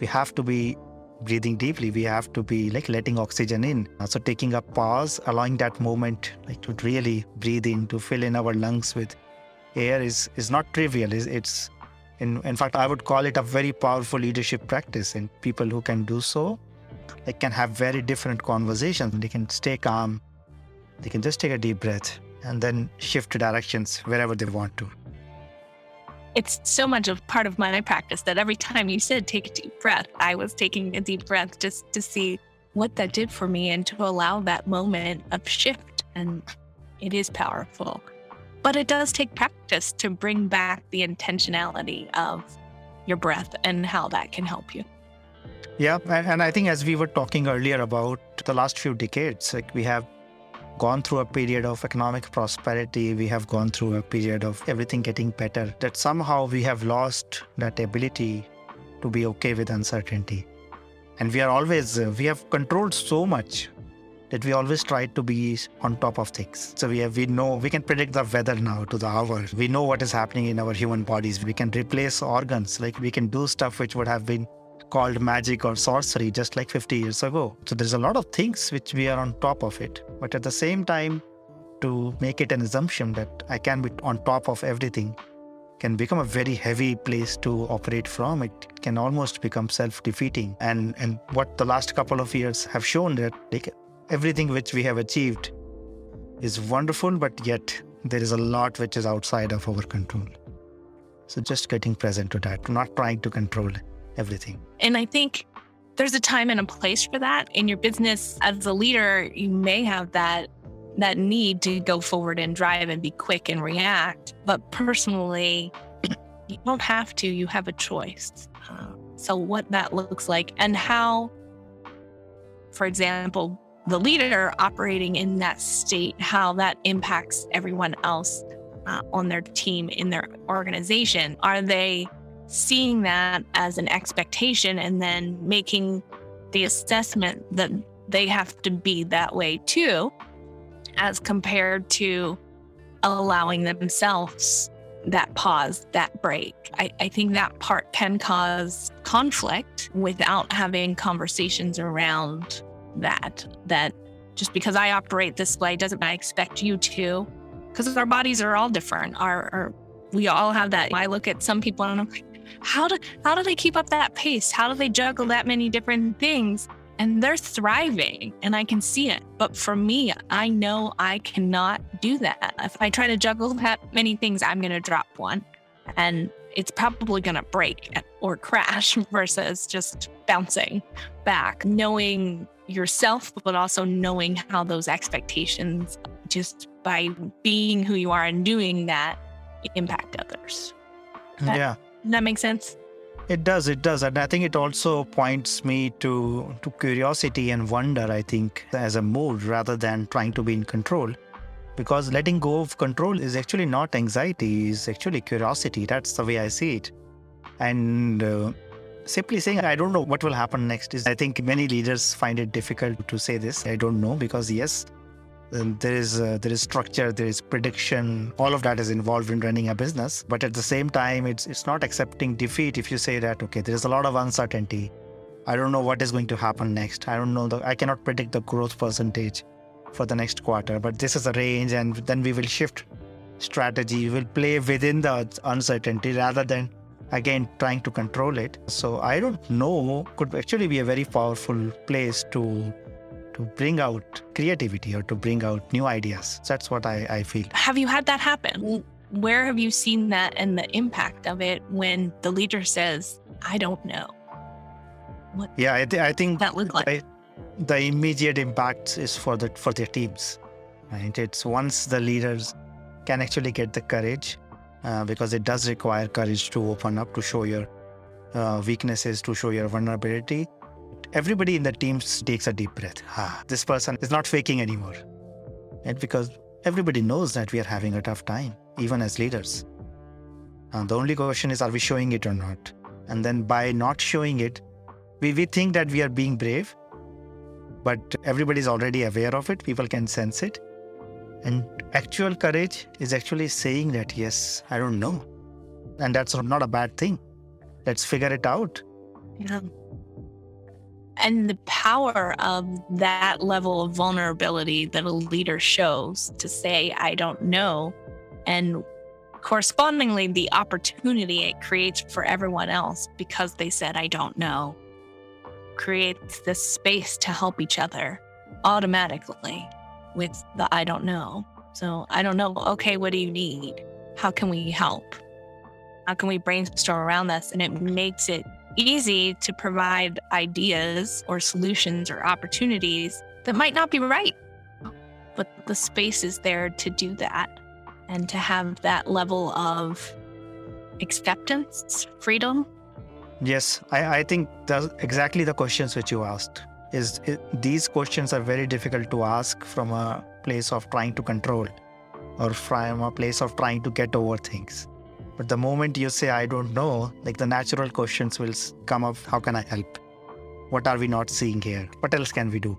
we 0.00 0.06
have 0.06 0.34
to 0.36 0.42
be 0.42 0.76
breathing 1.22 1.56
deeply. 1.56 1.90
We 1.90 2.02
have 2.04 2.32
to 2.32 2.42
be 2.42 2.70
like 2.70 2.88
letting 2.88 3.18
oxygen 3.18 3.62
in. 3.64 3.88
Uh, 4.00 4.06
so, 4.06 4.18
taking 4.18 4.54
a 4.54 4.62
pause, 4.62 5.20
allowing 5.26 5.58
that 5.58 5.78
moment 5.80 6.32
like 6.48 6.62
to 6.62 6.74
really 6.82 7.24
breathe 7.36 7.66
in, 7.66 7.86
to 7.88 7.98
fill 7.98 8.22
in 8.22 8.36
our 8.36 8.54
lungs 8.54 8.94
with 8.94 9.14
air 9.76 10.02
is 10.02 10.28
is 10.36 10.50
not 10.50 10.72
trivial. 10.72 11.12
It's 11.12 11.70
in 12.20 12.40
in 12.52 12.56
fact 12.56 12.74
I 12.74 12.86
would 12.86 13.04
call 13.04 13.32
it 13.32 13.36
a 13.36 13.42
very 13.42 13.72
powerful 13.86 14.18
leadership 14.28 14.66
practice. 14.66 15.14
And 15.14 15.40
people 15.42 15.66
who 15.78 15.82
can 15.82 16.04
do 16.04 16.20
so, 16.34 16.58
they 17.24 17.32
can 17.32 17.52
have 17.52 17.70
very 17.70 18.02
different 18.02 18.42
conversations. 18.42 19.18
They 19.18 19.28
can 19.28 19.48
stay 19.48 19.76
calm. 19.76 20.20
They 21.00 21.10
can 21.10 21.22
just 21.22 21.40
take 21.40 21.52
a 21.52 21.58
deep 21.58 21.80
breath 21.80 22.18
and 22.44 22.60
then 22.60 22.90
shift 22.98 23.36
directions 23.38 23.98
wherever 24.00 24.34
they 24.34 24.46
want 24.46 24.76
to. 24.78 24.88
It's 26.34 26.60
so 26.64 26.86
much 26.86 27.08
of 27.08 27.24
part 27.26 27.46
of 27.46 27.58
my 27.58 27.80
practice 27.82 28.22
that 28.22 28.38
every 28.38 28.56
time 28.56 28.88
you 28.88 28.98
said 28.98 29.26
take 29.26 29.48
a 29.48 29.52
deep 29.52 29.80
breath, 29.80 30.06
I 30.16 30.34
was 30.34 30.54
taking 30.54 30.96
a 30.96 31.00
deep 31.00 31.26
breath 31.26 31.58
just 31.58 31.92
to 31.92 32.00
see 32.00 32.40
what 32.72 32.96
that 32.96 33.12
did 33.12 33.30
for 33.30 33.46
me 33.46 33.70
and 33.70 33.86
to 33.86 34.02
allow 34.02 34.40
that 34.40 34.66
moment 34.66 35.22
of 35.30 35.46
shift. 35.46 36.04
And 36.14 36.42
it 37.00 37.12
is 37.12 37.28
powerful. 37.28 38.00
But 38.62 38.76
it 38.76 38.86
does 38.86 39.12
take 39.12 39.34
practice 39.34 39.92
to 39.92 40.08
bring 40.08 40.48
back 40.48 40.84
the 40.90 41.06
intentionality 41.06 42.08
of 42.14 42.44
your 43.06 43.16
breath 43.16 43.54
and 43.64 43.84
how 43.84 44.08
that 44.08 44.32
can 44.32 44.46
help 44.46 44.74
you. 44.74 44.84
Yeah, 45.82 45.98
and, 46.08 46.40
I 46.40 46.52
think 46.52 46.68
as 46.68 46.84
we 46.84 46.94
were 46.94 47.08
talking 47.08 47.48
earlier 47.48 47.80
about 47.80 48.20
the 48.44 48.54
last 48.54 48.78
few 48.78 48.94
decades, 48.94 49.52
like 49.52 49.74
we 49.74 49.82
have 49.82 50.06
gone 50.78 51.02
through 51.02 51.18
a 51.18 51.24
period 51.24 51.64
of 51.64 51.84
economic 51.84 52.30
prosperity, 52.30 53.14
we 53.14 53.26
have 53.26 53.48
gone 53.48 53.68
through 53.68 53.96
a 53.96 54.02
period 54.02 54.44
of 54.44 54.62
everything 54.68 55.02
getting 55.02 55.30
better, 55.30 55.74
that 55.80 55.96
somehow 55.96 56.46
we 56.46 56.62
have 56.62 56.84
lost 56.84 57.42
that 57.58 57.80
ability 57.80 58.48
to 59.00 59.10
be 59.10 59.26
okay 59.26 59.54
with 59.54 59.70
uncertainty. 59.70 60.46
And 61.18 61.32
we 61.32 61.40
are 61.40 61.50
always, 61.50 61.98
uh, 61.98 62.14
we 62.16 62.26
have 62.26 62.48
controlled 62.50 62.94
so 62.94 63.26
much 63.26 63.68
that 64.30 64.44
we 64.44 64.52
always 64.52 64.84
try 64.84 65.06
to 65.06 65.20
be 65.20 65.58
on 65.80 65.96
top 65.96 66.20
of 66.20 66.28
things. 66.28 66.74
So 66.76 66.88
we 66.90 66.98
have, 66.98 67.16
we 67.16 67.26
know 67.26 67.56
we 67.56 67.70
can 67.70 67.82
predict 67.82 68.12
the 68.12 68.22
weather 68.22 68.54
now 68.54 68.84
to 68.84 68.98
the 68.98 69.08
hour. 69.08 69.44
We 69.56 69.66
know 69.66 69.82
what 69.82 70.00
is 70.00 70.12
happening 70.12 70.46
in 70.46 70.60
our 70.60 70.74
human 70.74 71.02
bodies. 71.02 71.44
We 71.44 71.52
can 71.52 71.70
replace 71.70 72.22
organs. 72.22 72.78
Like 72.78 73.00
we 73.00 73.10
can 73.10 73.26
do 73.26 73.48
stuff 73.48 73.80
which 73.80 73.96
would 73.96 74.06
have 74.06 74.24
been 74.24 74.46
called 74.94 75.20
magic 75.20 75.64
or 75.64 75.74
sorcery 75.74 76.30
just 76.30 76.56
like 76.56 76.70
50 76.70 76.96
years 76.96 77.22
ago. 77.22 77.56
So 77.66 77.74
there's 77.74 77.94
a 77.94 77.98
lot 78.06 78.16
of 78.16 78.26
things 78.26 78.70
which 78.70 78.92
we 78.92 79.08
are 79.08 79.18
on 79.18 79.34
top 79.40 79.62
of 79.62 79.80
it. 79.80 80.02
But 80.20 80.34
at 80.34 80.42
the 80.42 80.50
same 80.50 80.84
time, 80.84 81.22
to 81.82 82.14
make 82.20 82.40
it 82.40 82.52
an 82.52 82.62
assumption 82.62 83.12
that 83.14 83.42
I 83.48 83.58
can 83.58 83.82
be 83.82 83.90
on 84.02 84.24
top 84.24 84.48
of 84.48 84.62
everything 84.62 85.14
can 85.80 85.96
become 85.96 86.18
a 86.20 86.24
very 86.24 86.54
heavy 86.54 86.94
place 86.94 87.36
to 87.38 87.52
operate 87.76 88.06
from. 88.06 88.42
It 88.42 88.66
can 88.82 88.96
almost 88.96 89.40
become 89.40 89.68
self-defeating. 89.68 90.56
And 90.60 90.94
and 90.98 91.18
what 91.38 91.56
the 91.62 91.64
last 91.64 91.94
couple 91.96 92.20
of 92.20 92.34
years 92.34 92.64
have 92.66 92.86
shown 92.86 93.16
that 93.16 93.32
like 93.50 93.68
everything 94.18 94.48
which 94.58 94.74
we 94.74 94.84
have 94.84 94.98
achieved 94.98 95.50
is 96.40 96.60
wonderful, 96.60 97.18
but 97.24 97.46
yet 97.46 97.74
there 98.04 98.22
is 98.22 98.32
a 98.32 98.42
lot 98.56 98.78
which 98.78 98.96
is 98.96 99.06
outside 99.14 99.52
of 99.52 99.68
our 99.68 99.82
control. 99.96 100.28
So 101.26 101.40
just 101.40 101.68
getting 101.68 101.96
present 102.06 102.30
to 102.32 102.40
that, 102.40 102.68
not 102.68 102.94
trying 102.94 103.20
to 103.20 103.30
control 103.30 103.70
everything. 104.16 104.60
And 104.80 104.96
I 104.96 105.04
think 105.04 105.46
there's 105.96 106.14
a 106.14 106.20
time 106.20 106.50
and 106.50 106.60
a 106.60 106.64
place 106.64 107.06
for 107.06 107.18
that. 107.18 107.48
In 107.54 107.68
your 107.68 107.78
business 107.78 108.38
as 108.40 108.66
a 108.66 108.72
leader, 108.72 109.30
you 109.34 109.48
may 109.48 109.84
have 109.84 110.12
that 110.12 110.48
that 110.98 111.16
need 111.16 111.62
to 111.62 111.80
go 111.80 112.00
forward 112.00 112.38
and 112.38 112.54
drive 112.54 112.90
and 112.90 113.00
be 113.00 113.10
quick 113.12 113.48
and 113.48 113.62
react. 113.62 114.34
But 114.44 114.70
personally, 114.72 115.72
you 116.48 116.58
don't 116.66 116.82
have 116.82 117.14
to. 117.16 117.26
You 117.26 117.46
have 117.46 117.68
a 117.68 117.72
choice. 117.72 118.48
so 119.16 119.36
what 119.36 119.70
that 119.70 119.94
looks 119.94 120.28
like 120.28 120.52
and 120.58 120.76
how, 120.76 121.30
for 122.72 122.86
example, 122.86 123.58
the 123.86 123.98
leader 123.98 124.52
operating 124.58 125.16
in 125.16 125.38
that 125.38 125.60
state, 125.60 126.20
how 126.20 126.52
that 126.54 126.78
impacts 126.84 127.46
everyone 127.52 127.94
else 128.04 128.44
uh, 128.86 129.02
on 129.12 129.28
their 129.28 129.40
team, 129.40 129.88
in 129.88 130.10
their 130.10 130.28
organization. 130.48 131.36
Are 131.42 131.62
they 131.62 132.06
seeing 132.52 133.02
that 133.02 133.44
as 133.54 133.78
an 133.78 133.88
expectation 133.88 134.78
and 134.78 135.00
then 135.00 135.36
making 135.46 136.02
the 136.52 136.64
assessment 136.64 137.44
that 137.56 137.70
they 138.08 138.26
have 138.26 138.60
to 138.62 138.70
be 138.70 139.04
that 139.04 139.34
way 139.34 139.58
too, 139.64 140.12
as 140.98 141.18
compared 141.18 141.88
to 141.88 142.38
allowing 143.02 143.62
themselves 143.64 144.70
that 145.06 145.34
pause, 145.34 145.86
that 145.92 146.20
break. 146.22 146.54
I, 146.74 146.90
I, 147.00 147.08
think 147.08 147.32
that 147.32 147.58
part 147.58 147.92
can 147.92 148.18
cause 148.18 148.92
conflict 149.02 149.90
without 149.94 150.52
having 150.52 150.94
conversations 150.94 151.80
around 151.80 152.62
that 152.96 153.44
that 153.66 153.94
just 154.36 154.52
because 154.52 154.76
I 154.76 154.92
operate 154.92 155.34
this 155.36 155.58
way 155.58 155.74
doesn't 155.74 156.04
I 156.04 156.12
expect 156.12 156.62
you 156.62 156.76
to 156.76 157.26
because 157.70 157.96
our 157.96 158.06
bodies 158.06 158.40
are 158.40 158.54
all 158.54 158.68
different. 158.68 159.20
Our, 159.20 159.48
our, 159.52 159.74
we 160.12 160.28
all 160.28 160.52
have 160.52 160.70
that. 160.70 160.94
I 160.94 161.06
look 161.06 161.26
at 161.26 161.42
some 161.42 161.60
people 161.60 161.84
and 161.84 162.00
I'm 162.00 162.08
like, 162.08 162.24
how 162.60 162.88
do 162.88 162.98
how 163.24 163.34
do 163.34 163.42
they 163.42 163.54
keep 163.54 163.76
up 163.76 163.90
that 163.90 164.14
pace? 164.14 164.50
How 164.50 164.68
do 164.68 164.74
they 164.74 164.88
juggle 164.88 165.26
that 165.26 165.46
many 165.46 165.68
different 165.68 166.18
things? 166.18 166.68
and 166.98 167.20
they're 167.20 167.36
thriving 167.36 168.32
and 168.42 168.54
I 168.54 168.62
can 168.62 168.80
see 168.80 169.10
it. 169.10 169.24
But 169.36 169.56
for 169.56 169.74
me, 169.74 170.12
I 170.30 170.48
know 170.48 170.92
I 171.00 171.18
cannot 171.18 172.00
do 172.00 172.16
that. 172.18 172.54
If 172.60 172.80
I 172.80 172.90
try 172.90 173.08
to 173.08 173.16
juggle 173.16 173.54
that 173.54 173.80
many 173.92 174.14
things, 174.14 174.40
I'm 174.40 174.60
going 174.60 174.70
to 174.72 174.78
drop 174.78 175.06
one 175.16 175.44
and 175.96 176.30
it's 176.54 176.70
probably 176.70 177.20
going 177.20 177.34
to 177.34 177.42
break 177.42 177.92
or 178.20 178.36
crash 178.36 178.94
versus 179.10 179.66
just 179.66 180.10
bouncing 180.28 180.80
back. 181.24 181.64
Knowing 181.64 182.46
yourself, 182.68 183.32
but 183.42 183.56
also 183.56 183.84
knowing 183.84 184.36
how 184.36 184.62
those 184.62 184.86
expectations, 184.86 185.98
just 186.28 186.68
by 186.84 187.08
being 187.42 187.82
who 187.82 187.94
you 187.94 188.10
are 188.12 188.24
and 188.24 188.44
doing 188.44 188.86
that, 188.86 189.18
impact 189.74 190.16
others. 190.20 190.72
That, 191.40 191.56
yeah. 191.56 191.74
That 192.04 192.22
makes 192.22 192.40
sense. 192.40 192.76
It 193.28 193.44
does, 193.44 193.68
it 193.68 193.82
does. 193.82 194.02
And 194.02 194.18
I 194.18 194.26
think 194.26 194.44
it 194.44 194.56
also 194.56 195.04
points 195.04 195.64
me 195.64 195.90
to, 196.00 196.54
to 196.62 196.70
curiosity 196.72 197.50
and 197.50 197.70
wonder, 197.70 198.10
I 198.10 198.22
think, 198.22 198.66
as 198.72 198.96
a 198.96 199.02
mood 199.02 199.44
rather 199.44 199.76
than 199.76 200.08
trying 200.08 200.32
to 200.32 200.42
be 200.42 200.54
in 200.54 200.64
control. 200.64 201.12
Because 201.76 202.12
letting 202.12 202.40
go 202.40 202.60
of 202.60 202.76
control 202.76 203.18
is 203.18 203.36
actually 203.36 203.66
not 203.66 203.94
anxiety, 203.94 204.70
is 204.70 204.88
actually 204.88 205.20
curiosity. 205.20 205.86
That's 205.86 206.12
the 206.14 206.24
way 206.24 206.40
I 206.40 206.48
see 206.48 206.76
it. 206.76 206.90
And 207.60 208.22
uh, 208.22 208.52
simply 209.04 209.40
saying, 209.40 209.60
I 209.60 209.76
don't 209.76 209.92
know 209.92 210.02
what 210.02 210.24
will 210.24 210.32
happen 210.32 210.66
next 210.66 210.92
is, 210.92 211.06
I 211.06 211.14
think 211.14 211.42
many 211.42 211.68
leaders 211.68 212.12
find 212.12 212.38
it 212.38 212.52
difficult 212.52 213.06
to 213.08 213.18
say 213.18 213.38
this. 213.38 213.66
I 213.66 213.76
don't 213.76 214.00
know 214.00 214.16
because, 214.16 214.50
yes, 214.50 214.84
there 215.52 215.92
is 215.92 216.18
uh, 216.18 216.38
there 216.40 216.50
is 216.50 216.62
structure 216.62 217.12
there 217.12 217.26
is 217.26 217.40
prediction. 217.40 218.32
All 218.38 218.54
of 218.54 218.62
that 218.62 218.80
is 218.80 218.90
involved 218.90 219.30
in 219.30 219.40
running 219.40 219.68
a 219.68 219.74
business. 219.74 220.24
But 220.26 220.44
at 220.44 220.54
the 220.54 220.62
same 220.62 220.88
time 220.88 221.26
it's 221.26 221.46
it's 221.46 221.66
not 221.66 221.84
accepting 221.84 222.36
defeat 222.36 222.78
if 222.78 222.90
you 222.90 222.98
say 222.98 223.18
that 223.18 223.42
okay 223.42 223.60
there 223.60 223.74
is 223.74 223.84
a 223.84 223.88
lot 223.88 224.06
of 224.06 224.14
uncertainty. 224.14 224.90
I 225.46 225.56
don't 225.56 225.72
know 225.72 225.80
what 225.80 226.00
is 226.00 226.12
going 226.12 226.28
to 226.28 226.36
happen 226.36 226.72
next. 226.72 227.06
I 227.08 227.16
don't 227.16 227.34
know 227.34 227.48
the, 227.48 227.60
i 227.66 227.74
cannot 227.74 228.04
predict 228.04 228.32
the 228.32 228.40
growth 228.42 228.78
percentage 228.78 229.44
for 229.92 230.06
the 230.06 230.14
next 230.14 230.42
quarter. 230.42 230.78
But 230.78 230.98
this 230.98 231.16
is 231.16 231.26
a 231.26 231.32
range 231.32 231.72
and 231.72 231.96
then 231.96 232.22
we 232.22 232.32
will 232.32 232.44
shift 232.44 232.84
strategy. 233.38 234.08
We 234.08 234.14
will 234.14 234.24
play 234.24 234.58
within 234.58 235.02
the 235.02 235.28
uncertainty 235.44 236.12
rather 236.12 236.44
than 236.44 236.70
again 237.10 237.46
trying 237.58 237.82
to 237.82 237.90
control 237.90 238.38
it. 238.38 238.56
So 238.68 239.00
i 239.00 239.20
don't 239.20 239.50
know. 239.50 240.06
Could 240.16 240.34
actually 240.34 240.66
be 240.66 240.78
a 240.78 240.84
very 240.84 241.04
powerful 241.04 241.70
place 241.86 242.24
to 242.30 242.72
to 243.34 243.42
bring 243.42 243.80
out 243.80 244.22
creativity 244.34 244.94
or 244.94 245.02
to 245.04 245.14
bring 245.14 245.42
out 245.44 245.72
new 245.72 245.86
ideas. 245.86 246.40
That's 246.46 246.70
what 246.70 246.86
I, 246.86 247.06
I 247.08 247.22
feel. 247.22 247.46
Have 247.52 247.78
you 247.78 247.86
had 247.86 248.06
that 248.06 248.20
happen? 248.20 248.84
Where 249.10 249.44
have 249.44 249.58
you 249.58 249.70
seen 249.70 250.08
that 250.10 250.34
and 250.36 250.58
the 250.58 250.68
impact 250.76 251.26
of 251.26 251.40
it 251.40 251.62
when 251.70 252.12
the 252.22 252.30
leader 252.30 252.64
says, 252.64 253.20
I 253.42 253.58
don't 253.58 253.84
know? 253.84 254.06
What 255.34 255.50
yeah, 255.56 255.74
I, 255.74 255.84
th- 255.84 256.02
I 256.02 256.12
think 256.12 256.38
that 256.40 256.56
look 256.56 256.74
like? 256.74 256.88
I, 256.88 257.02
the 257.58 257.78
immediate 257.78 258.38
impact 258.38 258.98
is 258.98 259.16
for 259.16 259.36
the 259.36 259.48
for 259.54 259.72
their 259.72 259.86
teams. 259.86 260.38
Right? 260.90 261.16
It's 261.18 261.44
once 261.44 261.86
the 261.86 262.00
leaders 262.00 262.54
can 263.06 263.22
actually 263.22 263.52
get 263.52 263.72
the 263.72 263.80
courage, 263.80 264.38
uh, 264.84 265.04
because 265.04 265.32
it 265.32 265.44
does 265.44 265.68
require 265.68 266.06
courage 266.06 266.50
to 266.50 266.70
open 266.70 266.98
up, 266.98 267.14
to 267.14 267.22
show 267.22 267.44
your 267.44 267.66
uh, 268.34 268.62
weaknesses, 268.66 269.22
to 269.22 269.34
show 269.34 269.50
your 269.50 269.68
vulnerability 269.68 270.46
everybody 271.12 271.56
in 271.56 271.62
the 271.62 271.72
team 271.72 272.00
takes 272.00 272.46
a 272.46 272.52
deep 272.52 272.74
breath. 272.74 273.02
Ah, 273.16 273.42
this 273.46 273.64
person 273.64 273.98
is 274.00 274.10
not 274.10 274.26
faking 274.26 274.60
anymore. 274.60 274.96
And 275.84 275.98
because 275.98 276.30
everybody 276.64 277.02
knows 277.02 277.34
that 277.34 277.52
we 277.52 277.60
are 277.60 277.64
having 277.64 277.94
a 277.94 278.02
tough 278.02 278.24
time, 278.24 278.54
even 278.78 279.02
as 279.02 279.18
leaders. 279.18 279.64
And 280.72 280.88
the 280.88 280.96
only 280.96 281.14
question 281.14 281.50
is, 281.50 281.60
are 281.60 281.70
we 281.70 281.78
showing 281.78 282.12
it 282.12 282.26
or 282.26 282.34
not? 282.34 282.72
And 283.08 283.24
then 283.24 283.42
by 283.42 283.72
not 283.72 284.00
showing 284.00 284.40
it, 284.40 284.62
we, 285.20 285.32
we 285.32 285.44
think 285.44 285.74
that 285.74 285.90
we 285.90 286.02
are 286.02 286.08
being 286.08 286.36
brave, 286.36 286.74
but 287.84 288.14
everybody 288.24 288.60
is 288.60 288.68
already 288.68 289.02
aware 289.02 289.34
of 289.34 289.50
it. 289.50 289.62
People 289.62 289.86
can 289.86 290.06
sense 290.06 290.42
it. 290.42 290.58
And 291.44 291.64
actual 291.92 292.34
courage 292.34 292.86
is 293.00 293.12
actually 293.12 293.48
saying 293.48 293.92
that, 293.92 294.16
yes, 294.16 294.62
I 294.70 294.78
don't 294.78 294.98
know. 294.98 295.24
And 295.98 296.14
that's 296.14 296.34
not 296.34 296.62
a 296.62 296.66
bad 296.68 296.96
thing. 296.96 297.18
Let's 297.84 298.04
figure 298.04 298.32
it 298.32 298.46
out. 298.46 298.82
Yeah 299.38 299.60
and 301.18 301.48
the 301.48 301.56
power 301.66 302.34
of 302.38 302.66
that 302.98 303.42
level 303.42 303.82
of 303.82 303.92
vulnerability 303.92 304.86
that 304.86 305.04
a 305.04 305.12
leader 305.12 305.60
shows 305.60 306.32
to 306.38 306.48
say, 306.48 306.92
I 306.96 307.14
don't 307.14 307.42
know. 307.42 307.94
And 308.46 308.82
correspondingly, 309.42 310.28
the 310.28 310.50
opportunity 310.52 311.44
it 311.44 311.60
creates 311.60 312.00
for 312.08 312.24
everyone 312.24 312.68
else 312.68 313.08
because 313.18 313.54
they 313.54 313.70
said, 313.70 313.96
I 313.96 314.06
don't 314.06 314.36
know, 314.38 314.74
creates 315.76 316.40
this 316.40 316.62
space 316.62 317.16
to 317.18 317.30
help 317.30 317.60
each 317.60 317.78
other 317.78 318.20
automatically 318.64 319.68
with 320.14 320.32
the 320.56 320.68
I 320.72 320.84
don't 320.84 321.04
know. 321.04 321.46
So 321.74 322.06
I 322.10 322.22
don't 322.22 322.36
know. 322.36 322.54
Okay, 322.54 322.96
what 322.96 323.12
do 323.12 323.18
you 323.18 323.30
need? 323.30 323.84
How 324.16 324.30
can 324.30 324.48
we 324.48 324.70
help? 324.70 325.14
How 326.06 326.14
can 326.14 326.28
we 326.28 326.38
brainstorm 326.38 326.98
around 326.98 327.28
this? 327.28 327.52
And 327.52 327.62
it 327.62 327.80
makes 327.80 328.28
it 328.28 328.44
easy 328.76 329.34
to 329.34 329.52
provide 329.52 330.20
ideas 330.32 331.24
or 331.28 331.40
solutions 331.40 332.10
or 332.10 332.24
opportunities 332.24 333.22
that 333.44 333.54
might 333.54 333.74
not 333.74 333.90
be 333.90 333.98
right. 333.98 334.36
But 335.36 335.48
the 335.66 335.74
space 335.74 336.24
is 336.24 336.38
there 336.38 336.70
to 336.70 336.90
do 336.90 337.14
that 337.16 337.58
and 338.08 338.28
to 338.28 338.36
have 338.36 338.80
that 338.82 339.10
level 339.10 339.50
of 339.52 340.12
acceptance, 341.00 342.06
freedom. 342.20 342.66
Yes, 343.40 343.80
I, 343.90 344.18
I 344.18 344.22
think 344.22 344.48
that's 344.66 344.88
exactly 344.98 345.44
the 345.44 345.54
questions 345.54 345.96
which 345.96 346.10
you 346.10 346.22
asked. 346.22 346.62
Is 346.92 347.20
it, 347.24 347.40
these 347.62 347.88
questions 347.88 348.32
are 348.32 348.40
very 348.40 348.66
difficult 348.66 349.10
to 349.10 349.22
ask 349.24 349.64
from 349.64 349.90
a 349.90 350.22
place 350.44 350.72
of 350.72 350.88
trying 350.90 351.14
to 351.14 351.22
control 351.22 351.66
or 352.38 352.52
from 352.52 353.02
a 353.02 353.10
place 353.10 353.40
of 353.42 353.56
trying 353.56 353.82
to 353.82 353.90
get 353.90 354.14
over 354.14 354.36
things. 354.36 354.88
But 355.36 355.48
the 355.48 355.56
moment 355.56 355.96
you 355.96 356.10
say, 356.10 356.30
I 356.30 356.46
don't 356.46 356.72
know, 356.74 357.12
like 357.24 357.36
the 357.36 357.46
natural 357.46 357.88
questions 357.88 358.38
will 358.38 358.52
come 358.86 359.04
up 359.04 359.16
how 359.26 359.40
can 359.40 359.56
I 359.56 359.62
help? 359.62 359.98
What 360.70 360.86
are 360.86 360.98
we 360.98 361.08
not 361.08 361.30
seeing 361.30 361.60
here? 361.60 361.88
What 362.00 362.14
else 362.14 362.32
can 362.32 362.50
we 362.50 362.60
do? 362.60 362.78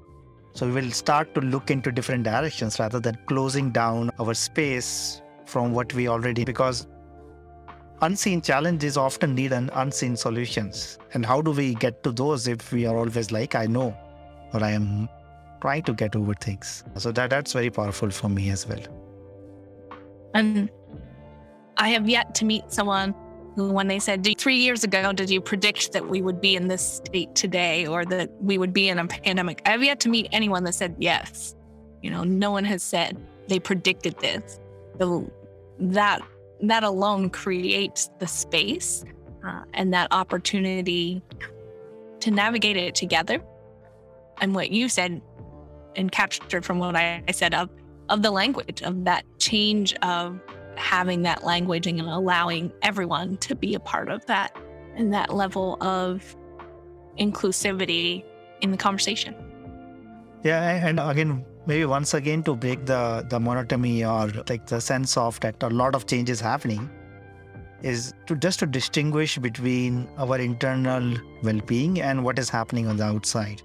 So 0.53 0.67
we 0.67 0.73
will 0.73 0.91
start 0.91 1.33
to 1.35 1.41
look 1.41 1.71
into 1.71 1.91
different 1.91 2.23
directions 2.23 2.79
rather 2.79 2.99
than 2.99 3.17
closing 3.27 3.71
down 3.71 4.11
our 4.19 4.33
space 4.35 5.21
from 5.45 5.73
what 5.73 5.93
we 5.93 6.07
already, 6.07 6.45
because 6.45 6.87
unseen 8.01 8.41
challenges 8.41 8.97
often 8.97 9.33
need 9.33 9.51
an 9.51 9.71
unseen 9.73 10.15
solutions. 10.15 10.99
And 11.13 11.25
how 11.25 11.41
do 11.41 11.51
we 11.51 11.73
get 11.73 12.03
to 12.03 12.11
those 12.11 12.47
if 12.47 12.71
we 12.71 12.85
are 12.85 12.95
always 12.95 13.31
like, 13.31 13.55
I 13.55 13.65
know, 13.65 13.97
or 14.53 14.63
I 14.63 14.71
am 14.71 15.09
trying 15.61 15.83
to 15.83 15.93
get 15.93 16.15
over 16.15 16.33
things? 16.35 16.83
So 16.97 17.11
that, 17.11 17.31
that's 17.31 17.53
very 17.53 17.71
powerful 17.71 18.11
for 18.11 18.29
me 18.29 18.51
as 18.51 18.67
well. 18.67 18.81
And 20.35 20.69
I 21.77 21.89
have 21.89 22.09
yet 22.09 22.35
to 22.35 22.45
meet 22.45 22.71
someone 22.71 23.15
who, 23.55 23.71
when 23.71 23.87
they 23.87 23.99
said, 23.99 24.27
three 24.37 24.57
years 24.57 24.83
ago, 24.83 25.13
did 25.13 25.29
you 25.29 25.41
predict 25.41 25.91
that 25.93 26.07
we 26.07 26.21
would 26.21 26.41
be 26.41 26.55
in 26.55 26.67
this 26.67 27.01
state 27.05 27.35
today 27.35 27.85
or 27.85 28.05
that 28.05 28.31
we 28.41 28.57
would 28.57 28.73
be 28.73 28.89
in 28.89 28.99
a 28.99 29.07
pandemic? 29.07 29.61
I 29.65 29.71
have 29.71 29.83
yet 29.83 29.99
to 30.01 30.09
meet 30.09 30.27
anyone 30.31 30.63
that 30.63 30.73
said 30.73 30.95
yes. 30.99 31.55
You 32.01 32.09
know, 32.09 32.23
no 32.23 32.51
one 32.51 32.65
has 32.65 32.83
said 32.83 33.17
they 33.47 33.59
predicted 33.59 34.17
this. 34.19 34.59
So 34.99 35.31
that 35.79 36.21
that 36.61 36.83
alone 36.83 37.29
creates 37.29 38.09
the 38.19 38.27
space 38.27 39.03
uh, 39.45 39.63
and 39.73 39.93
that 39.93 40.07
opportunity 40.11 41.21
to 42.21 42.31
navigate 42.31 42.77
it 42.77 42.95
together. 42.95 43.41
And 44.39 44.55
what 44.55 44.71
you 44.71 44.87
said 44.87 45.21
and 45.95 46.11
captured 46.11 46.65
from 46.65 46.79
what 46.79 46.95
I 46.95 47.23
said 47.31 47.53
of 47.53 47.69
of 48.09 48.21
the 48.21 48.31
language 48.31 48.81
of 48.81 49.05
that 49.05 49.25
change 49.39 49.93
of 49.95 50.39
having 50.75 51.21
that 51.23 51.43
language 51.43 51.87
and 51.87 52.01
allowing 52.01 52.71
everyone 52.81 53.37
to 53.37 53.55
be 53.55 53.75
a 53.75 53.79
part 53.79 54.09
of 54.09 54.25
that 54.25 54.55
and 54.95 55.13
that 55.13 55.33
level 55.33 55.77
of 55.81 56.35
inclusivity 57.19 58.23
in 58.61 58.71
the 58.71 58.77
conversation. 58.77 59.35
Yeah, 60.43 60.87
and 60.87 60.99
again, 60.99 61.45
maybe 61.65 61.85
once 61.85 62.13
again 62.13 62.43
to 62.43 62.55
break 62.55 62.85
the 62.85 63.25
the 63.29 63.39
monotony 63.39 64.03
or 64.03 64.27
like 64.49 64.67
the 64.67 64.81
sense 64.81 65.15
of 65.17 65.39
that 65.39 65.61
a 65.63 65.69
lot 65.69 65.95
of 65.95 66.05
change 66.05 66.29
is 66.29 66.41
happening 66.41 66.89
is 67.81 68.13
to 68.27 68.35
just 68.35 68.59
to 68.59 68.65
distinguish 68.65 69.37
between 69.37 70.07
our 70.17 70.37
internal 70.39 71.15
well-being 71.43 72.01
and 72.01 72.23
what 72.23 72.39
is 72.39 72.49
happening 72.49 72.87
on 72.87 72.97
the 72.97 73.03
outside. 73.03 73.61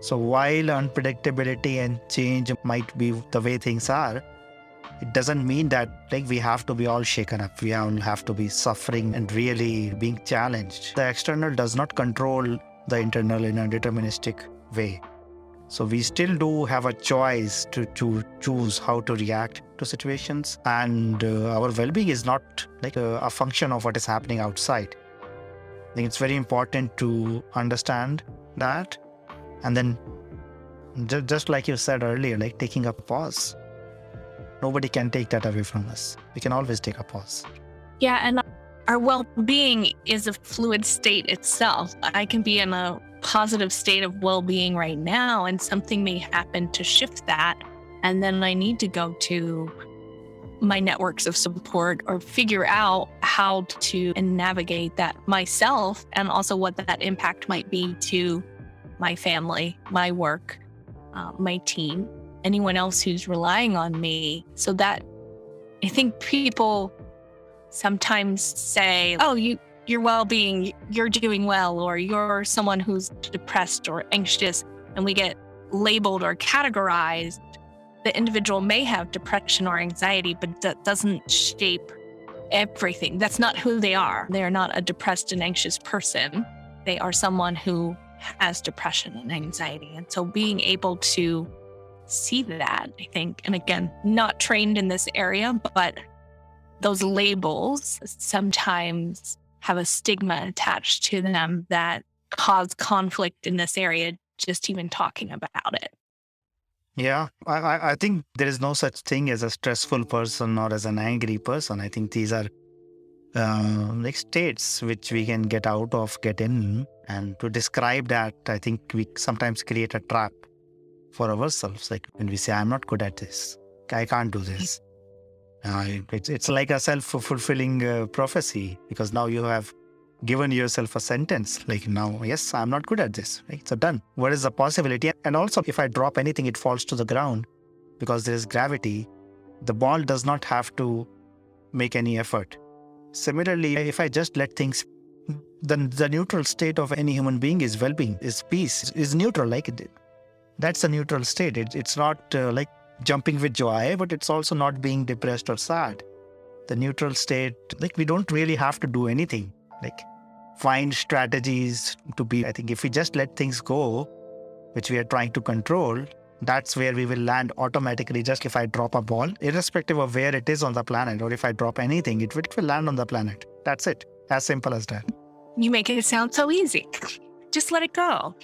So 0.00 0.16
while 0.16 0.64
unpredictability 0.64 1.76
and 1.84 2.00
change 2.08 2.52
might 2.62 2.96
be 2.96 3.10
the 3.32 3.40
way 3.40 3.58
things 3.58 3.90
are, 3.90 4.22
it 5.00 5.12
doesn't 5.12 5.46
mean 5.46 5.68
that 5.70 5.88
like 6.10 6.26
we 6.28 6.38
have 6.38 6.64
to 6.66 6.74
be 6.74 6.86
all 6.86 7.02
shaken 7.02 7.40
up. 7.40 7.60
We 7.62 7.74
all 7.74 7.96
have 7.96 8.24
to 8.26 8.34
be 8.34 8.48
suffering 8.48 9.14
and 9.14 9.30
really 9.32 9.90
being 9.94 10.20
challenged. 10.24 10.96
The 10.96 11.08
external 11.08 11.54
does 11.54 11.76
not 11.76 11.94
control 11.94 12.58
the 12.88 12.98
internal 12.98 13.44
in 13.44 13.58
a 13.58 13.68
deterministic 13.68 14.46
way. 14.74 15.00
So 15.68 15.84
we 15.84 16.02
still 16.02 16.36
do 16.36 16.64
have 16.64 16.86
a 16.86 16.92
choice 16.92 17.66
to, 17.72 17.84
to 17.84 18.22
choose 18.40 18.78
how 18.78 19.00
to 19.00 19.14
react 19.16 19.62
to 19.78 19.84
situations 19.84 20.58
and 20.64 21.22
uh, 21.24 21.58
our 21.58 21.72
well-being 21.72 22.08
is 22.08 22.24
not 22.24 22.66
like 22.82 22.96
a, 22.96 23.18
a 23.18 23.30
function 23.30 23.72
of 23.72 23.84
what 23.84 23.96
is 23.96 24.06
happening 24.06 24.38
outside. 24.38 24.94
I 25.90 25.94
think 25.94 26.06
it's 26.06 26.18
very 26.18 26.36
important 26.36 26.96
to 26.98 27.42
understand 27.54 28.22
that 28.56 28.96
And 29.62 29.76
then, 29.76 29.98
just 31.26 31.48
like 31.48 31.68
you 31.68 31.76
said 31.76 32.02
earlier, 32.02 32.38
like 32.38 32.58
taking 32.58 32.86
a 32.86 32.92
pause. 32.92 33.56
Nobody 34.62 34.88
can 34.88 35.10
take 35.10 35.30
that 35.30 35.44
away 35.46 35.62
from 35.62 35.86
us. 35.88 36.16
We 36.34 36.40
can 36.40 36.52
always 36.52 36.80
take 36.80 36.98
a 36.98 37.04
pause. 37.04 37.44
Yeah, 38.00 38.20
and 38.22 38.42
our 38.88 38.98
well 38.98 39.24
being 39.44 39.92
is 40.04 40.26
a 40.26 40.32
fluid 40.32 40.84
state 40.84 41.26
itself. 41.26 41.94
I 42.02 42.26
can 42.26 42.42
be 42.42 42.58
in 42.58 42.72
a 42.72 43.00
positive 43.22 43.72
state 43.72 44.02
of 44.02 44.22
well 44.22 44.42
being 44.42 44.76
right 44.76 44.98
now, 44.98 45.44
and 45.44 45.60
something 45.60 46.04
may 46.04 46.18
happen 46.18 46.70
to 46.72 46.84
shift 46.84 47.26
that. 47.26 47.58
And 48.02 48.22
then 48.22 48.42
I 48.42 48.54
need 48.54 48.78
to 48.80 48.88
go 48.88 49.14
to 49.20 49.70
my 50.60 50.80
networks 50.80 51.26
of 51.26 51.36
support 51.36 52.00
or 52.06 52.20
figure 52.20 52.66
out 52.66 53.08
how 53.20 53.62
to 53.68 54.12
navigate 54.14 54.96
that 54.96 55.16
myself 55.26 56.06
and 56.14 56.28
also 56.28 56.56
what 56.56 56.76
that 56.76 57.02
impact 57.02 57.48
might 57.48 57.70
be 57.70 57.94
to 58.00 58.42
my 58.98 59.14
family, 59.14 59.78
my 59.90 60.10
work, 60.10 60.58
uh, 61.14 61.32
my 61.38 61.58
team, 61.58 62.08
anyone 62.44 62.76
else 62.76 63.00
who's 63.00 63.28
relying 63.28 63.76
on 63.76 64.00
me. 64.00 64.44
So 64.54 64.72
that 64.74 65.02
I 65.84 65.88
think 65.88 66.18
people 66.20 66.92
sometimes 67.70 68.42
say, 68.42 69.16
"Oh, 69.20 69.34
you 69.34 69.58
your 69.86 70.00
well-being, 70.00 70.72
you're 70.90 71.08
doing 71.08 71.44
well 71.44 71.78
or 71.78 71.96
you're 71.96 72.44
someone 72.44 72.80
who's 72.80 73.10
depressed 73.30 73.88
or 73.88 74.04
anxious." 74.12 74.64
And 74.96 75.04
we 75.04 75.14
get 75.14 75.36
labeled 75.70 76.22
or 76.22 76.34
categorized. 76.34 77.40
The 78.04 78.16
individual 78.16 78.60
may 78.60 78.84
have 78.84 79.10
depression 79.10 79.66
or 79.66 79.78
anxiety, 79.78 80.34
but 80.34 80.60
that 80.62 80.84
doesn't 80.84 81.30
shape 81.30 81.92
everything. 82.52 83.18
That's 83.18 83.38
not 83.38 83.58
who 83.58 83.80
they 83.80 83.94
are. 83.94 84.28
They 84.30 84.44
are 84.44 84.50
not 84.50 84.76
a 84.76 84.80
depressed 84.80 85.32
and 85.32 85.42
anxious 85.42 85.78
person. 85.78 86.46
They 86.84 86.98
are 86.98 87.12
someone 87.12 87.56
who 87.56 87.96
has 88.38 88.60
depression 88.62 89.16
and 89.16 89.32
anxiety. 89.32 89.90
And 89.94 90.06
so 90.08 90.24
being 90.24 90.60
able 90.60 90.96
to 90.96 91.46
see 92.06 92.42
that, 92.44 92.88
I 93.00 93.08
think, 93.12 93.42
and 93.44 93.54
again, 93.54 93.90
not 94.04 94.40
trained 94.40 94.78
in 94.78 94.88
this 94.88 95.08
area, 95.14 95.58
but 95.74 95.98
those 96.80 97.02
labels 97.02 98.00
sometimes 98.04 99.38
have 99.60 99.76
a 99.76 99.84
stigma 99.84 100.44
attached 100.46 101.04
to 101.04 101.22
them 101.22 101.66
that 101.70 102.04
cause 102.30 102.74
conflict 102.74 103.46
in 103.46 103.56
this 103.56 103.76
area, 103.78 104.12
just 104.38 104.70
even 104.70 104.88
talking 104.88 105.32
about 105.32 105.74
it. 105.74 105.92
Yeah, 106.96 107.28
I, 107.46 107.90
I 107.90 107.94
think 107.94 108.24
there 108.38 108.46
is 108.46 108.60
no 108.60 108.72
such 108.72 109.00
thing 109.00 109.28
as 109.30 109.42
a 109.42 109.50
stressful 109.50 110.06
person 110.06 110.56
or 110.56 110.72
as 110.72 110.86
an 110.86 110.98
angry 110.98 111.38
person. 111.38 111.80
I 111.80 111.88
think 111.88 112.12
these 112.12 112.32
are 112.32 112.46
uh, 113.34 113.92
like 113.94 114.16
states 114.16 114.80
which 114.80 115.12
we 115.12 115.26
can 115.26 115.42
get 115.42 115.66
out 115.66 115.92
of, 115.92 116.18
get 116.22 116.40
in. 116.40 116.86
And 117.08 117.38
to 117.40 117.50
describe 117.50 118.08
that, 118.08 118.34
I 118.46 118.58
think 118.58 118.80
we 118.94 119.06
sometimes 119.16 119.62
create 119.62 119.94
a 119.94 120.00
trap 120.00 120.32
for 121.16 121.30
ourselves. 121.30 121.90
Like 121.90 122.06
when 122.12 122.28
we 122.28 122.36
say, 122.36 122.52
I'm 122.52 122.68
not 122.68 122.86
good 122.86 123.02
at 123.02 123.16
this, 123.16 123.58
I 123.92 124.04
can't 124.04 124.30
do 124.30 124.38
this. 124.38 124.80
Uh, 125.64 125.84
it's, 126.12 126.28
it's 126.28 126.48
like 126.48 126.70
a 126.70 126.78
self 126.78 127.04
fulfilling 127.04 127.84
uh, 127.84 128.06
prophecy 128.06 128.78
because 128.88 129.12
now 129.12 129.26
you 129.26 129.42
have 129.42 129.72
given 130.24 130.50
yourself 130.50 130.96
a 130.96 131.00
sentence 131.00 131.50
like 131.68 131.86
now 131.86 132.08
yes 132.22 132.54
i'm 132.54 132.70
not 132.70 132.86
good 132.86 133.00
at 133.00 133.12
this. 133.12 133.42
Right? 133.50 133.66
So 133.68 133.76
done. 133.76 134.00
What 134.14 134.32
is 134.32 134.42
the 134.42 134.50
possibility? 134.50 135.10
And 135.24 135.36
also 135.36 135.62
if 135.66 135.78
i 135.78 135.88
drop 135.88 136.18
anything 136.18 136.46
it 136.46 136.56
falls 136.56 136.84
to 136.86 136.94
the 136.94 137.04
ground 137.04 137.46
because 137.98 138.24
there 138.24 138.34
is 138.34 138.46
gravity. 138.46 139.08
The 139.62 139.74
ball 139.74 140.02
does 140.02 140.24
not 140.24 140.44
have 140.44 140.74
to 140.76 141.06
make 141.72 141.96
any 141.96 142.18
effort. 142.18 142.56
Similarly 143.12 143.76
if 143.76 144.00
i 144.00 144.08
just 144.08 144.36
let 144.36 144.54
things 144.56 144.84
then 145.62 145.90
the 145.90 146.08
neutral 146.08 146.44
state 146.44 146.78
of 146.78 146.92
any 146.92 147.12
human 147.12 147.38
being 147.38 147.60
is 147.60 147.80
well-being 147.80 148.18
is 148.20 148.42
peace 148.50 148.92
is 148.92 149.14
neutral 149.14 149.48
like 149.48 149.68
it 149.68 149.90
that's 150.58 150.84
a 150.84 150.88
neutral 150.88 151.24
state. 151.24 151.56
It, 151.56 151.74
it's 151.74 151.96
not 151.96 152.34
uh, 152.34 152.52
like 152.52 152.68
jumping 153.04 153.40
with 153.40 153.52
joy 153.52 153.94
but 153.98 154.12
it's 154.12 154.30
also 154.30 154.54
not 154.54 154.80
being 154.80 155.04
depressed 155.04 155.50
or 155.50 155.56
sad. 155.56 156.02
The 156.68 156.76
neutral 156.76 157.14
state 157.14 157.54
like 157.80 157.96
we 157.96 158.04
don't 158.04 158.30
really 158.32 158.56
have 158.56 158.80
to 158.80 158.86
do 158.86 159.08
anything. 159.08 159.52
Like 159.82 160.00
find 160.58 160.94
strategies 160.94 161.96
to 162.16 162.24
be 162.24 162.46
i 162.46 162.52
think 162.52 162.70
if 162.70 162.82
we 162.82 162.88
just 162.88 163.14
let 163.14 163.36
things 163.36 163.60
go 163.60 164.08
which 164.72 164.90
we 164.90 164.96
are 164.96 165.04
trying 165.04 165.30
to 165.30 165.40
control 165.40 166.02
that's 166.42 166.76
where 166.76 166.94
we 166.94 167.04
will 167.06 167.18
land 167.18 167.52
automatically 167.58 168.22
just 168.22 168.46
if 168.46 168.56
i 168.56 168.64
drop 168.64 168.94
a 168.94 169.02
ball 169.02 169.28
irrespective 169.40 169.98
of 169.98 170.14
where 170.14 170.34
it 170.34 170.48
is 170.48 170.62
on 170.62 170.72
the 170.72 170.82
planet 170.82 171.20
or 171.20 171.32
if 171.32 171.44
i 171.44 171.52
drop 171.52 171.78
anything 171.78 172.22
it 172.22 172.34
will, 172.34 172.40
it 172.40 172.56
will 172.56 172.64
land 172.64 172.88
on 172.88 172.96
the 172.96 173.06
planet. 173.06 173.44
That's 173.64 173.86
it. 173.86 174.04
As 174.30 174.44
simple 174.44 174.74
as 174.74 174.86
that. 174.86 175.04
You 175.56 175.70
make 175.70 175.90
it 175.90 176.04
sound 176.04 176.34
so 176.34 176.50
easy. 176.50 176.86
Just 177.50 177.72
let 177.72 177.82
it 177.82 177.92
go. 177.92 178.34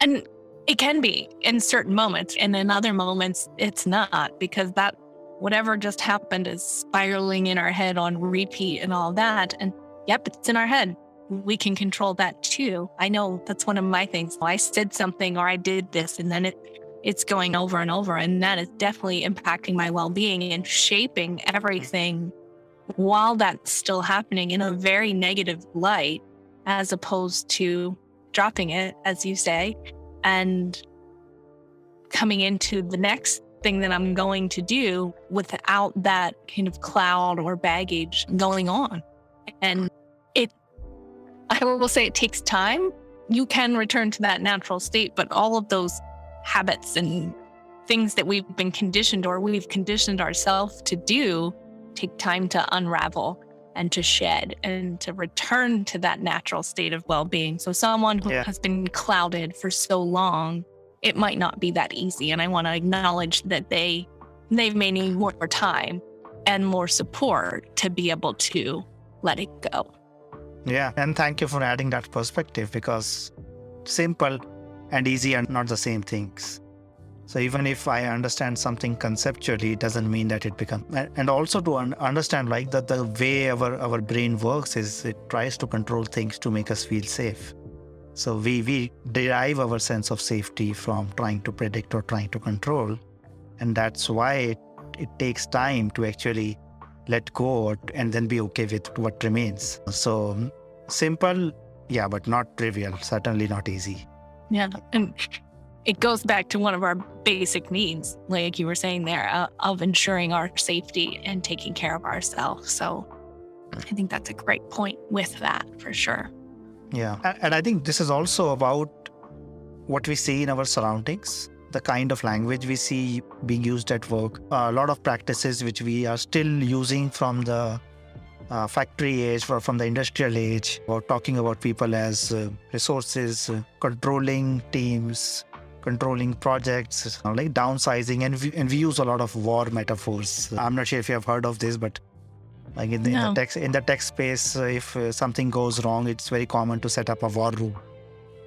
And 0.00 0.26
it 0.66 0.78
can 0.78 1.00
be 1.00 1.28
in 1.42 1.60
certain 1.60 1.94
moments 1.94 2.36
and 2.38 2.54
in 2.56 2.70
other 2.70 2.92
moments 2.92 3.48
it's 3.56 3.86
not 3.86 4.38
because 4.40 4.72
that 4.72 4.96
whatever 5.38 5.76
just 5.76 6.00
happened 6.00 6.46
is 6.46 6.62
spiraling 6.62 7.46
in 7.46 7.58
our 7.58 7.70
head 7.70 7.98
on 7.98 8.18
repeat 8.18 8.80
and 8.80 8.92
all 8.92 9.12
that 9.12 9.54
and 9.60 9.72
yep, 10.06 10.26
it's 10.26 10.48
in 10.48 10.56
our 10.56 10.66
head. 10.66 10.96
We 11.28 11.56
can 11.56 11.74
control 11.74 12.14
that 12.14 12.42
too. 12.42 12.88
I 12.98 13.08
know 13.08 13.42
that's 13.46 13.66
one 13.66 13.78
of 13.78 13.84
my 13.84 14.06
things. 14.06 14.38
I 14.40 14.56
said 14.56 14.94
something 14.94 15.36
or 15.36 15.48
I 15.48 15.56
did 15.56 15.90
this 15.92 16.18
and 16.18 16.30
then 16.30 16.46
it 16.46 16.56
it's 17.02 17.22
going 17.22 17.54
over 17.54 17.78
and 17.78 17.90
over 17.90 18.16
and 18.16 18.42
that 18.42 18.58
is 18.58 18.68
definitely 18.78 19.22
impacting 19.22 19.74
my 19.74 19.90
well-being 19.90 20.42
and 20.52 20.66
shaping 20.66 21.40
everything 21.54 22.32
while 22.96 23.36
that's 23.36 23.70
still 23.70 24.02
happening 24.02 24.50
in 24.50 24.60
a 24.60 24.72
very 24.72 25.12
negative 25.12 25.64
light 25.74 26.20
as 26.64 26.92
opposed 26.92 27.48
to 27.48 27.96
dropping 28.32 28.70
it 28.70 28.96
as 29.04 29.24
you 29.24 29.36
say 29.36 29.76
and 30.26 30.82
coming 32.10 32.40
into 32.40 32.82
the 32.82 32.96
next 32.96 33.42
thing 33.62 33.78
that 33.78 33.92
I'm 33.92 34.12
going 34.12 34.48
to 34.50 34.60
do 34.60 35.14
without 35.30 35.92
that 36.02 36.34
kind 36.52 36.66
of 36.66 36.80
cloud 36.80 37.38
or 37.38 37.54
baggage 37.54 38.26
going 38.36 38.68
on. 38.68 39.04
And 39.62 39.88
it, 40.34 40.52
I 41.48 41.64
will 41.64 41.86
say 41.86 42.06
it 42.06 42.14
takes 42.14 42.40
time. 42.40 42.90
You 43.28 43.46
can 43.46 43.76
return 43.76 44.10
to 44.10 44.22
that 44.22 44.42
natural 44.42 44.80
state, 44.80 45.14
but 45.14 45.30
all 45.30 45.56
of 45.56 45.68
those 45.68 45.92
habits 46.42 46.96
and 46.96 47.32
things 47.86 48.14
that 48.14 48.26
we've 48.26 48.56
been 48.56 48.72
conditioned 48.72 49.26
or 49.26 49.38
we've 49.38 49.68
conditioned 49.68 50.20
ourselves 50.20 50.82
to 50.82 50.96
do 50.96 51.54
take 51.94 52.18
time 52.18 52.48
to 52.48 52.76
unravel 52.76 53.40
and 53.76 53.92
to 53.92 54.02
shed 54.02 54.56
and 54.62 55.00
to 55.00 55.12
return 55.12 55.84
to 55.86 55.98
that 55.98 56.20
natural 56.20 56.62
state 56.62 56.92
of 56.92 57.04
well 57.06 57.24
being. 57.24 57.58
So, 57.58 57.72
someone 57.72 58.18
who 58.18 58.30
yeah. 58.30 58.44
has 58.44 58.58
been 58.58 58.88
clouded 58.88 59.56
for 59.56 59.70
so 59.70 60.02
long, 60.02 60.64
it 61.02 61.16
might 61.16 61.38
not 61.38 61.60
be 61.60 61.70
that 61.72 61.92
easy. 61.92 62.30
And 62.32 62.42
I 62.42 62.48
want 62.48 62.66
to 62.66 62.74
acknowledge 62.74 63.42
that 63.44 63.70
they 63.70 64.08
they 64.50 64.70
may 64.70 64.90
need 64.90 65.14
more 65.14 65.32
time 65.48 66.00
and 66.46 66.66
more 66.66 66.88
support 66.88 67.74
to 67.76 67.90
be 67.90 68.10
able 68.10 68.34
to 68.34 68.84
let 69.22 69.40
it 69.40 69.50
go. 69.72 69.92
Yeah, 70.64 70.92
and 70.96 71.14
thank 71.14 71.40
you 71.40 71.48
for 71.48 71.62
adding 71.62 71.90
that 71.90 72.10
perspective 72.10 72.72
because 72.72 73.32
simple 73.84 74.38
and 74.90 75.06
easy 75.06 75.36
are 75.36 75.44
not 75.48 75.68
the 75.68 75.76
same 75.76 76.02
things. 76.02 76.60
So 77.26 77.40
even 77.40 77.66
if 77.66 77.88
I 77.88 78.04
understand 78.04 78.56
something 78.56 78.94
conceptually, 78.96 79.72
it 79.72 79.80
doesn't 79.80 80.08
mean 80.08 80.28
that 80.28 80.46
it 80.46 80.56
becomes. 80.56 80.84
And 81.16 81.28
also 81.28 81.60
to 81.60 81.76
un- 81.76 81.94
understand 81.94 82.48
like 82.48 82.70
that 82.70 82.86
the 82.86 83.04
way 83.04 83.50
our 83.50 83.74
our 83.80 84.00
brain 84.00 84.38
works 84.38 84.76
is 84.76 85.04
it 85.04 85.16
tries 85.28 85.58
to 85.58 85.66
control 85.66 86.04
things 86.04 86.38
to 86.38 86.50
make 86.50 86.70
us 86.70 86.84
feel 86.84 87.02
safe. 87.02 87.52
So 88.14 88.36
we 88.36 88.62
we 88.62 88.92
derive 89.12 89.58
our 89.58 89.80
sense 89.80 90.10
of 90.10 90.20
safety 90.20 90.72
from 90.72 91.10
trying 91.16 91.42
to 91.42 91.52
predict 91.52 91.94
or 91.94 92.02
trying 92.02 92.28
to 92.30 92.38
control, 92.38 92.96
and 93.60 93.74
that's 93.74 94.08
why 94.08 94.34
it, 94.52 94.58
it 94.96 95.08
takes 95.18 95.46
time 95.46 95.90
to 95.92 96.06
actually 96.06 96.56
let 97.08 97.32
go 97.34 97.74
and 97.94 98.12
then 98.12 98.26
be 98.26 98.40
okay 98.40 98.66
with 98.66 98.96
what 98.98 99.22
remains. 99.24 99.80
So 99.90 100.12
simple, 100.88 101.50
yeah, 101.88 102.08
but 102.08 102.26
not 102.26 102.56
trivial. 102.56 102.96
Certainly 102.98 103.48
not 103.48 103.68
easy. 103.68 104.06
Yeah. 104.50 104.68
And 104.92 105.12
it 105.86 106.00
goes 106.00 106.22
back 106.22 106.48
to 106.48 106.58
one 106.58 106.74
of 106.74 106.82
our 106.82 106.96
basic 107.24 107.70
needs, 107.70 108.18
like 108.28 108.58
you 108.58 108.66
were 108.66 108.74
saying 108.74 109.04
there, 109.04 109.28
uh, 109.32 109.46
of 109.60 109.82
ensuring 109.82 110.32
our 110.32 110.50
safety 110.56 111.20
and 111.24 111.42
taking 111.44 111.74
care 111.74 111.94
of 111.94 112.04
ourselves. 112.04 112.70
So 112.70 113.06
I 113.72 113.80
think 113.80 114.10
that's 114.10 114.30
a 114.30 114.34
great 114.34 114.68
point 114.70 114.98
with 115.10 115.38
that 115.38 115.64
for 115.80 115.92
sure. 115.92 116.30
Yeah. 116.92 117.18
And 117.40 117.54
I 117.54 117.60
think 117.60 117.84
this 117.84 118.00
is 118.00 118.10
also 118.10 118.50
about 118.50 119.10
what 119.86 120.06
we 120.08 120.16
see 120.16 120.42
in 120.42 120.50
our 120.50 120.64
surroundings 120.64 121.48
the 121.72 121.80
kind 121.80 122.12
of 122.12 122.22
language 122.24 122.64
we 122.64 122.76
see 122.76 123.20
being 123.44 123.62
used 123.62 123.90
at 123.90 124.08
work. 124.08 124.40
a 124.50 124.72
lot 124.72 124.88
of 124.88 125.02
practices 125.02 125.62
which 125.64 125.82
we 125.82 126.06
are 126.06 126.16
still 126.16 126.46
using 126.46 127.10
from 127.10 127.42
the 127.42 127.78
uh, 128.50 128.66
factory 128.66 129.22
age 129.22 129.50
or 129.50 129.60
from 129.60 129.76
the 129.76 129.84
industrial 129.84 130.36
age, 130.36 130.80
or 130.86 131.02
talking 131.02 131.38
about 131.38 131.60
people 131.60 131.94
as 131.94 132.32
uh, 132.32 132.48
resources, 132.72 133.50
uh, 133.50 133.60
controlling 133.80 134.62
teams, 134.70 135.44
controlling 135.86 136.34
projects, 136.34 137.24
like 137.24 137.52
downsizing, 137.52 138.24
and 138.26 138.40
we, 138.42 138.52
and 138.60 138.68
we 138.68 138.76
use 138.76 138.98
a 138.98 139.04
lot 139.04 139.20
of 139.20 139.36
war 139.36 139.66
metaphors. 139.70 140.52
I'm 140.58 140.74
not 140.74 140.88
sure 140.88 140.98
if 140.98 141.08
you 141.08 141.14
have 141.14 141.24
heard 141.24 141.46
of 141.46 141.60
this, 141.60 141.76
but 141.76 142.00
like 142.74 142.90
in 142.90 143.04
the, 143.04 143.10
no. 143.10 143.28
in 143.28 143.34
the 143.34 143.40
tech 143.40 143.56
in 143.56 143.72
the 143.72 143.80
tech 143.80 144.02
space, 144.02 144.56
if 144.56 144.96
uh, 144.96 145.12
something 145.12 145.48
goes 145.48 145.84
wrong, 145.84 146.08
it's 146.08 146.28
very 146.28 146.46
common 146.46 146.80
to 146.80 146.88
set 146.88 147.08
up 147.08 147.22
a 147.22 147.28
war 147.28 147.52
room 147.52 147.76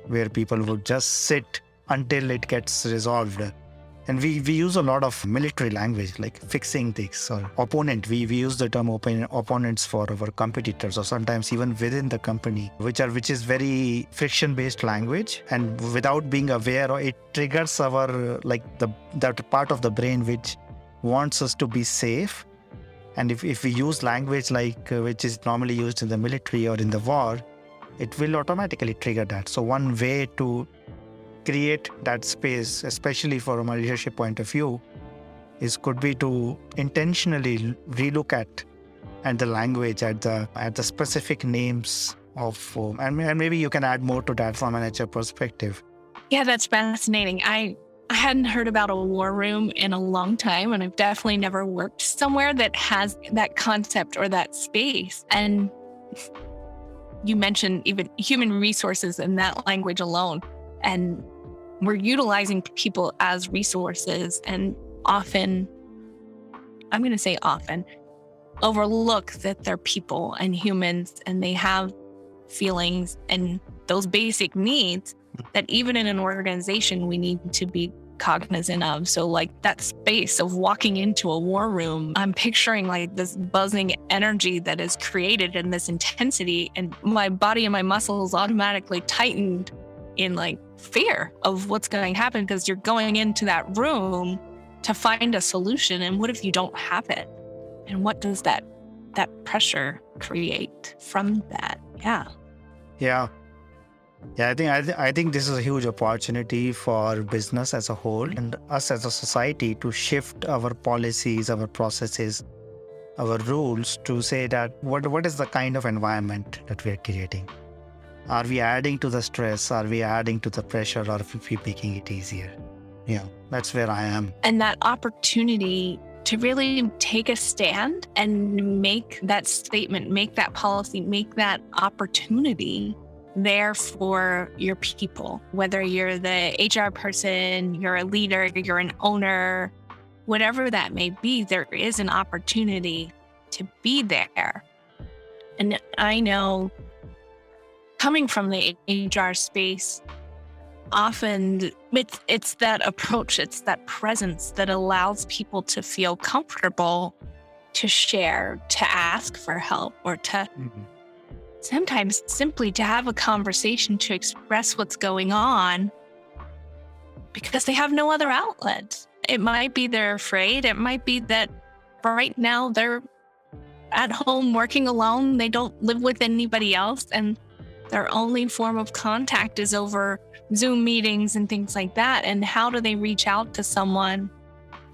where 0.08 0.28
people 0.28 0.62
would 0.64 0.86
just 0.86 1.10
sit 1.30 1.62
until 1.88 2.30
it 2.32 2.48
gets 2.48 2.86
resolved. 2.86 3.42
And 4.10 4.20
we, 4.20 4.42
we 4.42 4.54
use 4.54 4.76
a 4.76 4.82
lot 4.82 5.04
of 5.04 5.24
military 5.24 5.70
language, 5.70 6.18
like 6.18 6.42
fixing 6.42 6.94
things 6.94 7.30
or 7.30 7.48
opponent. 7.60 8.10
We, 8.10 8.26
we 8.26 8.38
use 8.38 8.58
the 8.58 8.68
term 8.68 8.90
open, 8.90 9.28
opponents 9.30 9.86
for 9.86 10.08
our 10.10 10.32
competitors 10.32 10.98
or 10.98 11.04
sometimes 11.04 11.54
even 11.54 11.76
within 11.76 12.10
the 12.10 12.18
company, 12.18 12.72
which 12.80 13.00
are 13.02 13.12
which 13.12 13.30
is 13.30 13.44
very 13.44 14.08
friction 14.10 14.56
based 14.56 14.82
language. 14.82 15.44
And 15.52 15.80
without 15.94 16.28
being 16.28 16.50
aware, 16.50 17.00
it 17.00 17.16
triggers 17.36 17.80
our 17.80 18.40
like 18.44 18.80
the 18.80 18.88
that 19.18 19.48
part 19.52 19.72
of 19.72 19.84
the 19.84 19.92
brain 19.92 20.26
which 20.26 20.58
wants 21.04 21.44
us 21.44 21.54
to 21.62 21.68
be 21.68 21.84
safe. 21.84 22.48
And 23.16 23.32
if, 23.32 23.44
if 23.44 23.64
we 23.64 23.70
use 23.70 24.02
language 24.02 24.50
like 24.50 24.92
uh, 24.92 25.04
which 25.04 25.24
is 25.24 25.38
normally 25.46 25.76
used 25.76 26.02
in 26.02 26.10
the 26.10 26.18
military 26.18 26.68
or 26.68 26.78
in 26.78 26.90
the 26.90 26.98
war, 26.98 27.40
it 28.00 28.18
will 28.18 28.38
automatically 28.38 28.96
trigger 28.96 29.26
that. 29.26 29.50
So 29.50 29.62
one 29.62 29.96
way 29.96 30.28
to 30.38 30.68
create 31.50 31.90
that 32.04 32.24
space, 32.24 32.84
especially 32.84 33.40
from 33.40 33.70
a 33.70 33.76
leadership 33.76 34.16
point 34.16 34.40
of 34.40 34.50
view, 34.50 34.80
is 35.60 35.78
could 35.78 36.00
be 36.00 36.16
to 36.16 36.58
intentionally 36.78 37.76
relook 37.90 38.34
at 38.34 38.64
at 39.26 39.38
the 39.38 39.46
language, 39.46 40.04
at 40.04 40.22
the 40.22 40.48
at 40.56 40.76
the 40.76 40.84
specific 40.84 41.44
names 41.44 42.16
of, 42.38 42.78
um, 42.78 43.00
and, 43.02 43.20
and 43.22 43.38
maybe 43.38 43.58
you 43.58 43.70
can 43.70 43.84
add 43.84 44.02
more 44.02 44.22
to 44.22 44.34
that 44.36 44.56
from 44.56 44.76
an 44.76 44.84
HR 44.84 45.08
perspective. 45.08 45.84
Yeah, 46.30 46.44
that's 46.44 46.68
fascinating. 46.68 47.42
I 47.44 47.76
I 48.10 48.16
hadn't 48.16 48.46
heard 48.46 48.68
about 48.68 48.90
a 48.90 48.96
war 48.96 49.34
room 49.34 49.72
in 49.76 49.94
a 49.94 50.00
long 50.00 50.38
time, 50.38 50.74
and 50.74 50.82
I've 50.84 50.96
definitely 50.96 51.38
never 51.38 51.66
worked 51.66 52.02
somewhere 52.02 52.54
that 52.54 52.76
has 52.76 53.18
that 53.34 53.56
concept 53.56 54.18
or 54.18 54.30
that 54.30 54.56
space. 54.56 55.26
And 55.30 55.70
you 57.24 57.36
mentioned 57.36 57.82
even 57.86 58.10
human 58.18 58.52
resources 58.54 59.20
in 59.20 59.36
that 59.36 59.66
language 59.68 60.00
alone. 60.00 60.42
And 60.82 61.24
we're 61.82 61.96
utilizing 61.96 62.62
people 62.62 63.14
as 63.20 63.50
resources 63.50 64.42
and 64.46 64.76
often, 65.06 65.68
I'm 66.92 67.02
going 67.02 67.12
to 67.12 67.18
say 67.18 67.38
often, 67.42 67.86
overlook 68.62 69.32
that 69.34 69.64
they're 69.64 69.78
people 69.78 70.36
and 70.40 70.56
humans 70.56 71.22
and 71.26 71.42
they 71.42 71.54
have 71.54 71.94
feelings 72.48 73.18
and 73.30 73.60
those 73.88 74.06
basic 74.06 74.56
needs 74.56 75.16
that 75.54 75.66
even 75.70 75.96
in 75.96 76.08
an 76.08 76.20
organization 76.20 77.08
we 77.08 77.18
need 77.18 77.54
to 77.54 77.66
be 77.66 77.92
cognizant 78.20 78.84
of. 78.84 79.08
So, 79.08 79.26
like 79.26 79.50
that 79.62 79.82
space 79.82 80.40
of 80.40 80.54
walking 80.54 80.98
into 80.98 81.32
a 81.32 81.40
war 81.40 81.70
room, 81.70 82.14
I'm 82.16 82.34
picturing 82.34 82.86
like 82.86 83.16
this 83.16 83.36
buzzing 83.36 83.96
energy 84.10 84.60
that 84.60 84.80
is 84.80 84.98
created 84.98 85.56
in 85.56 85.70
this 85.70 85.90
intensity, 85.90 86.70
and 86.76 86.94
my 87.02 87.30
body 87.30 87.66
and 87.66 87.72
my 87.72 87.82
muscles 87.82 88.34
automatically 88.34 89.02
tightened 89.02 89.72
in 90.18 90.36
like 90.36 90.60
fear 90.78 91.34
of 91.44 91.70
what's 91.70 91.88
going 91.88 92.14
to 92.14 92.20
happen 92.20 92.46
because 92.46 92.68
you're 92.68 92.78
going 92.78 93.16
into 93.16 93.46
that 93.46 93.78
room 93.78 94.40
to 94.84 94.94
find 94.94 95.36
a 95.36 95.42
solution. 95.42 96.02
And 96.02 96.20
what 96.20 96.30
if 96.30 96.44
you 96.44 96.52
don't 96.52 96.78
have 96.78 97.10
it? 97.10 97.28
And 97.88 98.04
what 98.04 98.22
does 98.22 98.42
that 98.44 98.64
that 99.16 99.30
pressure 99.46 100.02
create 100.20 100.96
from 101.00 101.44
that? 101.50 101.80
Yeah. 102.02 102.28
Yeah. 103.00 103.28
Yeah, 104.36 104.50
I 104.50 104.54
think 104.54 104.70
I, 104.70 104.82
th- 104.82 104.98
I 104.98 105.12
think 105.12 105.34
this 105.34 105.48
is 105.48 105.58
a 105.58 105.62
huge 105.62 105.86
opportunity 105.86 106.74
for 106.74 107.24
business 107.24 107.74
as 107.74 107.90
a 107.90 107.96
whole 107.96 108.30
and 108.30 108.56
us 108.70 108.92
as 108.92 109.06
a 109.06 109.12
society 109.12 109.76
to 109.76 109.92
shift 109.92 110.46
our 110.46 110.74
policies, 110.74 111.50
our 111.50 111.68
processes, 111.68 112.44
our 113.18 113.38
rules 113.40 113.98
to 114.04 114.22
say 114.22 114.48
that 114.48 114.76
what 114.82 115.08
what 115.08 115.26
is 115.26 115.38
the 115.38 115.46
kind 115.46 115.78
of 115.78 115.86
environment 115.86 116.60
that 116.68 116.84
we 116.84 116.92
are 116.92 116.98
creating? 116.98 117.48
Are 118.30 118.44
we 118.44 118.60
adding 118.60 119.00
to 119.00 119.10
the 119.10 119.24
stress? 119.24 119.72
Are 119.72 119.86
we 119.86 120.04
adding 120.04 120.40
to 120.42 120.52
the 120.52 120.62
pressure? 120.62 121.02
Or 121.02 121.14
are 121.14 121.26
we 121.50 121.58
making 121.66 121.96
it 121.96 122.12
easier? 122.12 122.52
Yeah, 123.08 123.26
that's 123.50 123.74
where 123.74 123.90
I 123.90 124.04
am. 124.04 124.32
And 124.44 124.62
that 124.62 124.78
opportunity 124.84 126.00
to 126.26 126.38
really 126.38 126.84
take 127.00 127.28
a 127.28 127.36
stand 127.36 128.08
and 128.16 128.82
make 128.82 129.20
that 129.24 129.48
statement, 129.48 130.12
make 130.12 130.36
that 130.36 130.54
policy, 130.54 131.02
make 131.02 131.34
that 131.36 131.60
opportunity 131.74 132.96
there 133.36 133.74
for 133.74 134.52
your 134.58 134.76
people, 134.76 135.42
whether 135.52 135.82
you're 135.82 136.20
the 136.20 136.56
HR 136.60 136.92
person, 136.92 137.74
you're 137.82 137.96
a 137.96 138.04
leader, 138.04 138.46
you're 138.54 138.78
an 138.78 138.92
owner, 139.00 139.72
whatever 140.26 140.70
that 140.70 140.94
may 140.94 141.10
be, 141.10 141.44
there 141.44 141.68
is 141.72 142.00
an 142.00 142.10
opportunity 142.10 143.12
to 143.52 143.68
be 143.82 144.04
there. 144.04 144.64
And 145.58 145.82
I 145.98 146.20
know 146.20 146.70
coming 148.00 148.28
from 148.28 148.50
the 148.50 148.76
HR 148.90 149.34
space, 149.34 150.02
often 150.92 151.72
it's, 151.94 152.20
it's 152.28 152.56
that 152.56 152.86
approach, 152.88 153.40
it's 153.40 153.62
that 153.62 153.86
presence 153.86 154.52
that 154.52 154.70
allows 154.70 155.26
people 155.28 155.62
to 155.64 155.82
feel 155.84 156.16
comfortable 156.16 157.14
to 157.74 157.88
share, 157.88 158.60
to 158.70 158.90
ask 158.90 159.38
for 159.38 159.60
help, 159.60 159.94
or 160.04 160.18
to 160.18 160.50
mm-hmm 160.58 160.84
sometimes 161.62 162.24
simply 162.26 162.72
to 162.72 162.84
have 162.84 163.08
a 163.08 163.14
conversation 163.14 163.98
to 163.98 164.14
express 164.14 164.78
what's 164.78 164.96
going 164.96 165.32
on 165.32 165.92
because 167.34 167.66
they 167.66 167.74
have 167.74 167.92
no 167.92 168.12
other 168.12 168.30
outlet. 168.30 169.06
It 169.28 169.40
might 169.40 169.74
be 169.74 169.88
they're 169.88 170.16
afraid. 170.16 170.66
It 170.66 170.78
might 170.78 171.06
be 171.06 171.20
that 171.22 171.50
right 172.04 172.36
now 172.38 172.70
they're 172.70 173.04
at 173.92 174.12
home 174.12 174.54
working 174.54 174.88
alone. 174.88 175.38
They 175.38 175.50
don't 175.50 175.82
live 175.84 176.02
with 176.02 176.22
anybody 176.22 176.74
else. 176.74 177.06
And 177.12 177.38
their 177.90 178.12
only 178.14 178.48
form 178.48 178.78
of 178.78 178.94
contact 178.94 179.60
is 179.60 179.74
over 179.74 180.20
Zoom 180.56 180.84
meetings 180.84 181.36
and 181.36 181.50
things 181.50 181.76
like 181.76 181.96
that. 181.96 182.26
And 182.26 182.44
how 182.44 182.70
do 182.70 182.82
they 182.82 182.96
reach 182.96 183.28
out 183.28 183.54
to 183.56 183.64
someone 183.64 184.30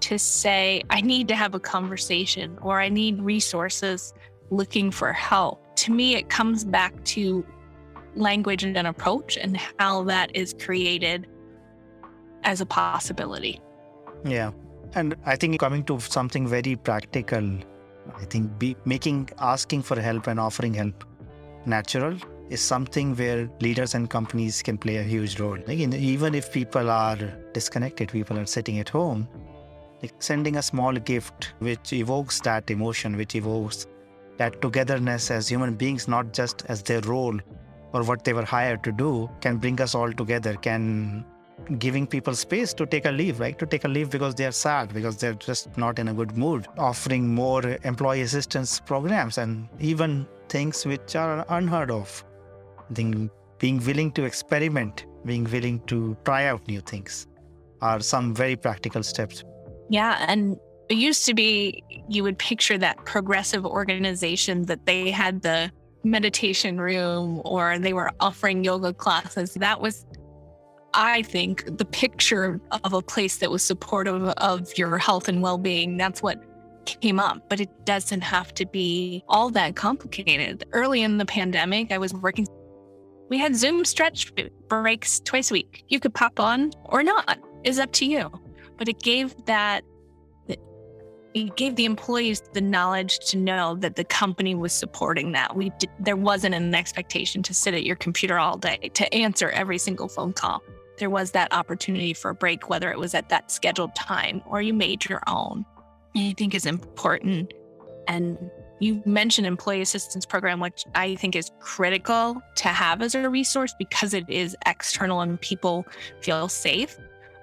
to 0.00 0.18
say, 0.18 0.82
I 0.90 1.00
need 1.00 1.28
to 1.28 1.36
have 1.36 1.54
a 1.54 1.60
conversation 1.60 2.58
or 2.60 2.80
I 2.80 2.88
need 2.88 3.20
resources 3.22 4.12
looking 4.50 4.90
for 4.90 5.12
help? 5.12 5.66
to 5.76 5.92
me, 5.92 6.16
it 6.16 6.28
comes 6.28 6.64
back 6.64 6.92
to 7.04 7.46
language 8.14 8.64
and 8.64 8.76
an 8.76 8.86
approach 8.86 9.36
and 9.36 9.56
how 9.78 10.02
that 10.04 10.34
is 10.34 10.54
created 10.58 11.26
as 12.44 12.60
a 12.60 12.66
possibility. 12.66 13.60
Yeah. 14.24 14.52
And 14.94 15.14
I 15.26 15.36
think 15.36 15.60
coming 15.60 15.84
to 15.84 16.00
something 16.00 16.46
very 16.48 16.76
practical, 16.76 17.58
I 18.16 18.24
think 18.24 18.58
be, 18.58 18.76
making 18.84 19.28
asking 19.38 19.82
for 19.82 20.00
help 20.00 20.26
and 20.26 20.40
offering 20.40 20.74
help 20.74 21.04
natural 21.66 22.16
is 22.48 22.60
something 22.60 23.14
where 23.16 23.48
leaders 23.60 23.94
and 23.94 24.08
companies 24.08 24.62
can 24.62 24.78
play 24.78 24.96
a 24.96 25.02
huge 25.02 25.40
role. 25.40 25.58
Like 25.66 25.78
even 25.78 26.34
if 26.34 26.52
people 26.52 26.90
are 26.90 27.16
disconnected, 27.52 28.10
people 28.10 28.38
are 28.38 28.46
sitting 28.46 28.78
at 28.78 28.88
home, 28.88 29.28
like 30.02 30.14
sending 30.20 30.56
a 30.56 30.62
small 30.62 30.92
gift 30.92 31.54
which 31.58 31.92
evokes 31.92 32.40
that 32.40 32.70
emotion, 32.70 33.16
which 33.16 33.34
evokes 33.34 33.86
that 34.36 34.60
togetherness 34.60 35.30
as 35.30 35.48
human 35.48 35.74
beings, 35.74 36.08
not 36.08 36.32
just 36.32 36.64
as 36.68 36.82
their 36.82 37.00
role 37.00 37.38
or 37.92 38.02
what 38.02 38.24
they 38.24 38.32
were 38.32 38.44
hired 38.44 38.84
to 38.84 38.92
do, 38.92 39.30
can 39.40 39.56
bring 39.56 39.80
us 39.80 39.94
all 39.94 40.12
together, 40.12 40.54
can 40.54 41.24
giving 41.78 42.06
people 42.06 42.34
space 42.34 42.74
to 42.74 42.84
take 42.84 43.06
a 43.06 43.10
leave, 43.10 43.40
right? 43.40 43.58
To 43.58 43.66
take 43.66 43.84
a 43.84 43.88
leave 43.88 44.10
because 44.10 44.34
they're 44.34 44.52
sad, 44.52 44.92
because 44.92 45.16
they're 45.16 45.34
just 45.34 45.76
not 45.78 45.98
in 45.98 46.08
a 46.08 46.14
good 46.14 46.36
mood, 46.36 46.68
offering 46.76 47.34
more 47.34 47.78
employee 47.82 48.20
assistance 48.20 48.78
programs 48.78 49.38
and 49.38 49.66
even 49.80 50.28
things 50.48 50.84
which 50.84 51.16
are 51.16 51.46
unheard 51.48 51.90
of. 51.90 52.22
I 52.90 52.94
think 52.94 53.30
being 53.58 53.84
willing 53.84 54.12
to 54.12 54.24
experiment, 54.24 55.06
being 55.24 55.44
willing 55.44 55.80
to 55.86 56.16
try 56.24 56.46
out 56.46 56.66
new 56.68 56.80
things 56.80 57.26
are 57.80 58.00
some 58.00 58.34
very 58.34 58.56
practical 58.56 59.02
steps. 59.02 59.44
Yeah. 59.90 60.24
And 60.28 60.56
it 60.88 60.96
used 60.96 61.26
to 61.26 61.34
be 61.34 61.82
you 62.08 62.22
would 62.22 62.38
picture 62.38 62.78
that 62.78 63.04
progressive 63.04 63.66
organization 63.66 64.62
that 64.66 64.86
they 64.86 65.10
had 65.10 65.42
the 65.42 65.70
meditation 66.04 66.80
room 66.80 67.42
or 67.44 67.78
they 67.78 67.92
were 67.92 68.10
offering 68.20 68.62
yoga 68.62 68.92
classes. 68.92 69.54
That 69.54 69.80
was, 69.80 70.06
I 70.94 71.22
think, 71.22 71.76
the 71.78 71.84
picture 71.84 72.60
of 72.84 72.92
a 72.92 73.02
place 73.02 73.38
that 73.38 73.50
was 73.50 73.62
supportive 73.62 74.28
of 74.28 74.78
your 74.78 74.98
health 74.98 75.28
and 75.28 75.42
well 75.42 75.58
being. 75.58 75.96
That's 75.96 76.22
what 76.22 76.42
came 76.86 77.18
up, 77.18 77.48
but 77.50 77.60
it 77.60 77.84
doesn't 77.84 78.20
have 78.20 78.54
to 78.54 78.66
be 78.66 79.24
all 79.28 79.50
that 79.50 79.74
complicated. 79.74 80.64
Early 80.72 81.02
in 81.02 81.18
the 81.18 81.26
pandemic, 81.26 81.90
I 81.90 81.98
was 81.98 82.14
working. 82.14 82.46
We 83.28 83.38
had 83.38 83.56
Zoom 83.56 83.84
stretch 83.84 84.32
breaks 84.68 85.20
twice 85.20 85.50
a 85.50 85.54
week. 85.54 85.84
You 85.88 86.00
could 86.00 86.14
pop 86.14 86.38
on 86.38 86.72
or 86.84 87.02
not, 87.02 87.38
is 87.64 87.78
up 87.78 87.92
to 87.92 88.06
you. 88.06 88.30
But 88.76 88.88
it 88.88 89.00
gave 89.00 89.34
that 89.46 89.84
it 91.36 91.54
gave 91.54 91.76
the 91.76 91.84
employees 91.84 92.42
the 92.54 92.62
knowledge 92.62 93.18
to 93.18 93.36
know 93.36 93.74
that 93.76 93.96
the 93.96 94.04
company 94.04 94.54
was 94.54 94.72
supporting 94.72 95.32
that. 95.32 95.54
We 95.54 95.70
did, 95.78 95.90
there 96.00 96.16
wasn't 96.16 96.54
an 96.54 96.74
expectation 96.74 97.42
to 97.42 97.52
sit 97.52 97.74
at 97.74 97.84
your 97.84 97.96
computer 97.96 98.38
all 98.38 98.56
day 98.56 98.90
to 98.94 99.14
answer 99.14 99.50
every 99.50 99.76
single 99.76 100.08
phone 100.08 100.32
call. 100.32 100.62
There 100.96 101.10
was 101.10 101.32
that 101.32 101.52
opportunity 101.52 102.14
for 102.14 102.30
a 102.30 102.34
break, 102.34 102.70
whether 102.70 102.90
it 102.90 102.98
was 102.98 103.12
at 103.12 103.28
that 103.28 103.50
scheduled 103.50 103.94
time 103.94 104.40
or 104.46 104.62
you 104.62 104.72
made 104.72 105.10
your 105.10 105.20
own. 105.26 105.66
I 106.16 106.34
think 106.38 106.54
is 106.54 106.64
important. 106.64 107.52
And 108.08 108.50
You 108.78 109.02
mentioned 109.06 109.46
employee 109.46 109.80
assistance 109.80 110.26
program, 110.26 110.60
which 110.60 110.84
I 110.94 111.14
think 111.14 111.34
is 111.34 111.50
critical 111.60 112.42
to 112.56 112.68
have 112.68 113.00
as 113.00 113.14
a 113.14 113.28
resource 113.28 113.74
because 113.78 114.12
it 114.12 114.28
is 114.28 114.56
external 114.66 115.20
and 115.20 115.40
people 115.40 115.86
feel 116.20 116.48
safe. 116.48 116.98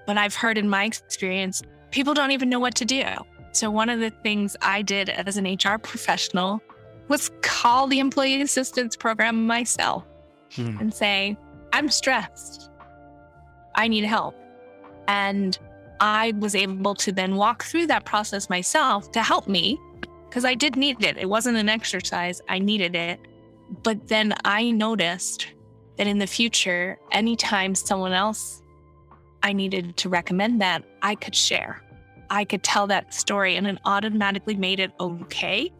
But 0.06 0.16
I've 0.16 0.34
heard 0.34 0.58
in 0.58 0.68
my 0.68 0.84
experience, 0.84 1.62
people 1.90 2.14
don't 2.14 2.30
even 2.30 2.48
know 2.48 2.60
what 2.60 2.74
to 2.76 2.84
do. 2.84 3.04
So 3.52 3.70
one 3.70 3.88
of 3.88 4.00
the 4.00 4.10
things 4.10 4.56
I 4.62 4.82
did 4.82 5.08
as 5.08 5.36
an 5.36 5.44
HR 5.44 5.78
professional 5.78 6.60
was 7.08 7.30
call 7.42 7.86
the 7.86 7.98
employee 7.98 8.40
assistance 8.42 8.96
program 8.96 9.46
myself 9.46 10.04
hmm. 10.54 10.76
and 10.78 10.92
say, 10.92 11.36
I'm 11.72 11.88
stressed. 11.88 12.70
I 13.74 13.88
need 13.88 14.04
help. 14.04 14.34
And 15.08 15.58
I 16.00 16.32
was 16.38 16.54
able 16.54 16.94
to 16.96 17.12
then 17.12 17.36
walk 17.36 17.64
through 17.64 17.86
that 17.88 18.04
process 18.04 18.48
myself 18.48 19.10
to 19.12 19.22
help 19.22 19.48
me 19.48 19.78
because 20.34 20.44
I 20.44 20.56
did 20.56 20.74
need 20.74 21.04
it. 21.04 21.16
It 21.16 21.28
wasn't 21.28 21.58
an 21.58 21.68
exercise, 21.68 22.42
I 22.48 22.58
needed 22.58 22.96
it. 22.96 23.20
But 23.84 24.08
then 24.08 24.34
I 24.44 24.72
noticed 24.72 25.46
that 25.96 26.08
in 26.08 26.18
the 26.18 26.26
future, 26.26 26.98
anytime 27.12 27.76
someone 27.76 28.12
else 28.12 28.60
I 29.44 29.52
needed 29.52 29.96
to 29.98 30.08
recommend 30.08 30.60
that, 30.60 30.82
I 31.02 31.14
could 31.14 31.36
share. 31.36 31.84
I 32.30 32.44
could 32.44 32.64
tell 32.64 32.88
that 32.88 33.14
story 33.14 33.54
and 33.54 33.64
it 33.68 33.78
automatically 33.84 34.56
made 34.56 34.80
it 34.80 34.90
okay 34.98 35.70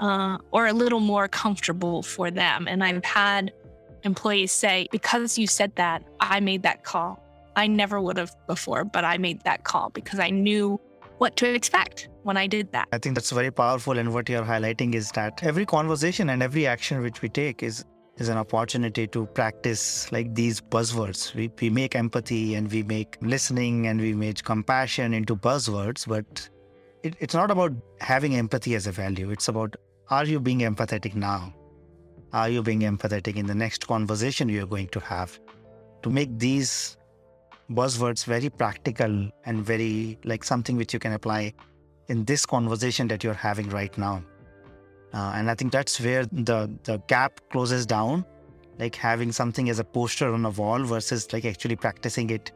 uh, 0.00 0.38
or 0.52 0.68
a 0.68 0.72
little 0.72 1.00
more 1.00 1.28
comfortable 1.28 2.02
for 2.02 2.30
them. 2.30 2.68
And 2.68 2.82
I've 2.82 3.04
had 3.04 3.52
employees 4.04 4.52
say, 4.52 4.86
because 4.90 5.36
you 5.36 5.46
said 5.46 5.76
that, 5.76 6.02
I 6.18 6.40
made 6.40 6.62
that 6.62 6.82
call. 6.82 7.22
I 7.56 7.66
never 7.66 8.00
would 8.00 8.16
have 8.16 8.34
before, 8.46 8.84
but 8.84 9.04
I 9.04 9.18
made 9.18 9.42
that 9.42 9.64
call 9.64 9.90
because 9.90 10.18
I 10.18 10.30
knew 10.30 10.80
what 11.22 11.36
to 11.36 11.48
expect 11.54 12.08
when 12.24 12.36
I 12.36 12.48
did 12.48 12.72
that. 12.72 12.88
I 12.92 12.98
think 12.98 13.14
that's 13.14 13.30
very 13.30 13.52
powerful. 13.52 13.96
And 13.96 14.12
what 14.12 14.28
you're 14.28 14.42
highlighting 14.42 14.94
is 14.94 15.12
that 15.12 15.42
every 15.44 15.64
conversation 15.64 16.30
and 16.30 16.42
every 16.42 16.66
action 16.66 17.00
which 17.00 17.22
we 17.22 17.28
take 17.28 17.62
is 17.62 17.84
is 18.18 18.28
an 18.28 18.36
opportunity 18.36 19.06
to 19.06 19.20
practice 19.26 19.82
like 20.12 20.34
these 20.34 20.60
buzzwords. 20.60 21.34
We, 21.34 21.50
we 21.60 21.70
make 21.70 21.94
empathy 21.96 22.54
and 22.56 22.70
we 22.70 22.82
make 22.82 23.16
listening 23.20 23.86
and 23.86 24.00
we 24.00 24.12
make 24.12 24.42
compassion 24.42 25.14
into 25.14 25.34
buzzwords, 25.34 26.06
but 26.06 26.48
it, 27.02 27.14
it's 27.20 27.34
not 27.34 27.50
about 27.50 27.72
having 28.00 28.36
empathy 28.36 28.74
as 28.74 28.86
a 28.86 28.92
value. 28.92 29.30
It's 29.30 29.48
about 29.48 29.76
are 30.10 30.26
you 30.26 30.40
being 30.40 30.60
empathetic 30.60 31.14
now? 31.14 31.54
Are 32.32 32.48
you 32.48 32.62
being 32.62 32.80
empathetic 32.80 33.36
in 33.36 33.46
the 33.46 33.54
next 33.54 33.86
conversation 33.86 34.48
you're 34.48 34.66
going 34.66 34.88
to 34.88 35.00
have? 35.00 35.38
To 36.02 36.10
make 36.10 36.38
these 36.38 36.96
buzzwords 37.74 38.24
very 38.24 38.48
practical 38.50 39.30
and 39.46 39.64
very 39.64 40.18
like 40.24 40.44
something 40.44 40.76
which 40.76 40.92
you 40.92 40.98
can 40.98 41.12
apply 41.12 41.52
in 42.08 42.24
this 42.24 42.44
conversation 42.46 43.08
that 43.08 43.24
you're 43.24 43.34
having 43.34 43.68
right 43.70 43.96
now. 43.96 44.22
Uh, 45.14 45.32
and 45.34 45.50
I 45.50 45.54
think 45.54 45.72
that's 45.72 46.00
where 46.00 46.24
the 46.26 46.70
the 46.84 46.98
gap 47.06 47.40
closes 47.50 47.86
down, 47.86 48.24
like 48.78 48.94
having 48.94 49.32
something 49.32 49.68
as 49.68 49.78
a 49.78 49.84
poster 49.84 50.32
on 50.32 50.44
a 50.46 50.50
wall 50.50 50.82
versus 50.82 51.32
like 51.32 51.44
actually 51.44 51.76
practicing 51.76 52.30
it 52.30 52.52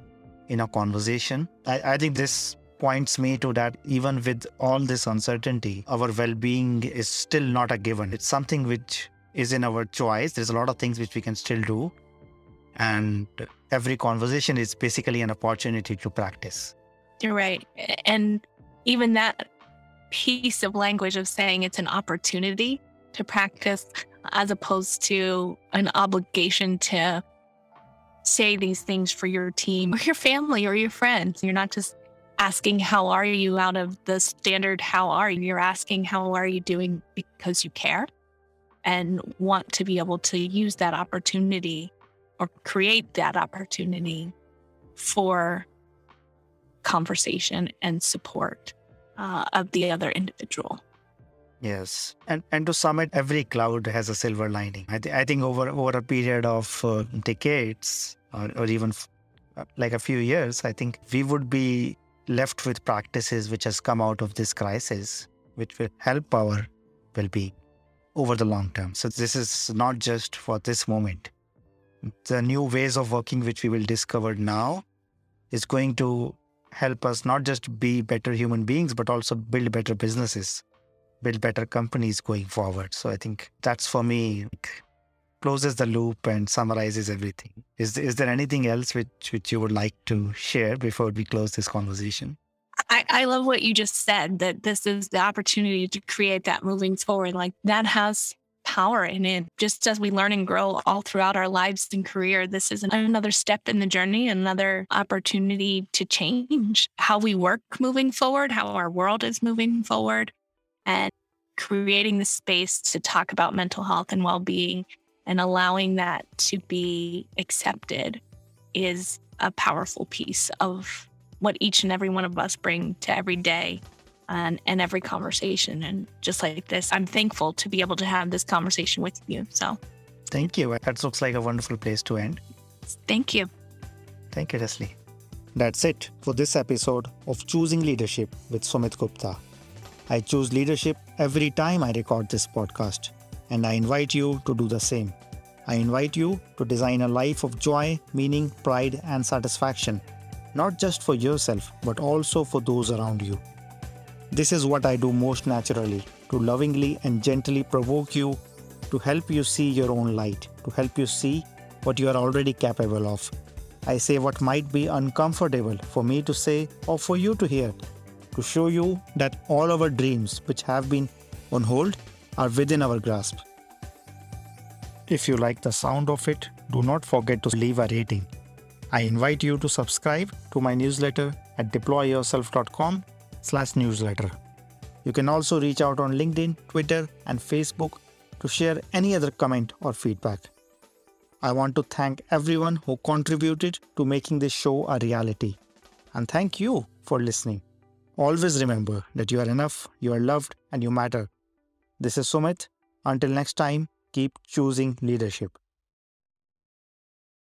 in 0.49 0.61
a 0.61 0.69
conversation. 0.69 1.49
I, 1.67 1.81
I 1.95 1.97
think 1.99 2.17
this 2.17 2.57
points 2.79 3.19
me 3.19 3.37
to 3.39 3.53
that 3.55 3.77
even 3.85 4.17
with 4.23 4.47
all 4.59 4.79
this 4.79 5.07
uncertainty, 5.07 5.85
our 5.89 6.13
well-being 6.13 6.83
is 6.83 7.09
still 7.09 7.43
not 7.43 7.71
a 7.73 7.79
given. 7.79 8.13
It's 8.13 8.27
something 8.27 8.67
which 8.67 9.11
is 9.35 9.53
in 9.53 9.65
our 9.65 9.85
choice. 9.85 10.33
There's 10.33 10.51
a 10.51 10.55
lot 10.55 10.69
of 10.69 10.79
things 10.79 10.99
which 10.99 11.15
we 11.15 11.21
can 11.21 11.35
still 11.35 11.63
do. 11.63 11.93
And 12.77 13.27
every 13.71 13.97
conversation 13.97 14.59
is 14.59 14.75
basically 14.75 15.23
an 15.23 15.31
opportunity 15.31 15.97
to 15.97 16.11
practice. 16.11 16.75
You're 17.23 17.35
right. 17.35 17.67
And 18.05 18.47
even 18.85 19.15
that 19.15 19.49
piece 20.11 20.63
of 20.63 20.75
language 20.75 21.17
of 21.17 21.27
saying 21.27 21.63
it's 21.63 21.79
an 21.79 21.89
opportunity 21.89 22.81
to 23.15 23.25
practice 23.25 23.87
as 24.33 24.51
opposed 24.51 25.03
to 25.03 25.57
an 25.73 25.91
obligation 25.95 26.79
to 26.79 27.23
say 28.23 28.57
these 28.57 28.83
things 28.83 29.13
for 29.13 29.27
your 29.27 29.51
team 29.53 29.95
or 29.95 29.99
your 29.99 30.15
family 30.15 30.67
or 30.67 30.75
your 30.75 30.91
friends. 30.91 31.43
You're 31.43 31.53
not 31.53 31.71
just 31.71 31.97
asking, 32.39 32.81
How 32.81 33.07
are 33.09 33.25
you 33.25 33.59
out 33.59 33.77
of 33.77 34.03
the 34.05 34.21
standard, 34.21 34.81
How 34.81 35.09
are 35.09 35.31
you? 35.31 35.41
You're 35.41 35.59
asking, 35.59 36.05
How 36.05 36.35
are 36.35 36.47
you 36.47 36.61
doing 36.61 37.03
because 37.15 37.65
you 37.65 37.71
care 37.71 38.07
and 38.85 39.21
want 39.39 39.71
to 39.73 39.85
be 39.85 39.99
able 39.99 40.19
to 40.19 40.39
use 40.39 40.77
that 40.77 40.95
opportunity 40.95 41.93
or 42.39 42.49
create 42.65 43.15
that 43.15 43.37
opportunity 43.37 44.33
for 44.95 45.67
conversation 46.83 47.69
and 47.83 48.03
support 48.03 48.73
uh, 49.19 49.45
of 49.53 49.71
the 49.73 49.91
other 49.91 50.11
individual. 50.11 50.81
Yes, 51.61 52.15
and 52.29 52.43
and 52.53 52.67
to 52.67 52.75
sum 52.75 53.01
it, 53.01 53.11
every 53.13 53.45
cloud 53.45 53.87
has 53.87 54.09
a 54.09 54.15
silver 54.15 54.49
lining. 54.49 54.85
I, 54.89 54.99
th- 54.99 55.15
I 55.15 55.25
think 55.25 55.43
over 55.43 55.69
over 55.69 55.99
a 55.99 56.03
period 56.03 56.45
of 56.45 56.85
uh, 56.85 57.05
decades 57.25 58.17
or, 58.33 58.51
or 58.57 58.67
even 58.67 58.91
f- 58.91 59.09
uh, 59.57 59.65
like 59.79 59.95
a 59.95 59.99
few 59.99 60.19
years, 60.19 60.65
I 60.65 60.73
think 60.73 61.01
we 61.13 61.23
would 61.23 61.49
be 61.49 61.97
left 62.29 62.67
with 62.67 62.85
practices 62.85 63.51
which 63.51 63.65
has 63.65 63.81
come 63.81 64.03
out 64.03 64.21
of 64.21 64.35
this 64.35 64.53
crisis, 64.53 65.29
which 65.55 65.79
will 65.79 65.89
help 65.99 66.35
our 66.35 66.67
well-being 67.17 67.53
over 68.17 68.37
the 68.37 68.45
long 68.45 68.71
term. 68.75 68.95
So 68.95 69.09
this 69.09 69.35
is 69.35 69.73
not 69.75 69.99
just 69.99 70.37
for 70.37 70.59
this 70.59 70.87
moment. 70.87 71.31
The 72.25 72.43
new 72.43 72.63
ways 72.63 72.97
of 72.97 73.13
working 73.13 73.41
which 73.41 73.63
we 73.63 73.69
will 73.69 73.85
discover 73.85 74.35
now 74.35 74.85
is 75.51 75.65
going 75.65 75.95
to 75.97 76.35
help 76.73 77.05
us 77.05 77.25
not 77.25 77.45
just 77.45 77.79
be 77.81 78.03
better 78.03 78.33
human 78.33 78.65
beings, 78.65 78.95
but 78.95 79.09
also 79.09 79.35
build 79.35 79.73
better 79.73 79.95
businesses, 79.95 80.63
build 81.23 81.41
better 81.41 81.65
companies 81.65 82.21
going 82.21 82.45
forward. 82.45 82.95
So 82.95 83.09
I 83.11 83.17
think 83.17 83.51
that's 83.63 83.87
for 83.87 84.03
me 84.03 84.47
closes 85.43 85.77
the 85.77 85.87
loop 85.87 86.27
and 86.27 86.49
summarizes 86.49 87.09
everything. 87.09 87.53
Is 87.79 87.97
is 87.97 88.17
there 88.17 88.29
anything 88.29 88.67
else 88.67 88.95
which 88.95 89.33
which 89.33 89.53
you 89.53 89.61
would 89.61 89.73
like 89.73 89.95
to 90.07 90.33
share 90.33 90.77
before 90.77 91.11
we 91.11 91.25
close 91.25 91.53
this 91.53 91.69
conversation? 91.69 92.37
I, 92.91 93.05
I 93.09 93.25
love 93.25 93.47
what 93.47 93.63
you 93.63 93.73
just 93.73 93.97
said 93.97 94.39
that 94.41 94.63
this 94.63 94.87
is 94.87 95.09
the 95.09 95.19
opportunity 95.19 95.89
to 95.89 96.01
create 96.01 96.45
that 96.45 96.63
moving 96.63 96.97
forward. 96.97 97.35
Like 97.35 97.55
that 97.65 97.87
has 97.87 98.35
power 98.67 99.05
in 99.05 99.25
it. 99.25 99.47
Just 99.57 99.87
as 99.87 99.99
we 99.99 100.11
learn 100.11 100.33
and 100.33 100.47
grow 100.47 100.83
all 100.85 101.01
throughout 101.01 101.37
our 101.37 101.49
lives 101.49 101.89
and 101.93 102.05
career, 102.05 102.47
this 102.47 102.71
is 102.71 102.83
another 102.83 103.31
step 103.31 103.69
in 103.69 103.79
the 103.79 103.87
journey, 103.87 104.29
another 104.29 104.87
opportunity 104.91 105.87
to 105.93 106.05
change 106.05 106.91
how 106.99 107.19
we 107.19 107.35
work 107.35 107.63
moving 107.79 108.13
forward, 108.13 108.53
how 108.53 108.67
our 108.67 108.91
world 108.91 109.25
is 109.25 109.43
moving 109.43 109.83
forward, 109.83 110.33
and 110.85 111.11
creating 111.57 112.19
the 112.19 112.25
space 112.25 112.81
to 112.81 113.01
talk 113.01 113.33
about 113.33 113.55
mental 113.55 113.85
health 113.85 114.13
and 114.13 114.25
well 114.25 114.41
being 114.41 114.85
and 115.25 115.41
allowing 115.41 115.95
that 115.97 116.27
to 116.37 116.59
be 116.69 117.27
accepted 117.39 118.21
is 118.75 119.21
a 119.41 119.51
powerful 119.53 120.07
piece 120.07 120.51
of 120.61 121.09
what 121.39 121.57
each 121.61 121.83
and 121.83 121.93
every 121.93 122.09
one 122.09 122.25
of 122.25 122.39
us 122.39 122.57
bring 122.57 122.95
to 123.01 123.17
every 123.17 123.37
day 123.37 123.81
and, 124.29 124.61
and 124.67 124.81
every 124.81 125.01
conversation. 125.01 125.83
And 125.83 126.07
just 126.21 126.43
like 126.43 126.69
this, 126.69 126.93
I'm 126.93 127.07
thankful 127.07 127.53
to 127.55 127.69
be 127.69 127.81
able 127.81 127.97
to 127.97 128.05
have 128.05 128.31
this 128.31 128.45
conversation 128.45 129.03
with 129.03 129.21
you. 129.27 129.47
So 129.51 129.79
thank 130.31 130.59
you. 130.59 130.77
That 130.83 131.03
looks 131.03 131.23
like 131.23 131.35
a 131.35 131.41
wonderful 131.41 131.77
place 131.77 132.03
to 132.05 132.17
end. 132.17 132.41
Thank 133.09 133.35
you. 133.35 133.49
Thank 134.33 134.53
you, 134.53 134.59
Leslie. 134.59 134.95
That's 135.55 135.85
it 135.85 136.11
for 136.21 136.35
this 136.35 136.55
episode 136.55 137.07
of 137.27 137.47
Choosing 137.47 137.81
Leadership 137.81 138.35
with 138.51 138.63
Sumit 138.63 138.99
Gupta. 138.99 139.37
I 140.11 140.21
choose 140.21 140.53
leadership 140.53 140.99
every 141.19 141.51
time 141.51 141.83
I 141.83 141.93
record 141.93 142.29
this 142.29 142.47
podcast, 142.47 143.11
and 143.51 143.67
I 143.67 143.73
invite 143.73 144.15
you 144.15 144.41
to 144.45 144.55
do 144.55 144.69
the 144.69 144.79
same. 144.79 145.13
I 145.67 145.77
invite 145.77 146.17
you 146.17 146.39
to 146.59 146.65
design 146.65 147.03
a 147.03 147.09
life 147.09 147.43
of 147.43 147.59
joy, 147.59 147.99
meaning, 148.13 148.53
pride, 148.63 149.01
and 149.05 149.25
satisfaction, 149.25 150.01
not 150.55 150.79
just 150.79 151.03
for 151.03 151.15
yourself, 151.15 151.73
but 151.83 151.99
also 151.99 152.45
for 152.45 152.61
those 152.61 152.93
around 152.93 153.23
you. 153.23 153.37
This 154.31 154.53
is 154.53 154.67
what 154.67 154.85
I 154.85 154.97
do 154.97 155.13
most 155.13 155.47
naturally 155.47 156.05
to 156.31 156.39
lovingly 156.39 156.99
and 157.05 157.23
gently 157.23 157.63
provoke 157.63 158.15
you, 158.15 158.37
to 158.91 158.99
help 158.99 159.31
you 159.31 159.45
see 159.45 159.69
your 159.71 159.91
own 159.91 160.15
light, 160.17 160.49
to 160.65 160.71
help 160.71 160.99
you 160.99 161.07
see 161.07 161.45
what 161.85 161.99
you 162.01 162.09
are 162.09 162.17
already 162.17 162.53
capable 162.53 163.07
of. 163.07 163.31
I 163.87 163.99
say 163.99 164.19
what 164.19 164.41
might 164.41 164.71
be 164.73 164.89
uncomfortable 164.89 165.79
for 165.79 166.03
me 166.03 166.23
to 166.23 166.35
say 166.35 166.69
or 166.87 166.99
for 166.99 167.17
you 167.17 167.35
to 167.37 167.47
hear, 167.47 167.73
to 168.35 168.43
show 168.43 168.67
you 168.67 169.01
that 169.15 169.45
all 169.49 169.71
our 169.71 169.89
dreams, 169.89 170.41
which 170.47 170.63
have 170.63 170.91
been 170.91 171.09
on 171.53 171.63
hold, 171.63 171.97
are 172.37 172.49
within 172.49 172.83
our 172.83 172.99
grasp. 172.99 173.39
If 175.09 175.29
you 175.29 175.37
like 175.37 175.63
the 175.63 175.71
sound 175.71 176.11
of 176.11 176.27
it, 176.27 176.49
do 176.73 176.83
not 176.83 177.05
forget 177.05 177.43
to 177.45 177.57
leave 177.57 177.79
a 177.79 177.87
rating. 177.89 178.27
I 178.91 179.03
invite 179.03 179.45
you 179.45 179.57
to 179.59 179.69
subscribe 179.69 180.35
to 180.53 180.61
my 180.61 180.75
newsletter 180.75 181.33
at 181.59 181.73
deployyourself.com 181.73 183.05
slash 183.47 183.77
newsletter. 183.77 184.31
You 185.05 185.13
can 185.13 185.29
also 185.29 185.61
reach 185.61 185.81
out 185.81 186.01
on 186.01 186.13
LinkedIn, 186.13 186.57
Twitter, 186.69 187.09
and 187.27 187.39
Facebook 187.39 187.99
to 188.41 188.49
share 188.49 188.81
any 188.93 189.15
other 189.15 189.31
comment 189.31 189.73
or 189.81 189.93
feedback. 189.93 190.41
I 191.43 191.53
want 191.53 191.77
to 191.77 191.85
thank 191.85 192.23
everyone 192.31 192.77
who 192.85 192.97
contributed 193.05 193.79
to 193.97 194.05
making 194.05 194.41
this 194.41 194.53
show 194.53 194.89
a 194.89 194.99
reality. 195.01 195.55
And 196.15 196.27
thank 196.27 196.59
you 196.59 196.87
for 197.03 197.21
listening. 197.21 197.63
Always 198.17 198.61
remember 198.61 199.05
that 199.15 199.31
you 199.31 199.41
are 199.41 199.49
enough, 199.49 199.87
you 200.01 200.13
are 200.13 200.21
loved, 200.21 200.57
and 200.73 200.83
you 200.83 200.91
matter. 200.91 201.29
This 202.01 202.19
is 202.19 202.27
Sumit. 202.27 202.69
Until 203.05 203.31
next 203.31 203.57
time, 203.57 203.89
keep 204.13 204.39
choosing 204.45 204.99
leadership. 205.03 205.57